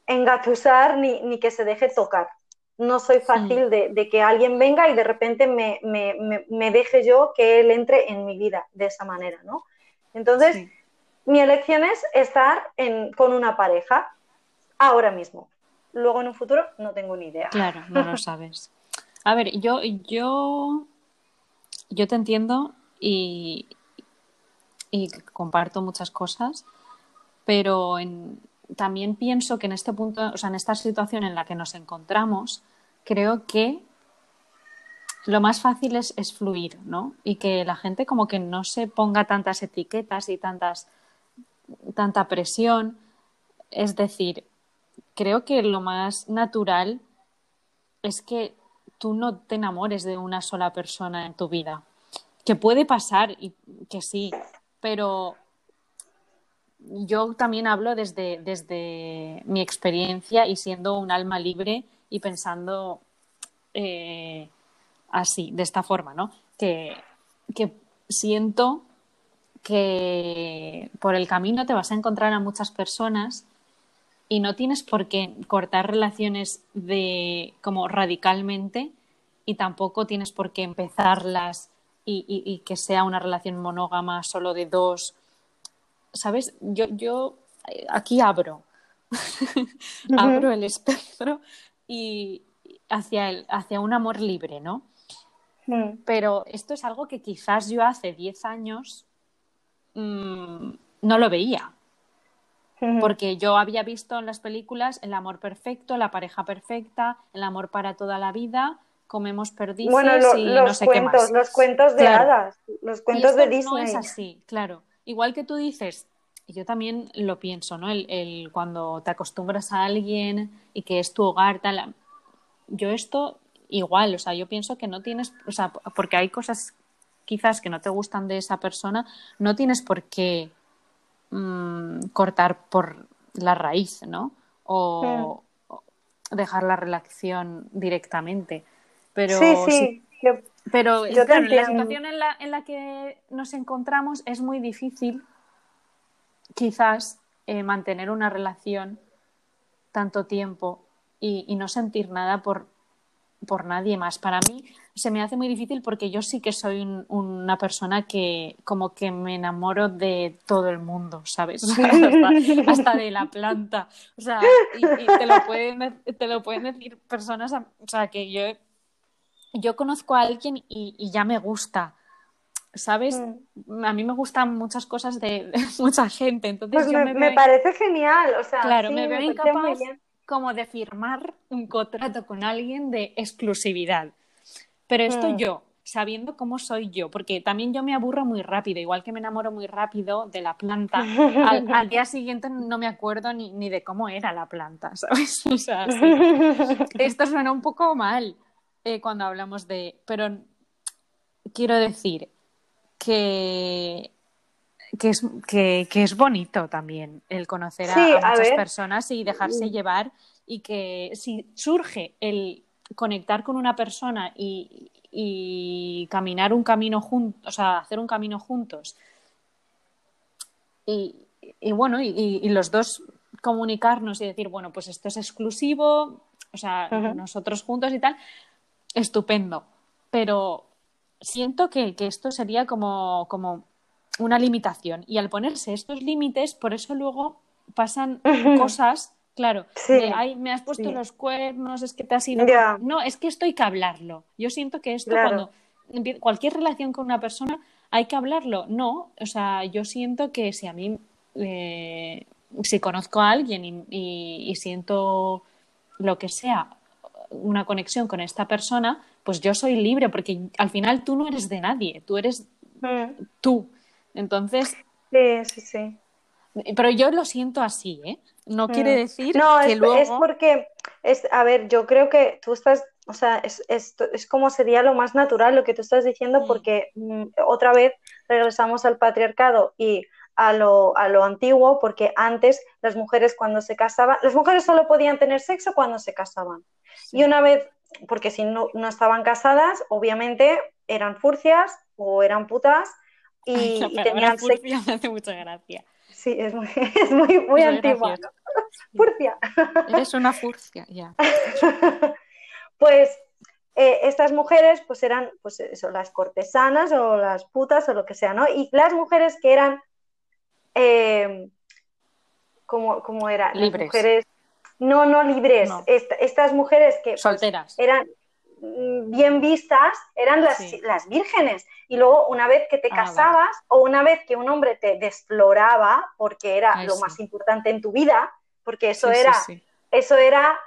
engatusar 0.07 0.97
ni, 0.97 1.21
ni 1.21 1.39
que 1.39 1.51
se 1.51 1.65
deje 1.65 1.89
tocar. 1.89 2.29
No 2.77 2.99
soy 2.99 3.19
fácil 3.19 3.69
de, 3.69 4.09
que 4.09 4.21
alguien 4.21 4.59
venga 4.59 4.89
y 4.89 4.95
de 4.95 5.03
repente 5.03 5.47
me, 5.47 5.79
deje 6.71 7.05
yo 7.05 7.31
que 7.35 7.61
él 7.61 7.71
entre 7.71 8.11
en 8.11 8.25
mi 8.25 8.37
vida 8.37 8.67
de 8.73 8.85
esa 8.85 9.05
manera, 9.05 9.41
¿no? 9.43 9.63
Entonces, 10.13 10.67
mi 11.25 11.39
elección 11.39 11.83
es 11.83 12.03
estar 12.13 12.71
con 13.15 13.33
una 13.33 13.55
pareja 13.57 14.13
ahora 14.77 15.11
mismo. 15.11 15.47
Luego 15.93 16.21
en 16.21 16.27
un 16.27 16.33
futuro 16.33 16.65
no 16.77 16.91
tengo 16.91 17.15
ni 17.15 17.27
idea. 17.27 17.49
Claro, 17.49 17.83
no 17.89 18.03
lo 18.03 18.17
sabes. 18.17 18.71
A 19.23 19.33
ver, 19.35 19.59
yo, 19.59 19.81
yo, 19.81 20.85
yo 21.89 22.07
te 22.07 22.15
entiendo 22.15 22.73
y, 22.99 23.67
y 24.91 25.09
comparto 25.33 25.81
muchas 25.81 26.11
cosas, 26.11 26.65
pero 27.45 27.97
en, 27.97 28.39
también 28.75 29.15
pienso 29.15 29.59
que 29.59 29.67
en 29.67 29.73
este 29.73 29.93
punto, 29.93 30.31
o 30.33 30.37
sea, 30.37 30.49
en 30.49 30.55
esta 30.55 30.75
situación 30.75 31.23
en 31.23 31.35
la 31.35 31.45
que 31.45 31.55
nos 31.55 31.75
encontramos, 31.75 32.63
creo 33.03 33.45
que 33.45 33.81
lo 35.25 35.41
más 35.41 35.61
fácil 35.61 35.95
es, 35.95 36.33
fluir, 36.33 36.79
¿no? 36.85 37.13
Y 37.23 37.35
que 37.35 37.65
la 37.65 37.75
gente 37.75 38.05
como 38.05 38.27
que 38.27 38.39
no 38.39 38.63
se 38.63 38.87
ponga 38.87 39.25
tantas 39.25 39.63
etiquetas 39.63 40.29
y 40.29 40.37
tantas, 40.37 40.87
tanta 41.93 42.27
presión. 42.27 42.97
Es 43.71 43.95
decir, 43.95 44.43
creo 45.15 45.45
que 45.45 45.61
lo 45.63 45.81
más 45.81 46.29
natural 46.29 46.99
es 48.03 48.21
que 48.21 48.53
tú 48.97 49.13
no 49.13 49.37
te 49.37 49.55
enamores 49.55 50.03
de 50.03 50.17
una 50.17 50.41
sola 50.41 50.73
persona 50.73 51.25
en 51.25 51.33
tu 51.33 51.49
vida. 51.49 51.83
Que 52.43 52.55
puede 52.55 52.85
pasar 52.85 53.31
y 53.39 53.53
que 53.89 54.01
sí, 54.01 54.31
pero 54.79 55.35
yo 56.79 57.33
también 57.33 57.67
hablo 57.67 57.95
desde, 57.95 58.39
desde 58.43 59.41
mi 59.45 59.61
experiencia 59.61 60.45
y 60.45 60.55
siendo 60.55 60.99
un 60.99 61.11
alma 61.11 61.39
libre 61.39 61.83
y 62.09 62.19
pensando 62.19 63.01
eh, 63.73 64.47
así, 65.09 65.49
de 65.51 65.63
esta 65.63 65.81
forma, 65.81 66.13
¿no? 66.13 66.31
Que, 66.57 66.95
que 67.55 67.73
siento 68.07 68.83
que 69.65 70.91
por 70.99 71.15
el 71.15 71.27
camino 71.27 71.65
te 71.65 71.73
vas 71.73 71.91
a 71.91 71.95
encontrar 71.95 72.31
a 72.31 72.39
muchas 72.39 72.71
personas 72.71 73.45
y 74.29 74.39
no 74.39 74.55
tienes 74.55 74.83
por 74.83 75.07
qué 75.07 75.33
cortar 75.47 75.89
relaciones 75.89 76.63
de 76.73 77.53
como 77.61 77.87
radicalmente 77.87 78.91
y 79.45 79.55
tampoco 79.55 80.05
tienes 80.05 80.31
por 80.31 80.51
qué 80.51 80.63
empezarlas 80.63 81.69
y 82.07 82.61
que 82.65 82.77
sea 82.77 83.03
una 83.03 83.19
relación 83.19 83.59
monógama 83.59 84.21
solo 84.21 84.53
de 84.53 84.67
dos 84.67 85.15
¿sabes? 86.15 86.55
Yo, 86.61 86.85
yo 86.89 87.37
aquí 87.89 88.21
abro, 88.21 88.63
abro 90.17 90.51
el 90.51 90.63
espectro 90.63 91.41
y 91.87 92.41
hacia, 92.89 93.29
el, 93.29 93.45
hacia 93.49 93.79
un 93.79 93.93
amor 93.93 94.19
libre, 94.19 94.59
¿no? 94.59 94.81
Hmm. 95.67 95.97
Pero 96.05 96.45
esto 96.47 96.73
es 96.73 96.83
algo 96.83 97.07
que 97.07 97.21
quizás 97.21 97.69
yo 97.69 97.83
hace 97.83 98.13
10 98.13 98.45
años 98.45 99.04
mm, 99.95 100.69
no 101.01 101.17
lo 101.17 101.29
veía. 101.29 101.71
Porque 102.99 103.37
yo 103.37 103.57
había 103.57 103.81
visto 103.81 104.19
en 104.19 104.27
las 104.27 104.39
películas 104.39 104.99
el 105.01 105.13
amor 105.13 105.39
perfecto, 105.39 105.97
la 105.97 106.11
pareja 106.11 106.45
perfecta, 106.45 107.17
el 107.33 107.41
amor 107.41 107.69
para 107.69 107.95
toda 107.95 108.19
la 108.19 108.31
vida, 108.31 108.77
comemos 109.07 109.49
perdices 109.49 109.95
y 110.37 110.45
los 110.45 110.67
no 110.67 110.73
sé 110.73 110.85
cuentos, 110.85 111.11
qué 111.11 111.19
más. 111.19 111.31
Los 111.31 111.49
cuentos 111.49 111.95
de 111.95 112.07
hadas, 112.07 112.59
los 112.83 113.01
cuentos 113.01 113.35
de 113.35 113.47
Disney. 113.47 113.71
No 113.71 113.77
es 113.79 113.95
así, 113.95 114.39
claro 114.45 114.83
igual 115.05 115.33
que 115.33 115.43
tú 115.43 115.55
dices, 115.55 116.07
yo 116.47 116.65
también 116.65 117.09
lo 117.13 117.39
pienso, 117.39 117.77
¿no? 117.77 117.89
El, 117.89 118.05
el, 118.09 118.51
cuando 118.51 119.01
te 119.01 119.11
acostumbras 119.11 119.71
a 119.71 119.85
alguien 119.85 120.51
y 120.73 120.81
que 120.81 120.99
es 120.99 121.13
tu 121.13 121.23
hogar, 121.23 121.59
tal. 121.59 121.93
Yo 122.67 122.89
esto 122.89 123.39
igual, 123.69 124.13
o 124.13 124.19
sea, 124.19 124.33
yo 124.33 124.47
pienso 124.47 124.77
que 124.77 124.87
no 124.87 125.01
tienes, 125.01 125.33
o 125.47 125.51
sea, 125.51 125.71
porque 125.95 126.17
hay 126.17 126.29
cosas 126.29 126.73
quizás 127.25 127.61
que 127.61 127.69
no 127.69 127.81
te 127.81 127.89
gustan 127.89 128.27
de 128.27 128.37
esa 128.37 128.57
persona, 128.57 129.05
no 129.39 129.55
tienes 129.55 129.81
por 129.81 130.03
qué 130.03 130.51
mmm, 131.31 131.99
cortar 132.13 132.57
por 132.69 133.07
la 133.33 133.55
raíz, 133.55 134.03
¿no? 134.07 134.31
O, 134.63 135.43
o, 135.67 135.83
dejar 136.31 136.63
la 136.63 136.75
relación 136.75 137.67
directamente. 137.71 138.63
Pero 139.13 139.37
sí, 139.37 139.55
sí. 139.67 140.03
Yo, 140.21 140.33
pero 140.71 141.05
yo 141.07 141.25
claro, 141.25 141.45
la 141.47 141.65
situación 141.65 142.05
en 142.05 142.19
la, 142.19 142.35
en 142.39 142.51
la 142.51 142.63
que 142.63 143.17
nos 143.29 143.53
encontramos 143.53 144.23
es 144.25 144.41
muy 144.41 144.59
difícil 144.59 145.23
quizás 146.55 147.19
eh, 147.47 147.63
mantener 147.63 148.09
una 148.09 148.29
relación 148.29 148.99
tanto 149.91 150.25
tiempo 150.25 150.83
y, 151.19 151.45
y, 151.47 151.55
no 151.55 151.67
sentir 151.67 152.09
nada 152.09 152.41
por, 152.41 152.67
por 153.45 153.65
nadie 153.65 153.97
más. 153.97 154.19
Para 154.19 154.39
mí 154.49 154.65
se 154.95 155.11
me 155.11 155.21
hace 155.21 155.35
muy 155.35 155.47
difícil 155.47 155.81
porque 155.81 156.09
yo 156.09 156.21
sí 156.21 156.41
que 156.41 156.51
soy 156.51 156.81
un, 156.81 157.05
una 157.09 157.57
persona 157.57 158.07
que 158.07 158.55
como 158.63 158.93
que 158.93 159.11
me 159.11 159.35
enamoro 159.35 159.89
de 159.89 160.39
todo 160.45 160.69
el 160.69 160.79
mundo, 160.79 161.21
¿sabes? 161.25 161.63
hasta, 161.79 162.71
hasta, 162.71 162.95
de 162.95 163.11
la 163.11 163.25
planta. 163.25 163.89
O 164.17 164.21
sea, 164.21 164.39
y, 164.77 164.85
y 164.85 165.05
te, 165.05 165.25
lo 165.25 165.45
pueden, 165.45 166.01
te, 166.03 166.27
lo 166.27 166.41
pueden, 166.43 166.63
decir 166.63 166.97
personas, 167.07 167.53
o 167.53 167.87
sea, 167.87 168.07
que 168.07 168.31
yo, 168.31 168.43
yo 169.53 169.75
conozco 169.75 170.15
a 170.15 170.21
alguien 170.21 170.57
y, 170.57 170.95
y 170.97 171.11
ya 171.11 171.23
me 171.23 171.37
gusta. 171.37 171.95
¿Sabes? 172.73 173.21
Mm. 173.67 173.85
A 173.85 173.93
mí 173.93 174.03
me 174.03 174.11
gustan 174.11 174.57
muchas 174.57 174.85
cosas 174.85 175.21
de, 175.21 175.45
de 175.45 175.65
mucha 175.79 176.09
gente. 176.09 176.49
Entonces 176.49 176.83
pues 176.83 176.91
yo 176.91 176.99
me, 176.99 177.13
me, 177.13 177.29
me, 177.29 177.31
parece 177.31 177.71
genial. 177.73 178.33
O 178.37 178.43
sea, 178.43 178.61
claro, 178.61 178.89
sí, 178.89 178.95
me 178.95 179.07
veo 179.07 179.21
incapaz 179.21 179.79
como 180.25 180.53
de 180.53 180.65
firmar 180.65 181.33
un 181.49 181.67
contrato 181.67 182.25
con 182.25 182.43
alguien 182.43 182.91
de 182.91 183.13
exclusividad. 183.15 184.09
Pero 184.87 185.03
esto 185.03 185.29
mm. 185.29 185.37
yo, 185.37 185.63
sabiendo 185.83 186.35
cómo 186.35 186.59
soy 186.59 186.89
yo, 186.89 187.09
porque 187.09 187.41
también 187.41 187.73
yo 187.73 187.83
me 187.83 187.93
aburro 187.93 188.25
muy 188.25 188.41
rápido, 188.41 188.79
igual 188.79 189.03
que 189.03 189.11
me 189.11 189.19
enamoro 189.19 189.51
muy 189.51 189.67
rápido 189.67 190.27
de 190.27 190.41
la 190.41 190.57
planta, 190.57 190.99
al, 190.99 191.67
al 191.73 191.89
día 191.89 192.05
siguiente 192.05 192.49
no 192.49 192.77
me 192.77 192.87
acuerdo 192.87 193.33
ni, 193.33 193.51
ni, 193.51 193.69
de 193.69 193.83
cómo 193.83 194.09
era 194.09 194.33
la 194.33 194.47
planta, 194.47 194.91
¿sabes? 194.95 195.45
O 195.45 195.57
sea, 195.57 195.87
sí. 195.89 195.99
esto 196.99 197.25
suena 197.25 197.51
un 197.51 197.61
poco 197.61 197.95
mal 197.95 198.35
eh, 198.83 199.01
cuando 199.01 199.25
hablamos 199.25 199.67
de... 199.67 199.99
Pero 200.05 200.37
quiero 201.53 201.75
decir 201.75 202.29
que 202.97 204.14
que 204.97 205.09
es, 205.09 205.25
que, 205.47 205.87
que, 205.89 206.03
es 206.03 206.15
bonito 206.15 206.67
también 206.67 207.21
el 207.29 207.47
conocer 207.47 207.89
a, 207.89 207.93
sí, 207.93 208.11
a 208.11 208.29
muchas 208.29 208.51
personas 208.51 209.11
y 209.11 209.23
dejarse 209.23 209.69
llevar 209.69 210.11
y 210.45 210.59
que 210.59 211.11
si 211.15 211.45
surge 211.55 212.15
el 212.19 212.63
conectar 212.95 213.43
con 213.43 213.55
una 213.55 213.75
persona 213.75 214.31
y, 214.35 214.91
y 215.11 216.07
caminar 216.11 216.53
un 216.53 216.63
camino 216.63 217.01
juntos, 217.01 217.41
o 217.47 217.51
sea, 217.51 217.79
hacer 217.79 217.99
un 217.99 218.07
camino 218.07 218.39
juntos 218.39 218.95
y, 220.85 221.15
y 221.59 221.71
bueno, 221.71 222.01
y, 222.01 222.09
y, 222.09 222.49
los 222.49 222.69
dos 222.69 223.01
comunicarnos 223.41 224.21
y 224.21 224.25
decir, 224.25 224.49
bueno, 224.49 224.71
pues 224.71 224.87
esto 224.87 225.07
es 225.07 225.17
exclusivo, 225.17 226.21
o 226.51 226.57
sea, 226.57 226.87
uh 226.91 226.95
-huh. 226.95 227.15
nosotros 227.15 227.63
juntos 227.63 227.91
y 227.93 227.99
tal, 227.99 228.15
estupendo. 228.93 229.63
Pero 230.11 230.65
siento 231.19 231.69
que, 231.69 231.95
que 231.95 232.07
esto 232.07 232.31
sería 232.31 232.65
como, 232.65 233.27
como 233.29 233.65
una 234.19 234.39
limitación. 234.39 235.03
Y 235.07 235.17
al 235.17 235.29
ponerse 235.29 235.73
estos 235.73 236.01
límites, 236.01 236.53
por 236.53 236.73
eso 236.73 236.95
luego 236.95 237.37
pasan 237.73 238.21
cosas, 238.57 239.13
claro, 239.35 239.65
sí, 239.75 239.93
de, 239.93 240.11
ay, 240.13 240.35
me 240.35 240.51
has 240.51 240.61
puesto 240.61 240.89
sí. 240.89 240.91
los 240.91 241.11
cuernos, 241.11 241.81
es 241.81 241.93
que 241.93 242.03
te 242.03 242.15
has 242.15 242.27
ido. 242.27 242.45
Yeah. 242.45 242.77
No, 242.81 243.01
es 243.01 243.17
que 243.17 243.27
esto 243.27 243.45
hay 243.45 243.53
que 243.53 243.63
hablarlo. 243.63 244.23
Yo 244.37 244.49
siento 244.49 244.81
que 244.81 244.93
esto, 244.93 245.11
claro. 245.11 245.49
cuando 245.87 246.19
cualquier 246.19 246.53
relación 246.53 246.93
con 246.93 247.05
una 247.05 247.19
persona, 247.19 247.59
hay 247.91 248.05
que 248.05 248.15
hablarlo. 248.15 248.65
No, 248.67 249.11
o 249.19 249.25
sea, 249.25 249.65
yo 249.65 249.85
siento 249.85 250.31
que 250.31 250.53
si 250.53 250.67
a 250.67 250.73
mí, 250.73 250.97
eh, 251.35 252.25
si 252.63 252.79
conozco 252.79 253.21
a 253.21 253.31
alguien 253.31 253.65
y, 253.65 253.83
y, 253.89 254.49
y 254.49 254.55
siento 254.55 255.43
lo 255.97 256.17
que 256.17 256.29
sea, 256.29 256.69
una 257.29 257.65
conexión 257.65 258.07
con 258.07 258.19
esta 258.19 258.47
persona, 258.47 259.03
pues 259.23 259.41
yo 259.41 259.53
soy 259.53 259.75
libre, 259.75 260.09
porque 260.09 260.39
al 260.57 260.69
final 260.69 261.03
tú 261.03 261.15
no 261.15 261.27
eres 261.27 261.49
de 261.49 261.59
nadie, 261.59 262.01
tú 262.05 262.17
eres 262.17 262.47
mm. 262.81 263.23
tú. 263.41 263.67
Entonces. 264.15 264.75
Sí, 265.11 265.45
sí, 265.45 265.61
sí. 265.61 265.99
Pero 266.75 266.89
yo 266.89 267.11
lo 267.11 267.25
siento 267.25 267.61
así, 267.61 268.01
¿eh? 268.05 268.19
No 268.45 268.67
mm. 268.67 268.71
quiere 268.71 268.95
decir 268.95 269.35
no, 269.35 269.59
que 269.59 269.73
es, 269.73 269.77
luego. 269.77 269.95
es 269.97 270.09
porque, 270.09 270.67
es, 271.03 271.27
a 271.31 271.43
ver, 271.43 271.67
yo 271.67 271.85
creo 271.85 272.09
que 272.09 272.39
tú 272.43 272.53
estás, 272.53 272.83
o 273.07 273.13
sea, 273.13 273.37
es, 273.39 273.63
es, 273.67 273.95
es 274.13 274.27
como 274.27 274.49
sería 274.49 274.83
lo 274.83 274.93
más 274.93 275.15
natural 275.15 275.55
lo 275.55 275.63
que 275.63 275.73
tú 275.73 275.81
estás 275.81 276.05
diciendo, 276.05 276.41
sí. 276.41 276.45
porque 276.47 276.91
mm, 276.95 277.25
otra 277.45 277.73
vez 277.73 277.93
regresamos 278.27 278.85
al 278.85 278.97
patriarcado 278.97 279.73
y 279.77 280.05
a 280.35 280.53
lo, 280.53 280.95
a 280.97 281.09
lo 281.09 281.23
antiguo, 281.23 281.79
porque 281.79 282.13
antes 282.15 282.61
las 282.81 282.95
mujeres 282.95 283.35
cuando 283.37 283.61
se 283.61 283.75
casaban, 283.75 284.17
las 284.21 284.35
mujeres 284.35 284.63
solo 284.63 284.87
podían 284.87 285.17
tener 285.17 285.39
sexo 285.39 285.73
cuando 285.73 285.99
se 285.99 286.13
casaban. 286.13 286.63
Sí. 286.95 287.17
Y 287.19 287.23
una 287.23 287.41
vez, 287.41 287.67
porque 288.07 288.31
si 288.31 288.43
no, 288.43 288.69
no 288.73 288.87
estaban 288.87 289.23
casadas, 289.23 289.83
obviamente 289.89 290.59
eran 290.87 291.17
furcias 291.17 291.77
o 291.95 292.23
eran 292.23 292.47
putas 292.47 292.89
y, 293.45 293.55
Ay, 293.55 293.87
y 293.91 294.03
tenían 294.03 294.37
sexo. 294.37 294.63
Me 294.63 294.93
hace 294.93 295.09
mucha 295.09 295.33
gracia. 295.33 295.85
Sí, 296.09 296.35
es 296.39 296.53
muy, 296.53 296.67
es 296.95 297.11
muy, 297.11 297.39
muy 297.41 297.61
es 297.61 297.67
antigua. 297.67 298.15
¿no? 298.15 298.29
Furcia. 298.95 299.37
Eres 299.89 300.13
una 300.13 300.33
furcia, 300.33 300.85
ya. 300.89 301.13
pues 302.77 303.09
eh, 303.75 303.99
estas 304.03 304.31
mujeres 304.31 304.81
pues 304.87 305.03
eran 305.03 305.29
pues 305.41 305.59
eso, 305.59 305.91
las 305.91 306.09
cortesanas 306.09 306.91
o 306.93 307.17
las 307.17 307.45
putas 307.45 307.87
o 307.89 307.93
lo 307.93 308.05
que 308.05 308.15
sea, 308.15 308.33
¿no? 308.33 308.47
Y 308.47 308.69
las 308.71 308.93
mujeres 308.93 309.37
que 309.41 309.53
eran 309.53 309.81
eh, 310.73 311.49
¿cómo, 312.65 313.03
¿cómo, 313.03 313.29
era? 313.29 313.53
Libres. 313.53 313.87
Las 313.87 313.87
mujeres 313.87 314.25
no, 314.79 315.05
no 315.05 315.23
libres. 315.23 315.69
No. 315.69 315.83
Est 315.85 316.11
estas 316.19 316.53
mujeres 316.53 316.95
que 317.03 317.17
solteras 317.17 317.75
pues, 317.75 317.79
eran 317.79 318.07
bien 319.07 319.41
vistas 319.41 319.97
eran 320.15 320.41
las, 320.43 320.57
sí. 320.57 320.79
las, 320.83 321.07
vírgenes. 321.07 321.65
Y 321.87 321.97
luego, 321.97 322.27
una 322.27 322.47
vez 322.47 322.63
que 322.69 322.77
te 322.77 322.89
ah, 322.91 322.95
casabas 322.95 323.55
o 323.67 323.81
una 323.81 324.03
vez 324.03 324.21
que 324.25 324.35
un 324.35 324.49
hombre 324.49 324.75
te 324.75 324.97
desfloraba, 324.97 326.13
porque 326.17 326.57
era 326.57 326.73
Ay, 326.75 326.87
lo 326.87 326.95
sí. 326.95 327.01
más 327.01 327.19
importante 327.19 327.69
en 327.69 327.81
tu 327.81 327.91
vida, 327.91 328.33
porque 328.63 328.91
eso 328.91 329.11
sí, 329.11 329.19
era, 329.19 329.33
eso 329.91 330.17
era, 330.17 330.59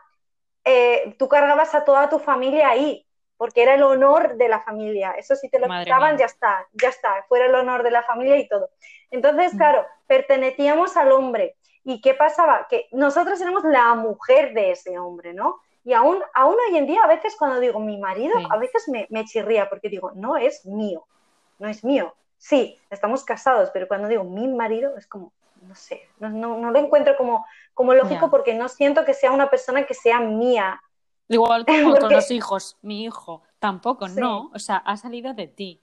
eh, 0.64 1.14
tú 1.18 1.28
cargabas 1.28 1.74
a 1.74 1.84
toda 1.84 2.09
tu 2.09 2.18
familia 2.18 2.68
ahí, 2.68 3.07
porque 3.36 3.62
era 3.62 3.74
el 3.74 3.82
honor 3.82 4.36
de 4.36 4.49
la 4.49 4.61
familia. 4.61 5.12
Eso 5.12 5.36
si 5.36 5.49
te 5.49 5.59
lo 5.59 5.68
Madre 5.68 5.84
quitaban, 5.84 6.16
mía. 6.16 6.20
ya 6.20 6.26
está, 6.26 6.66
ya 6.72 6.88
está, 6.88 7.24
fuera 7.28 7.46
el 7.46 7.55
honor 7.55 7.82
de 7.82 7.90
la 7.90 8.03
familia 8.03 8.36
y 8.36 8.49
todo. 8.49 8.70
Entonces, 9.11 9.55
mm. 9.55 9.59
claro, 9.59 9.86
pertenecíamos 10.07 10.96
al 10.96 11.12
hombre. 11.12 11.57
¿Y 11.84 12.01
qué 12.01 12.14
pasaba? 12.14 12.66
Que 12.68 12.88
nosotros 12.92 13.40
éramos 13.40 13.64
la 13.64 13.94
mujer 13.94 14.53
de 14.53 14.72
ese 14.72 14.99
hombre, 14.99 15.32
¿no? 15.32 15.61
Y 15.89 15.95
aún, 15.95 16.18
aún 16.34 16.55
hoy 16.68 16.76
en 16.76 16.86
día, 16.86 17.01
a 17.03 17.07
veces 17.07 17.34
cuando 17.39 17.59
digo 17.61 17.80
mi 17.80 17.97
marido, 17.97 18.39
sí. 18.39 18.47
a 18.51 18.59
veces 18.59 18.86
me, 18.89 19.07
me, 19.09 19.24
chirría 19.24 19.70
porque 19.70 19.89
digo, 19.89 20.12
no 20.14 20.36
es 20.36 20.66
mío, 20.66 21.07
no 21.59 21.66
es 21.66 21.82
mío. 21.82 22.14
Sí, 22.36 22.78
estamos 22.91 23.24
casados, 23.24 23.70
pero 23.72 23.89
cuando 23.89 24.07
digo 24.07 24.22
mi 24.22 24.49
marido 24.49 24.99
es 24.99 25.07
como, 25.07 25.32
no 25.62 25.74
sé, 25.74 26.03
no, 26.18 26.28
no, 26.28 26.59
no 26.59 26.72
lo 26.72 26.78
encuentro 26.78 27.16
como, 27.16 27.47
como 27.72 27.95
lógico 27.95 28.20
yeah. 28.20 28.30
porque 28.30 28.53
no 28.53 28.68
siento 28.68 29.07
que 29.07 29.14
sea 29.14 29.32
una 29.32 29.49
persona 29.49 29.86
que 29.86 29.95
sea 29.95 30.20
mía. 30.20 30.78
Igual 31.26 31.64
como 31.66 31.93
porque... 31.93 32.01
con 32.01 32.12
los 32.12 32.30
hijos, 32.32 32.76
mi 32.82 33.05
hijo, 33.05 33.43
tampoco, 33.59 34.09
sí. 34.09 34.20
no, 34.20 34.51
o 34.53 34.59
sea, 34.59 34.76
ha 34.76 34.99
salido 34.99 35.32
de 35.32 35.47
ti. 35.47 35.80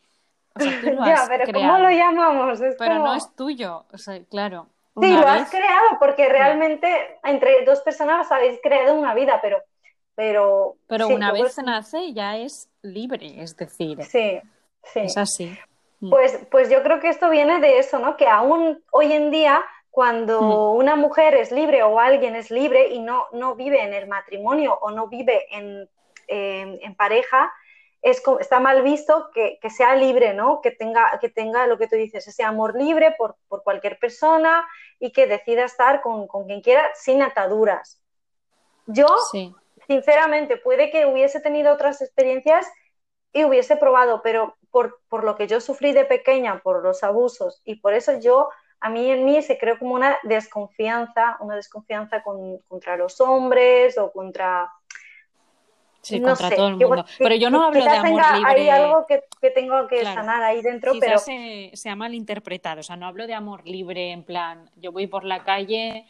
O 0.54 0.60
sea, 0.60 0.82
tú 0.82 0.86
lo 0.92 1.04
ya, 1.04 1.14
has 1.16 1.30
pero 1.30 1.46
creado, 1.46 1.74
¿cómo 1.74 1.84
lo 1.84 1.90
llamamos? 1.90 2.62
Es 2.62 2.76
pero 2.78 2.94
como... 2.94 3.06
no 3.08 3.16
es 3.16 3.36
tuyo, 3.36 3.88
o 3.92 3.98
sea, 3.98 4.24
claro. 4.26 4.68
Sí, 5.02 5.12
lo 5.12 5.22
vez... 5.22 5.28
has 5.28 5.50
creado 5.50 5.98
porque 6.00 6.30
realmente 6.30 7.20
entre 7.24 7.66
dos 7.66 7.82
personas 7.82 8.32
habéis 8.32 8.60
creado 8.62 8.94
una 8.94 9.16
vida, 9.16 9.40
pero 9.42 9.64
pero, 10.16 10.78
pero 10.88 11.08
sí, 11.08 11.14
una 11.14 11.32
vez 11.34 11.54
se 11.54 11.64
nace 11.64 12.14
ya 12.14 12.38
es 12.38 12.70
libre, 12.82 13.42
es 13.42 13.56
decir, 13.56 14.02
sí, 14.04 14.40
sí. 14.84 15.00
es 15.02 15.18
así. 15.18 15.58
Mm. 16.00 16.10
Pues, 16.10 16.40
pues 16.50 16.70
yo 16.70 16.82
creo 16.84 17.00
que 17.02 17.10
esto 17.10 17.30
viene 17.30 17.60
de 17.60 17.80
eso, 17.80 18.00
¿no? 18.00 18.16
Que 18.16 18.28
aún 18.28 18.82
hoy 18.92 19.12
en 19.12 19.30
día, 19.30 19.64
cuando 19.92 20.42
mm. 20.42 20.78
una 20.78 20.96
mujer 20.96 21.36
es 21.36 21.52
libre 21.52 21.84
o 21.84 22.00
alguien 22.00 22.36
es 22.36 22.50
libre 22.50 22.88
y 22.90 23.00
no, 23.00 23.26
no 23.34 23.56
vive 23.56 23.84
en 23.84 23.94
el 23.94 24.08
matrimonio 24.08 24.78
o 24.82 24.92
no 24.92 25.08
vive 25.08 25.46
en, 25.52 25.90
eh, 26.28 26.80
en 26.82 26.96
pareja, 26.96 27.54
es, 28.02 28.22
está 28.40 28.60
mal 28.60 28.84
visto 28.84 29.32
que, 29.34 29.58
que, 29.62 29.70
sea 29.70 29.96
libre, 29.96 30.34
¿no? 30.34 30.62
Que 30.62 30.72
tenga, 30.72 31.18
que 31.20 31.28
tenga 31.28 31.68
lo 31.68 31.78
que 31.78 31.88
tú 31.88 31.96
dices, 31.96 32.26
ese 32.26 32.44
amor 32.44 32.76
libre 32.78 33.16
por, 33.18 33.36
por 33.50 33.64
cualquier 33.64 34.00
persona 34.00 34.66
y 35.00 35.12
que 35.12 35.28
decida 35.28 35.66
estar 35.66 36.02
con, 36.02 36.28
con 36.28 36.46
quien 36.46 36.62
quiera 36.62 36.90
sin 36.94 37.22
ataduras. 37.22 38.00
Yo 38.86 39.08
sí 39.32 39.54
sinceramente, 39.88 40.58
puede 40.58 40.92
que 40.92 41.06
hubiese 41.06 41.40
tenido 41.40 41.74
otras 41.74 42.02
experiencias 42.02 42.68
y 43.34 43.44
hubiese 43.44 43.76
probado, 43.76 44.22
pero 44.24 44.56
por, 44.72 45.02
por, 45.10 45.24
lo 45.24 45.36
que 45.36 45.48
yo 45.48 45.60
sufrí 45.60 45.92
de 45.92 46.06
pequeña, 46.06 46.60
por 46.60 46.84
los 46.84 47.04
abusos, 47.04 47.62
y 47.66 47.76
por 47.76 47.94
eso 47.94 48.20
yo 48.20 48.50
a 48.80 48.90
mí 48.90 49.10
en 49.10 49.26
mí 49.26 49.42
se 49.42 49.58
creó 49.58 49.80
como 49.80 49.96
una 49.96 50.18
desconfianza, 50.24 51.38
una 51.40 51.56
desconfianza 51.56 52.24
contra 52.24 52.98
los 52.98 53.20
hombres 53.20 53.98
o 53.98 54.12
contra... 54.12 54.72
Sí, 56.02 56.22
contra 56.22 56.52
todo 56.52 56.68
el 56.68 56.76
mundo. 56.76 57.04
pero 57.18 57.34
yo 57.34 57.50
no 57.50 57.64
hablo 57.64 57.84
de 57.84 57.90
amor 57.90 58.22
libre. 58.36 58.52
Hay 58.52 58.70
algo 58.70 59.08
que, 59.08 59.24
tengo 59.50 59.88
que 59.88 60.04
sanar 60.04 60.44
ahí 60.44 60.62
dentro, 60.62 60.94
pero... 61.00 61.18
Se, 61.18 61.72
se 61.74 61.90
ha 61.90 61.96
malinterpretado. 61.96 62.82
O 62.82 62.84
sea, 62.84 62.96
no 62.96 63.08
hablo 63.08 63.26
de 63.26 63.34
amor 63.34 63.66
libre 63.66 64.12
en 64.12 64.24
plan, 64.24 64.70
yo 64.76 64.92
voy 64.92 65.08
por 65.08 65.24
la 65.24 65.44
calle 65.44 66.06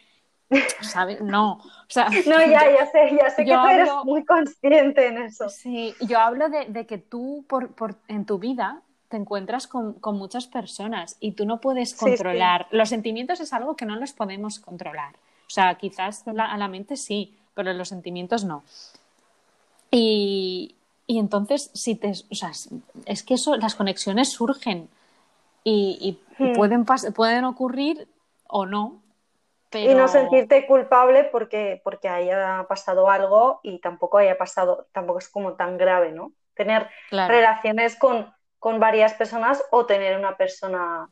¿sabes? 0.81 1.21
No, 1.21 1.53
o 1.53 1.89
sea, 1.89 2.09
no, 2.27 2.39
ya, 2.39 2.71
ya 2.71 2.85
sé, 2.91 3.17
ya 3.19 3.29
sé 3.29 3.45
que 3.45 3.53
tú 3.53 3.65
eres 3.67 3.89
muy 4.03 4.25
consciente 4.25 5.07
en 5.07 5.17
eso. 5.17 5.49
Sí, 5.49 5.93
yo 6.01 6.19
hablo 6.19 6.49
de, 6.49 6.85
que 6.85 6.97
tú 6.97 7.45
por, 7.47 7.69
por, 7.69 7.95
en 8.07 8.25
tu 8.25 8.37
vida 8.37 8.81
te 9.09 9.17
encuentras 9.17 9.67
con, 9.67 9.97
muchas 10.13 10.47
personas 10.47 11.17
y 11.19 11.31
tú 11.31 11.45
no 11.45 11.61
puedes 11.61 11.93
controlar. 11.93 12.67
Los 12.71 12.89
sentimientos 12.89 13.39
es 13.39 13.53
algo 13.53 13.75
que 13.75 13.85
no 13.85 13.95
los 13.95 14.13
podemos 14.13 14.59
controlar. 14.59 15.15
O 15.47 15.49
sea, 15.49 15.75
quizás 15.75 16.23
a 16.27 16.57
la 16.57 16.67
mente 16.67 16.97
sí, 16.97 17.35
pero 17.53 17.71
los 17.73 17.89
sentimientos 17.89 18.43
no. 18.43 18.63
Y, 19.91 20.75
entonces, 21.07 21.69
si 21.73 21.95
te, 21.95 22.11
o 22.29 22.35
sea, 22.35 22.51
es 23.05 23.23
que 23.23 23.35
eso, 23.35 23.55
las 23.55 23.75
conexiones 23.75 24.31
surgen 24.31 24.89
y, 25.63 26.19
hmm. 26.37 26.53
pueden, 26.53 26.85
pueden 26.85 27.45
ocurrir 27.45 28.07
o 28.47 28.65
no, 28.65 29.01
y 29.73 29.93
no 29.93 30.07
sentirte 30.07 30.65
culpable 30.67 31.25
porque, 31.25 31.81
porque 31.83 32.07
haya 32.07 32.65
pasado 32.67 33.09
algo 33.09 33.59
y 33.63 33.79
tampoco 33.79 34.17
haya 34.17 34.37
pasado, 34.37 34.87
tampoco 34.91 35.19
es 35.19 35.29
como 35.29 35.53
tan 35.53 35.77
grave, 35.77 36.11
¿no? 36.11 36.31
Tener 36.53 36.89
relaciones 37.11 37.97
con, 37.97 38.33
con, 38.59 38.79
varias 38.79 39.13
personas 39.13 39.63
o 39.71 39.85
tener 39.85 40.17
una 40.17 40.37
persona 40.37 41.09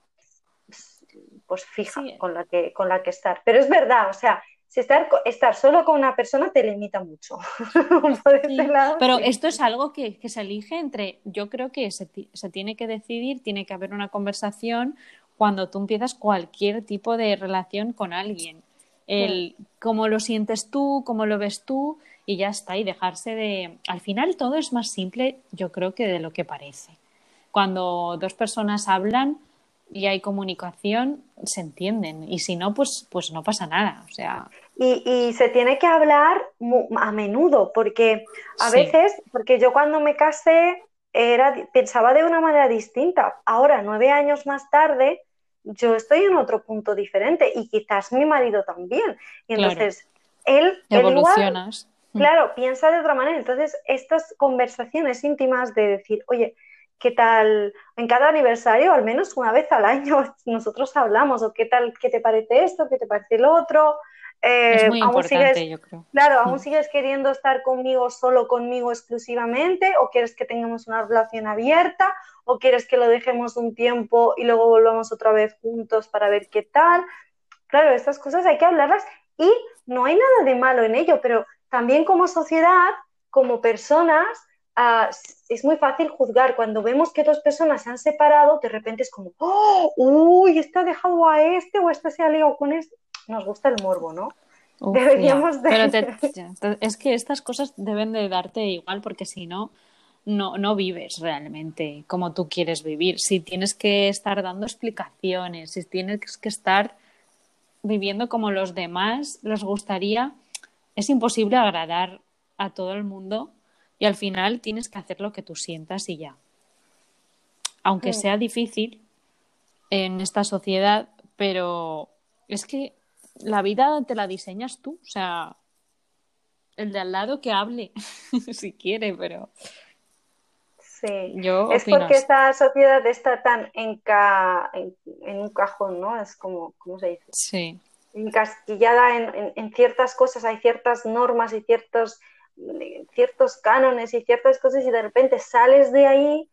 pues 1.45 1.65
fija 1.65 2.01
con, 2.17 2.33
la 2.33 2.45
que, 2.45 2.71
con 2.73 2.87
la 2.87 3.03
que 3.03 3.09
estar. 3.09 3.41
Pero 3.43 3.59
es 3.59 3.69
verdad, 3.69 4.09
o 4.09 4.13
sea, 4.13 4.41
si 4.73 4.79
estar, 4.79 5.07
estar 5.25 5.53
solo 5.53 5.85
con 5.85 5.99
una 5.99 6.15
persona 6.15 6.51
te 6.51 6.63
limita 6.63 7.03
mucho. 7.03 7.37
pero 8.99 9.19
esto 9.19 9.47
es 9.47 9.61
algo 9.61 9.93
que, 9.93 10.17
que, 10.17 10.29
se 10.29 10.41
elige 10.41 10.79
entre, 10.79 11.19
yo 11.25 11.49
creo 11.49 11.71
que 11.71 11.91
se, 11.91 12.09
se 12.33 12.49
tiene 12.49 12.75
que 12.75 12.87
decidir, 12.87 13.43
tiene 13.43 13.67
que 13.67 13.73
haber 13.75 13.93
una 13.93 14.07
conversación, 14.07 14.97
cuando 15.37 15.69
tú 15.69 15.79
empiezas 15.79 16.13
cualquier 16.13 16.83
tipo 16.83 17.17
de 17.17 17.35
relación 17.35 17.93
con 17.93 18.13
alguien. 18.13 18.61
El 19.07 19.55
cómo 19.79 20.07
lo 20.07 20.19
sientes 20.19 20.69
tú, 20.69 21.03
cómo 21.05 21.25
lo 21.25 21.37
ves 21.37 21.63
tú 21.65 21.97
y 22.25 22.37
ya 22.37 22.49
está. 22.49 22.77
Y 22.77 22.83
dejarse 22.83 23.35
de... 23.35 23.77
Al 23.87 23.99
final 23.99 24.37
todo 24.37 24.55
es 24.55 24.71
más 24.71 24.91
simple, 24.91 25.39
yo 25.51 25.71
creo, 25.71 25.93
que 25.93 26.07
de 26.07 26.19
lo 26.19 26.31
que 26.31 26.45
parece. 26.45 26.93
Cuando 27.51 28.17
dos 28.17 28.33
personas 28.33 28.87
hablan 28.87 29.37
y 29.91 30.07
hay 30.07 30.21
comunicación, 30.21 31.21
se 31.43 31.61
entienden. 31.61 32.31
Y 32.31 32.39
si 32.39 32.55
no, 32.55 32.73
pues, 32.73 33.07
pues 33.11 33.31
no 33.31 33.43
pasa 33.43 33.67
nada. 33.67 34.05
O 34.09 34.13
sea... 34.13 34.49
Y, 34.77 35.03
y 35.05 35.33
se 35.33 35.49
tiene 35.49 35.77
que 35.77 35.85
hablar 35.85 36.41
a 36.97 37.11
menudo, 37.11 37.71
porque 37.75 38.25
a 38.59 38.71
veces, 38.71 39.21
porque 39.31 39.59
yo 39.59 39.71
cuando 39.71 39.99
me 39.99 40.15
casé 40.15 40.81
era, 41.13 41.55
pensaba 41.71 42.13
de 42.13 42.25
una 42.25 42.41
manera 42.41 42.67
distinta. 42.67 43.39
Ahora, 43.45 43.81
nueve 43.83 44.09
años 44.09 44.45
más 44.47 44.69
tarde, 44.71 45.21
yo 45.63 45.95
estoy 45.95 46.23
en 46.23 46.35
otro 46.35 46.63
punto 46.63 46.95
diferente 46.95 47.51
y 47.55 47.69
quizás 47.69 48.11
mi 48.11 48.25
marido 48.25 48.63
también. 48.63 49.17
Y 49.47 49.53
entonces, 49.53 50.09
él, 50.45 50.83
Evolucionas. 50.89 51.87
Mm. 52.11 52.17
claro, 52.17 52.55
piensa 52.55 52.91
de 52.91 52.99
otra 52.99 53.13
manera. 53.13 53.37
Entonces, 53.37 53.77
estas 53.85 54.33
conversaciones 54.37 55.23
íntimas 55.23 55.73
de 55.75 55.87
decir, 55.87 56.23
oye, 56.27 56.55
¿qué 56.99 57.11
tal? 57.11 57.73
En 57.95 58.07
cada 58.07 58.29
aniversario, 58.29 58.91
al 58.91 59.03
menos 59.03 59.37
una 59.37 59.51
vez 59.51 59.71
al 59.71 59.85
año, 59.85 60.35
nosotros 60.45 60.95
hablamos, 60.97 61.43
o 61.43 61.53
qué 61.53 61.65
tal, 61.65 61.93
qué 61.99 62.09
te 62.09 62.19
parece 62.21 62.63
esto, 62.63 62.89
qué 62.89 62.97
te 62.97 63.07
parece 63.07 63.35
el 63.35 63.45
otro, 63.45 63.97
es 64.43 64.83
eh, 64.83 64.89
muy 64.89 64.99
importante, 64.99 65.69
yo 65.69 65.79
creo. 65.79 66.05
Claro, 66.11 66.41
¿aún 66.41 66.59
sigues 66.59 66.89
queriendo 66.89 67.31
estar 67.31 67.63
conmigo 67.63 68.09
solo 68.09 68.49
conmigo 68.49 68.91
exclusivamente? 68.91 69.93
¿O 70.01 70.09
quieres 70.09 70.35
que 70.35 70.43
tengamos 70.43 70.85
una 70.87 71.03
relación 71.03 71.47
abierta? 71.47 72.13
¿O 72.43 72.59
quieres 72.59 72.85
que 72.85 72.97
lo 72.97 73.07
dejemos 73.07 73.55
un 73.55 73.73
tiempo 73.73 74.33
y 74.35 74.43
luego 74.43 74.67
volvamos 74.67 75.13
otra 75.13 75.31
vez 75.31 75.55
juntos 75.61 76.09
para 76.09 76.27
ver 76.27 76.49
qué 76.49 76.61
tal? 76.61 77.05
Claro, 77.67 77.91
estas 77.91 78.19
cosas 78.19 78.45
hay 78.45 78.57
que 78.57 78.65
hablarlas 78.65 79.05
y 79.37 79.49
no 79.85 80.03
hay 80.03 80.15
nada 80.15 80.43
de 80.43 80.55
malo 80.55 80.83
en 80.83 80.95
ello, 80.95 81.21
pero 81.21 81.45
también 81.69 82.03
como 82.03 82.27
sociedad, 82.27 82.89
como 83.29 83.61
personas, 83.61 84.27
ah, 84.75 85.09
es 85.47 85.63
muy 85.63 85.77
fácil 85.77 86.09
juzgar. 86.09 86.57
Cuando 86.57 86.83
vemos 86.83 87.13
que 87.13 87.23
dos 87.23 87.39
personas 87.39 87.83
se 87.83 87.91
han 87.91 87.97
separado, 87.97 88.59
de 88.61 88.67
repente 88.67 89.03
es 89.03 89.09
como, 89.09 89.31
¡Oh! 89.37 89.93
¡Uy! 89.95 90.59
Este 90.59 90.79
ha 90.79 90.83
dejado 90.83 91.29
a 91.29 91.41
este 91.41 91.79
o 91.79 91.89
este 91.89 92.11
se 92.11 92.23
ha 92.23 92.27
liado 92.27 92.57
con 92.57 92.73
este 92.73 92.93
nos 93.27 93.45
gusta 93.45 93.69
el 93.69 93.81
morbo, 93.81 94.13
¿no? 94.13 94.29
Deberíamos 94.79 95.61
de... 95.61 95.69
Pero 96.61 96.77
es 96.81 96.97
que 96.97 97.13
estas 97.13 97.41
cosas 97.41 97.73
deben 97.77 98.11
de 98.11 98.27
darte 98.27 98.65
igual 98.65 99.01
porque 99.01 99.25
si 99.25 99.47
no, 99.47 99.71
no, 100.25 100.57
no 100.57 100.75
vives 100.75 101.19
realmente 101.19 102.03
como 102.07 102.33
tú 102.33 102.49
quieres 102.49 102.83
vivir. 102.83 103.19
Si 103.19 103.39
tienes 103.39 103.73
que 103.73 104.09
estar 104.09 104.41
dando 104.41 104.65
explicaciones, 104.65 105.71
si 105.71 105.83
tienes 105.85 106.37
que 106.37 106.49
estar 106.49 106.95
viviendo 107.81 108.29
como 108.29 108.51
los 108.51 108.73
demás 108.73 109.39
les 109.43 109.63
gustaría, 109.63 110.33
es 110.95 111.09
imposible 111.09 111.57
agradar 111.57 112.21
a 112.57 112.69
todo 112.69 112.93
el 112.93 113.03
mundo 113.03 113.51
y 113.99 114.05
al 114.05 114.15
final 114.15 114.59
tienes 114.59 114.89
que 114.89 114.99
hacer 114.99 115.21
lo 115.21 115.31
que 115.33 115.43
tú 115.43 115.55
sientas 115.55 116.09
y 116.09 116.17
ya. 116.17 116.35
Aunque 117.83 118.11
mm. 118.11 118.13
sea 118.13 118.37
difícil 118.37 119.01
en 119.89 120.21
esta 120.21 120.43
sociedad, 120.43 121.09
pero 121.35 122.09
es 122.47 122.65
que 122.65 122.93
la 123.35 123.61
vida 123.61 124.03
te 124.07 124.15
la 124.15 124.27
diseñas 124.27 124.81
tú, 124.81 124.99
o 125.01 125.05
sea, 125.05 125.57
el 126.77 126.91
de 126.91 126.99
al 126.99 127.11
lado 127.11 127.41
que 127.41 127.51
hable, 127.51 127.91
si 128.53 128.73
quiere, 128.73 129.13
pero... 129.13 129.49
Sí, 130.79 131.33
Yo 131.35 131.69
es 131.73 131.83
porque 131.83 132.13
esta 132.13 132.53
sociedad 132.53 133.05
está 133.05 133.43
tan 133.43 133.69
en, 133.73 134.01
en, 134.03 135.37
un 135.37 135.49
cajón, 135.49 135.99
¿no? 135.99 136.21
Es 136.21 136.37
como, 136.37 136.73
¿cómo 136.77 136.97
se 136.97 137.09
dice? 137.09 137.25
Sí. 137.33 137.79
Encasquillada 138.13 139.17
en, 139.17 139.53
en, 139.53 139.73
ciertas 139.73 140.15
cosas, 140.15 140.45
hay 140.45 140.59
ciertas 140.59 141.05
normas 141.05 141.51
y 141.51 141.61
ciertos, 141.61 142.21
ciertos 143.13 143.57
cánones 143.57 144.13
y 144.13 144.21
ciertas 144.21 144.59
cosas 144.59 144.85
y 144.85 144.91
de 144.91 145.01
repente 145.01 145.39
sales 145.39 145.91
de 145.91 146.07
ahí 146.07 146.49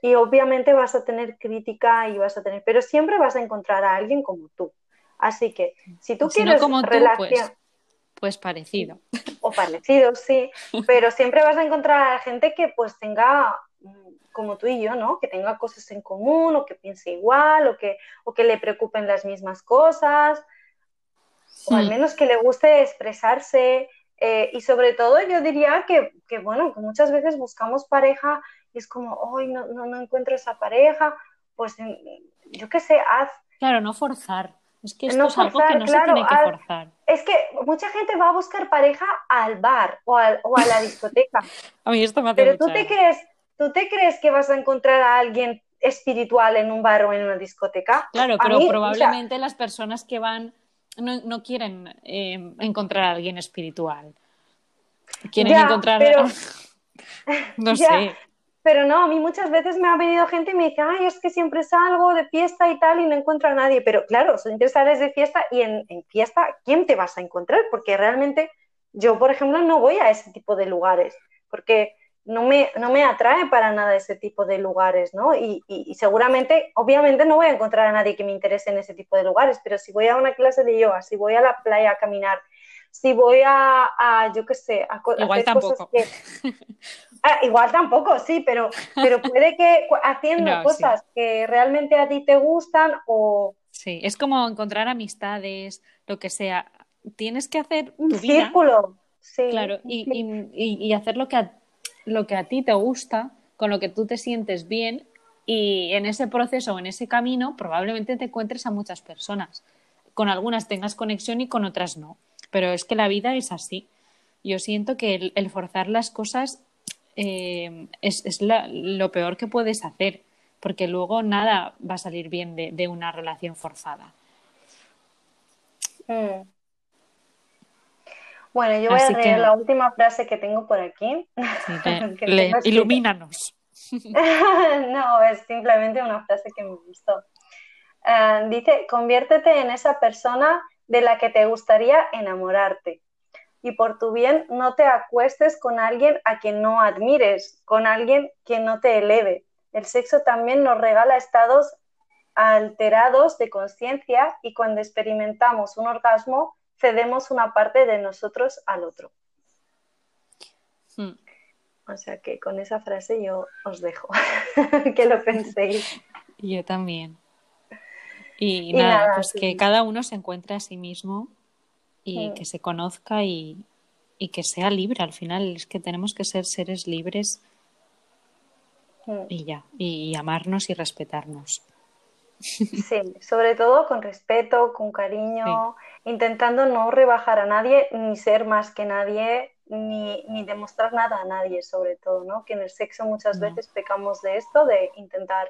y 0.00 0.16
obviamente 0.16 0.72
vas 0.72 0.96
a 0.96 1.04
tener 1.04 1.38
crítica 1.38 2.08
y 2.08 2.18
vas 2.18 2.36
a 2.36 2.42
tener, 2.42 2.64
pero 2.66 2.82
siempre 2.82 3.18
vas 3.18 3.36
a 3.36 3.42
encontrar 3.42 3.84
a 3.84 3.94
alguien 3.94 4.24
como 4.24 4.48
tú. 4.56 4.72
Así 5.22 5.52
que 5.52 5.76
si 6.00 6.16
tú 6.16 6.28
quieres 6.28 6.60
como 6.60 6.82
relación... 6.82 7.28
Pues, 7.28 7.52
pues, 8.14 8.38
parecido. 8.38 8.98
O 9.40 9.52
parecido, 9.52 10.16
sí, 10.16 10.50
pero 10.86 11.12
siempre 11.12 11.44
vas 11.44 11.56
a 11.56 11.62
encontrar 11.62 12.14
a 12.14 12.18
gente 12.18 12.54
que 12.54 12.72
pues 12.74 12.98
tenga 12.98 13.56
mm, 13.80 14.14
como 14.32 14.58
tú 14.58 14.66
y 14.66 14.82
yo, 14.82 14.96
¿no? 14.96 15.20
Que 15.20 15.28
tenga 15.28 15.58
cosas 15.58 15.88
en 15.92 16.02
común 16.02 16.56
o 16.56 16.66
que 16.66 16.74
piense 16.74 17.12
igual 17.12 17.68
o 17.68 17.78
que, 17.78 17.98
o 18.24 18.34
que 18.34 18.42
le 18.42 18.58
preocupen 18.58 19.06
las 19.06 19.24
mismas 19.24 19.62
cosas 19.62 20.44
o 21.66 21.76
al 21.76 21.86
hmm. 21.86 21.90
menos 21.90 22.14
que 22.14 22.26
le 22.26 22.36
guste 22.36 22.82
expresarse 22.82 23.88
eh, 24.18 24.50
y 24.52 24.60
sobre 24.60 24.92
todo 24.94 25.20
yo 25.22 25.40
diría 25.40 25.84
que, 25.86 26.12
que, 26.26 26.40
bueno, 26.40 26.74
que 26.74 26.80
muchas 26.80 27.12
veces 27.12 27.38
buscamos 27.38 27.84
pareja 27.84 28.42
y 28.72 28.78
es 28.78 28.88
como, 28.88 29.14
hoy 29.14 29.46
no, 29.46 29.68
no, 29.68 29.86
no 29.86 30.00
encuentro 30.00 30.34
esa 30.34 30.58
pareja, 30.58 31.16
pues 31.54 31.76
yo 32.50 32.68
qué 32.68 32.80
sé, 32.80 32.98
haz... 32.98 33.30
Claro, 33.60 33.80
no 33.80 33.92
forzar. 33.92 34.61
Es 34.82 34.94
que 34.94 35.06
esto 35.06 35.26
es 35.26 35.38
algo 35.38 35.60
que 35.66 35.74
no 35.76 35.86
se 35.86 36.00
tiene 36.00 36.26
que 36.26 36.36
forzar. 36.36 36.88
Es 37.06 37.22
que 37.22 37.32
mucha 37.64 37.88
gente 37.90 38.16
va 38.16 38.30
a 38.30 38.32
buscar 38.32 38.68
pareja 38.68 39.06
al 39.28 39.56
bar 39.56 40.00
o, 40.04 40.14
o 40.14 40.58
a 40.58 40.66
la 40.66 40.80
discoteca. 40.82 41.40
a 41.84 41.90
mí 41.90 42.02
esto 42.02 42.22
me 42.22 42.30
hace 42.30 42.42
Pero 42.42 42.58
tú 42.58 42.66
te 42.66 42.86
crees, 42.86 43.18
tú 43.56 43.72
te 43.72 43.88
crees 43.88 44.18
que 44.20 44.30
vas 44.30 44.50
a 44.50 44.56
encontrar 44.56 45.00
a 45.00 45.18
alguien 45.18 45.62
espiritual 45.80 46.56
en 46.56 46.72
un 46.72 46.82
bar 46.82 47.04
o 47.04 47.12
en 47.12 47.24
una 47.24 47.36
discoteca. 47.36 48.08
Claro, 48.12 48.36
pero 48.42 48.60
probablemente 48.68 49.38
las 49.38 49.54
personas 49.54 50.04
que 50.04 50.18
van 50.18 50.54
no, 50.96 51.20
no 51.22 51.42
quieren 51.42 51.94
eh, 52.04 52.54
encontrar 52.58 53.04
a 53.04 53.10
alguien 53.12 53.38
espiritual. 53.38 54.14
Quieren 55.30 55.56
encontrar. 55.56 55.98
Pero... 56.00 56.24
no 57.56 57.76
sé. 57.76 58.16
Pero 58.62 58.84
no, 58.86 59.02
a 59.02 59.08
mí 59.08 59.18
muchas 59.18 59.50
veces 59.50 59.76
me 59.76 59.88
ha 59.88 59.96
venido 59.96 60.26
gente 60.26 60.52
y 60.52 60.54
me 60.54 60.70
dice, 60.70 60.82
ay, 60.82 61.06
es 61.06 61.18
que 61.20 61.30
siempre 61.30 61.64
salgo 61.64 62.14
de 62.14 62.26
fiesta 62.26 62.70
y 62.70 62.78
tal 62.78 63.00
y 63.00 63.06
no 63.06 63.16
encuentro 63.16 63.48
a 63.48 63.54
nadie. 63.54 63.82
Pero 63.82 64.06
claro, 64.06 64.38
siempre 64.38 64.68
sales 64.68 65.00
de 65.00 65.10
fiesta 65.10 65.44
y 65.50 65.62
en, 65.62 65.86
fiesta, 66.08 66.56
¿quién 66.64 66.86
te 66.86 66.94
vas 66.94 67.18
a 67.18 67.22
encontrar? 67.22 67.62
Porque 67.70 67.96
realmente 67.96 68.50
yo, 68.92 69.18
por 69.18 69.32
ejemplo, 69.32 69.60
no 69.62 69.80
voy 69.80 69.96
a 69.98 70.10
ese 70.10 70.30
tipo 70.30 70.54
de 70.54 70.66
lugares, 70.66 71.16
porque 71.50 71.96
no 72.24 72.44
me, 72.44 72.70
no 72.76 72.92
me 72.92 73.02
atrae 73.02 73.46
para 73.46 73.72
nada 73.72 73.96
ese 73.96 74.14
tipo 74.14 74.46
de 74.46 74.58
lugares, 74.58 75.12
¿no? 75.12 75.34
Y, 75.34 75.64
y, 75.66 75.94
seguramente, 75.96 76.70
obviamente 76.76 77.24
no 77.24 77.36
voy 77.36 77.46
a 77.46 77.52
encontrar 77.52 77.88
a 77.88 77.92
nadie 77.92 78.14
que 78.14 78.22
me 78.22 78.30
interese 78.30 78.70
en 78.70 78.78
ese 78.78 78.94
tipo 78.94 79.16
de 79.16 79.24
lugares, 79.24 79.58
pero 79.64 79.76
si 79.76 79.90
voy 79.90 80.06
a 80.06 80.16
una 80.16 80.34
clase 80.34 80.62
de 80.62 80.78
yoga, 80.78 81.02
si 81.02 81.16
voy 81.16 81.34
a 81.34 81.40
la 81.40 81.60
playa 81.64 81.90
a 81.90 81.98
caminar, 81.98 82.38
si 82.92 83.12
voy 83.12 83.40
a, 83.44 84.30
yo 84.36 84.46
qué 84.46 84.54
sé, 84.54 84.86
a, 84.88 85.02
hacer 85.02 85.54
cosas 85.54 85.88
que... 85.90 86.04
Ah, 87.22 87.38
igual 87.42 87.70
tampoco, 87.70 88.18
sí, 88.18 88.40
pero, 88.44 88.70
pero 88.94 89.22
puede 89.22 89.56
que 89.56 89.86
haciendo 90.02 90.50
cosas 90.64 91.04
que 91.14 91.46
realmente 91.46 91.96
a 91.96 92.08
ti 92.08 92.24
te 92.24 92.36
gustan 92.36 92.92
o, 93.06 93.54
Sí, 93.72 94.00
es 94.02 94.16
como 94.16 94.46
encontrar 94.46 94.86
amistades, 94.86 95.82
lo 96.06 96.18
que 96.18 96.30
sea. 96.30 96.70
Tienes 97.16 97.48
que 97.48 97.58
hacer 97.58 97.94
un 97.96 98.14
círculo. 98.14 98.96
Sí, 99.18 99.48
claro, 99.50 99.80
y, 99.84 100.06
y, 100.52 100.86
y, 100.86 100.92
hacer 100.92 101.16
lo 101.16 101.28
que, 101.28 101.36
a, 101.36 101.58
lo 102.04 102.26
que 102.26 102.36
a 102.36 102.44
ti 102.44 102.62
te 102.62 102.72
gusta, 102.74 103.32
con 103.56 103.70
lo 103.70 103.80
que 103.80 103.88
tú 103.88 104.06
te 104.06 104.18
sientes 104.18 104.68
bien, 104.68 105.06
y 105.46 105.92
en 105.92 106.06
ese 106.06 106.28
proceso 106.28 106.74
o 106.74 106.78
en 106.78 106.86
ese 106.86 107.08
camino 107.08 107.56
probablemente 107.56 108.16
te 108.16 108.26
encuentres 108.26 108.66
a 108.66 108.70
muchas 108.70 109.00
personas. 109.00 109.64
Con 110.14 110.28
algunas 110.28 110.68
tengas 110.68 110.94
conexión 110.94 111.40
y 111.40 111.48
con 111.48 111.64
otras 111.64 111.96
no. 111.96 112.18
Pero 112.50 112.72
es 112.72 112.84
que 112.84 112.94
la 112.94 113.08
vida 113.08 113.34
es 113.34 113.50
así. 113.50 113.88
Yo 114.44 114.58
siento 114.58 114.96
que 114.96 115.32
el, 115.34 115.50
forzar 115.50 115.88
las 115.88 116.10
cosas 116.10 116.62
eh, 117.16 117.86
es, 118.00 118.24
es 118.24 118.40
lo 118.40 119.12
peor 119.12 119.36
que 119.36 119.46
puedes 119.46 119.84
hacer 119.84 120.22
porque 120.62 120.86
luego 120.86 121.24
nada 121.24 121.74
va 121.88 121.96
a 121.96 121.98
salir 121.98 122.28
bien 122.28 122.54
de, 122.54 122.86
una 122.86 123.10
relación 123.10 123.56
forzada. 123.56 124.12
Mm. 126.06 126.42
Bueno, 128.54 128.78
yo 128.78 128.90
voy 128.90 129.00
a 129.00 129.10
leer 129.10 129.38
la 129.40 129.54
última 129.54 129.90
frase 129.90 130.24
que 130.24 130.36
tengo 130.36 130.68
por 130.68 130.78
aquí. 130.78 131.26
ilumínanos. 132.64 133.56
no, 133.92 135.22
es 135.24 135.40
simplemente 135.48 136.00
una 136.00 136.24
frase 136.26 136.48
que 136.54 136.62
me 136.62 136.76
gustó. 136.76 137.24
Ah, 138.04 138.44
dice, 138.48 138.86
conviértete 138.88 139.60
en 139.60 139.70
esa 139.72 139.98
persona 139.98 140.62
de 140.86 141.00
la 141.00 141.18
que 141.18 141.30
te 141.30 141.44
gustaría 141.46 142.06
enamorarte. 142.12 143.00
Y 143.62 143.72
por 143.72 143.98
tu 143.98 144.12
bien, 144.12 144.46
no 144.50 144.74
te 144.74 144.84
acuestes 144.84 145.58
con 145.58 145.78
alguien 145.78 146.20
a 146.24 146.40
quien 146.40 146.62
no 146.62 146.80
admires, 146.80 147.62
con 147.64 147.86
alguien 147.86 148.30
que 148.44 148.58
no 148.58 148.80
te 148.80 148.98
eleve, 148.98 149.44
el 149.72 149.86
sexo 149.86 150.20
también 150.20 150.62
nos 150.62 150.78
regala 150.78 151.16
estados 151.16 151.74
alterados 152.34 153.38
de 153.38 153.50
conciencia 153.50 154.38
y 154.42 154.54
cuando 154.54 154.80
experimentamos 154.80 155.76
un 155.76 155.86
orgasmo 155.86 156.56
cedemos 156.78 157.30
una 157.30 157.52
parte 157.52 157.86
de 157.86 157.98
nosotros 157.98 158.60
al 158.66 158.84
otro. 158.84 159.12
Hmm. 160.96 161.12
O 161.88 161.96
sea 161.96 162.20
que 162.20 162.38
con 162.38 162.60
esa 162.60 162.80
frase 162.80 163.22
yo 163.22 163.46
os 163.64 163.80
dejo 163.80 164.08
que 164.96 165.06
lo 165.06 165.22
penséis. 165.24 166.00
Yo 166.38 166.64
también. 166.64 167.16
Y, 168.38 168.72
nada, 168.72 169.14
pues 169.14 169.32
que 169.32 169.56
cada 169.56 169.84
uno 169.84 170.02
se 170.02 170.16
encuentre 170.16 170.56
a 170.56 170.60
sí 170.60 170.76
mismo 170.76 171.28
y 172.04 172.32
que 172.34 172.44
se 172.44 172.60
conozca 172.60 173.24
y, 173.24 173.56
y 174.18 174.28
que 174.28 174.42
sea 174.42 174.70
libre. 174.70 175.02
Al 175.02 175.12
final 175.12 175.56
es 175.56 175.66
que 175.66 175.80
tenemos 175.80 176.14
que 176.14 176.24
ser 176.24 176.44
seres 176.44 176.86
libres 176.86 177.42
y 179.28 179.44
ya, 179.44 179.64
y 179.78 180.14
amarnos 180.16 180.70
y 180.70 180.74
respetarnos. 180.74 181.62
Sí, 182.42 183.00
sobre 183.20 183.54
todo 183.54 183.86
con 183.86 184.02
respeto, 184.02 184.72
con 184.72 184.90
cariño, 184.90 185.76
intentando 186.02 186.66
no 186.66 186.90
rebajar 186.90 187.38
a 187.38 187.46
nadie, 187.46 187.86
ni 187.92 188.16
ser 188.16 188.44
más 188.44 188.74
que 188.74 188.84
nadie, 188.84 189.54
ni, 189.66 190.24
ni, 190.28 190.44
demostrar 190.44 190.92
nada 190.92 191.20
a 191.20 191.24
nadie, 191.24 191.62
sobre 191.62 191.94
todo, 191.94 192.24
¿no? 192.24 192.44
Que 192.44 192.54
en 192.54 192.62
el 192.62 192.70
sexo 192.70 193.04
muchas 193.04 193.38
veces 193.38 193.68
pecamos 193.68 194.22
de 194.22 194.38
esto, 194.38 194.66
de 194.66 194.90
intentar 194.96 195.48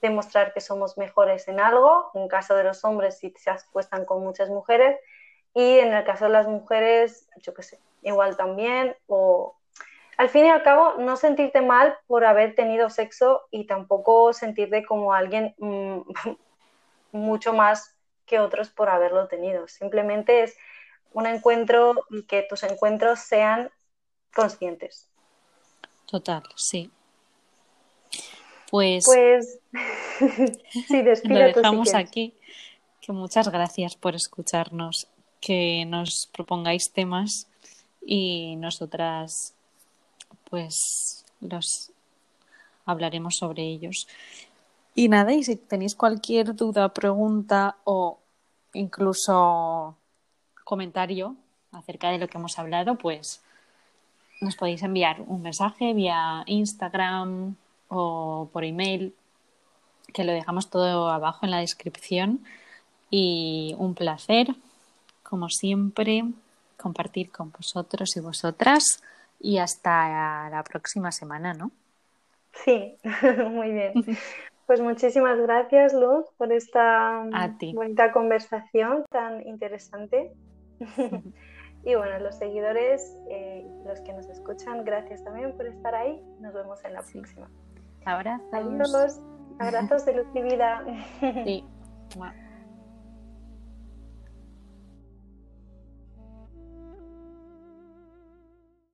demostrar 0.00 0.54
que 0.54 0.62
somos 0.62 0.96
mejores 0.96 1.46
en 1.48 1.60
algo, 1.60 2.10
en 2.14 2.26
caso 2.28 2.54
de 2.54 2.64
los 2.64 2.84
hombres 2.84 3.18
si 3.18 3.30
se 3.36 3.50
acuestan 3.50 4.06
con 4.06 4.22
muchas 4.22 4.48
mujeres, 4.48 4.98
y 5.54 5.78
en 5.78 5.92
el 5.92 6.04
caso 6.04 6.24
de 6.24 6.30
las 6.30 6.46
mujeres, 6.46 7.28
yo 7.36 7.54
qué 7.54 7.62
sé, 7.62 7.78
igual 8.02 8.36
también, 8.36 8.96
o 9.06 9.54
al 10.16 10.28
fin 10.28 10.46
y 10.46 10.50
al 10.50 10.62
cabo, 10.62 10.94
no 10.98 11.16
sentirte 11.16 11.60
mal 11.60 11.96
por 12.06 12.24
haber 12.24 12.54
tenido 12.54 12.90
sexo 12.90 13.42
y 13.50 13.66
tampoco 13.66 14.32
sentirte 14.32 14.84
como 14.84 15.12
alguien 15.12 15.54
mm, 15.58 16.00
mucho 17.12 17.52
más 17.52 17.94
que 18.26 18.38
otros 18.38 18.70
por 18.70 18.88
haberlo 18.88 19.28
tenido. 19.28 19.68
Simplemente 19.68 20.42
es 20.42 20.56
un 21.12 21.26
encuentro 21.26 21.94
y 22.10 22.24
que 22.24 22.42
tus 22.42 22.62
encuentros 22.62 23.20
sean 23.20 23.70
conscientes. 24.34 25.08
Total, 26.06 26.42
sí. 26.56 26.90
Pues, 28.70 29.04
pues 29.04 29.60
sí, 30.88 31.02
lo 31.24 31.38
dejamos 31.38 31.94
aquí. 31.94 32.34
Que 33.00 33.12
muchas 33.12 33.48
gracias 33.48 33.96
por 33.96 34.14
escucharnos, 34.14 35.08
que 35.44 35.84
nos 35.84 36.30
propongáis 36.32 36.90
temas 36.90 37.48
y 38.00 38.56
nosotras 38.56 39.52
pues 40.48 41.26
los 41.40 41.92
hablaremos 42.86 43.36
sobre 43.36 43.62
ellos. 43.62 44.08
Y 44.94 45.08
nada, 45.08 45.34
y 45.34 45.44
si 45.44 45.56
tenéis 45.56 45.94
cualquier 45.94 46.54
duda, 46.54 46.94
pregunta 46.94 47.76
o 47.84 48.20
incluso 48.72 49.96
comentario 50.64 51.36
acerca 51.72 52.10
de 52.10 52.18
lo 52.18 52.28
que 52.28 52.38
hemos 52.38 52.58
hablado, 52.58 52.96
pues 52.96 53.42
nos 54.40 54.56
podéis 54.56 54.82
enviar 54.82 55.20
un 55.26 55.42
mensaje 55.42 55.92
vía 55.92 56.42
Instagram 56.46 57.56
o 57.88 58.48
por 58.50 58.64
email, 58.64 59.14
que 60.14 60.24
lo 60.24 60.32
dejamos 60.32 60.70
todo 60.70 61.10
abajo 61.10 61.40
en 61.42 61.50
la 61.50 61.58
descripción. 61.58 62.40
Y 63.10 63.74
un 63.78 63.94
placer, 63.94 64.54
como 65.24 65.48
siempre, 65.48 66.24
compartir 66.76 67.32
con 67.32 67.50
vosotros 67.50 68.16
y 68.16 68.20
vosotras 68.20 69.02
y 69.40 69.58
hasta 69.58 70.48
la 70.50 70.62
próxima 70.62 71.10
semana, 71.10 71.54
¿no? 71.54 71.70
Sí, 72.64 72.96
muy 73.50 73.72
bien. 73.72 73.92
Pues 74.66 74.80
muchísimas 74.80 75.38
gracias, 75.38 75.92
Luz, 75.92 76.26
por 76.38 76.52
esta 76.52 77.26
bonita 77.74 78.12
conversación 78.12 79.04
tan 79.10 79.46
interesante. 79.46 80.32
y 81.84 81.94
bueno, 81.94 82.18
los 82.20 82.36
seguidores, 82.36 83.16
eh, 83.28 83.66
los 83.86 84.00
que 84.00 84.12
nos 84.14 84.28
escuchan, 84.28 84.84
gracias 84.84 85.22
también 85.24 85.56
por 85.56 85.66
estar 85.66 85.94
ahí. 85.94 86.18
Nos 86.40 86.54
vemos 86.54 86.82
en 86.84 86.94
la 86.94 87.02
próxima. 87.02 87.50
Abrazos. 88.06 88.46
Adiós. 88.52 89.20
Abrazos 89.58 90.04
de 90.06 90.14
luz 90.14 90.26
y 90.34 90.42
vida. 90.42 90.84
Sí. 91.44 91.64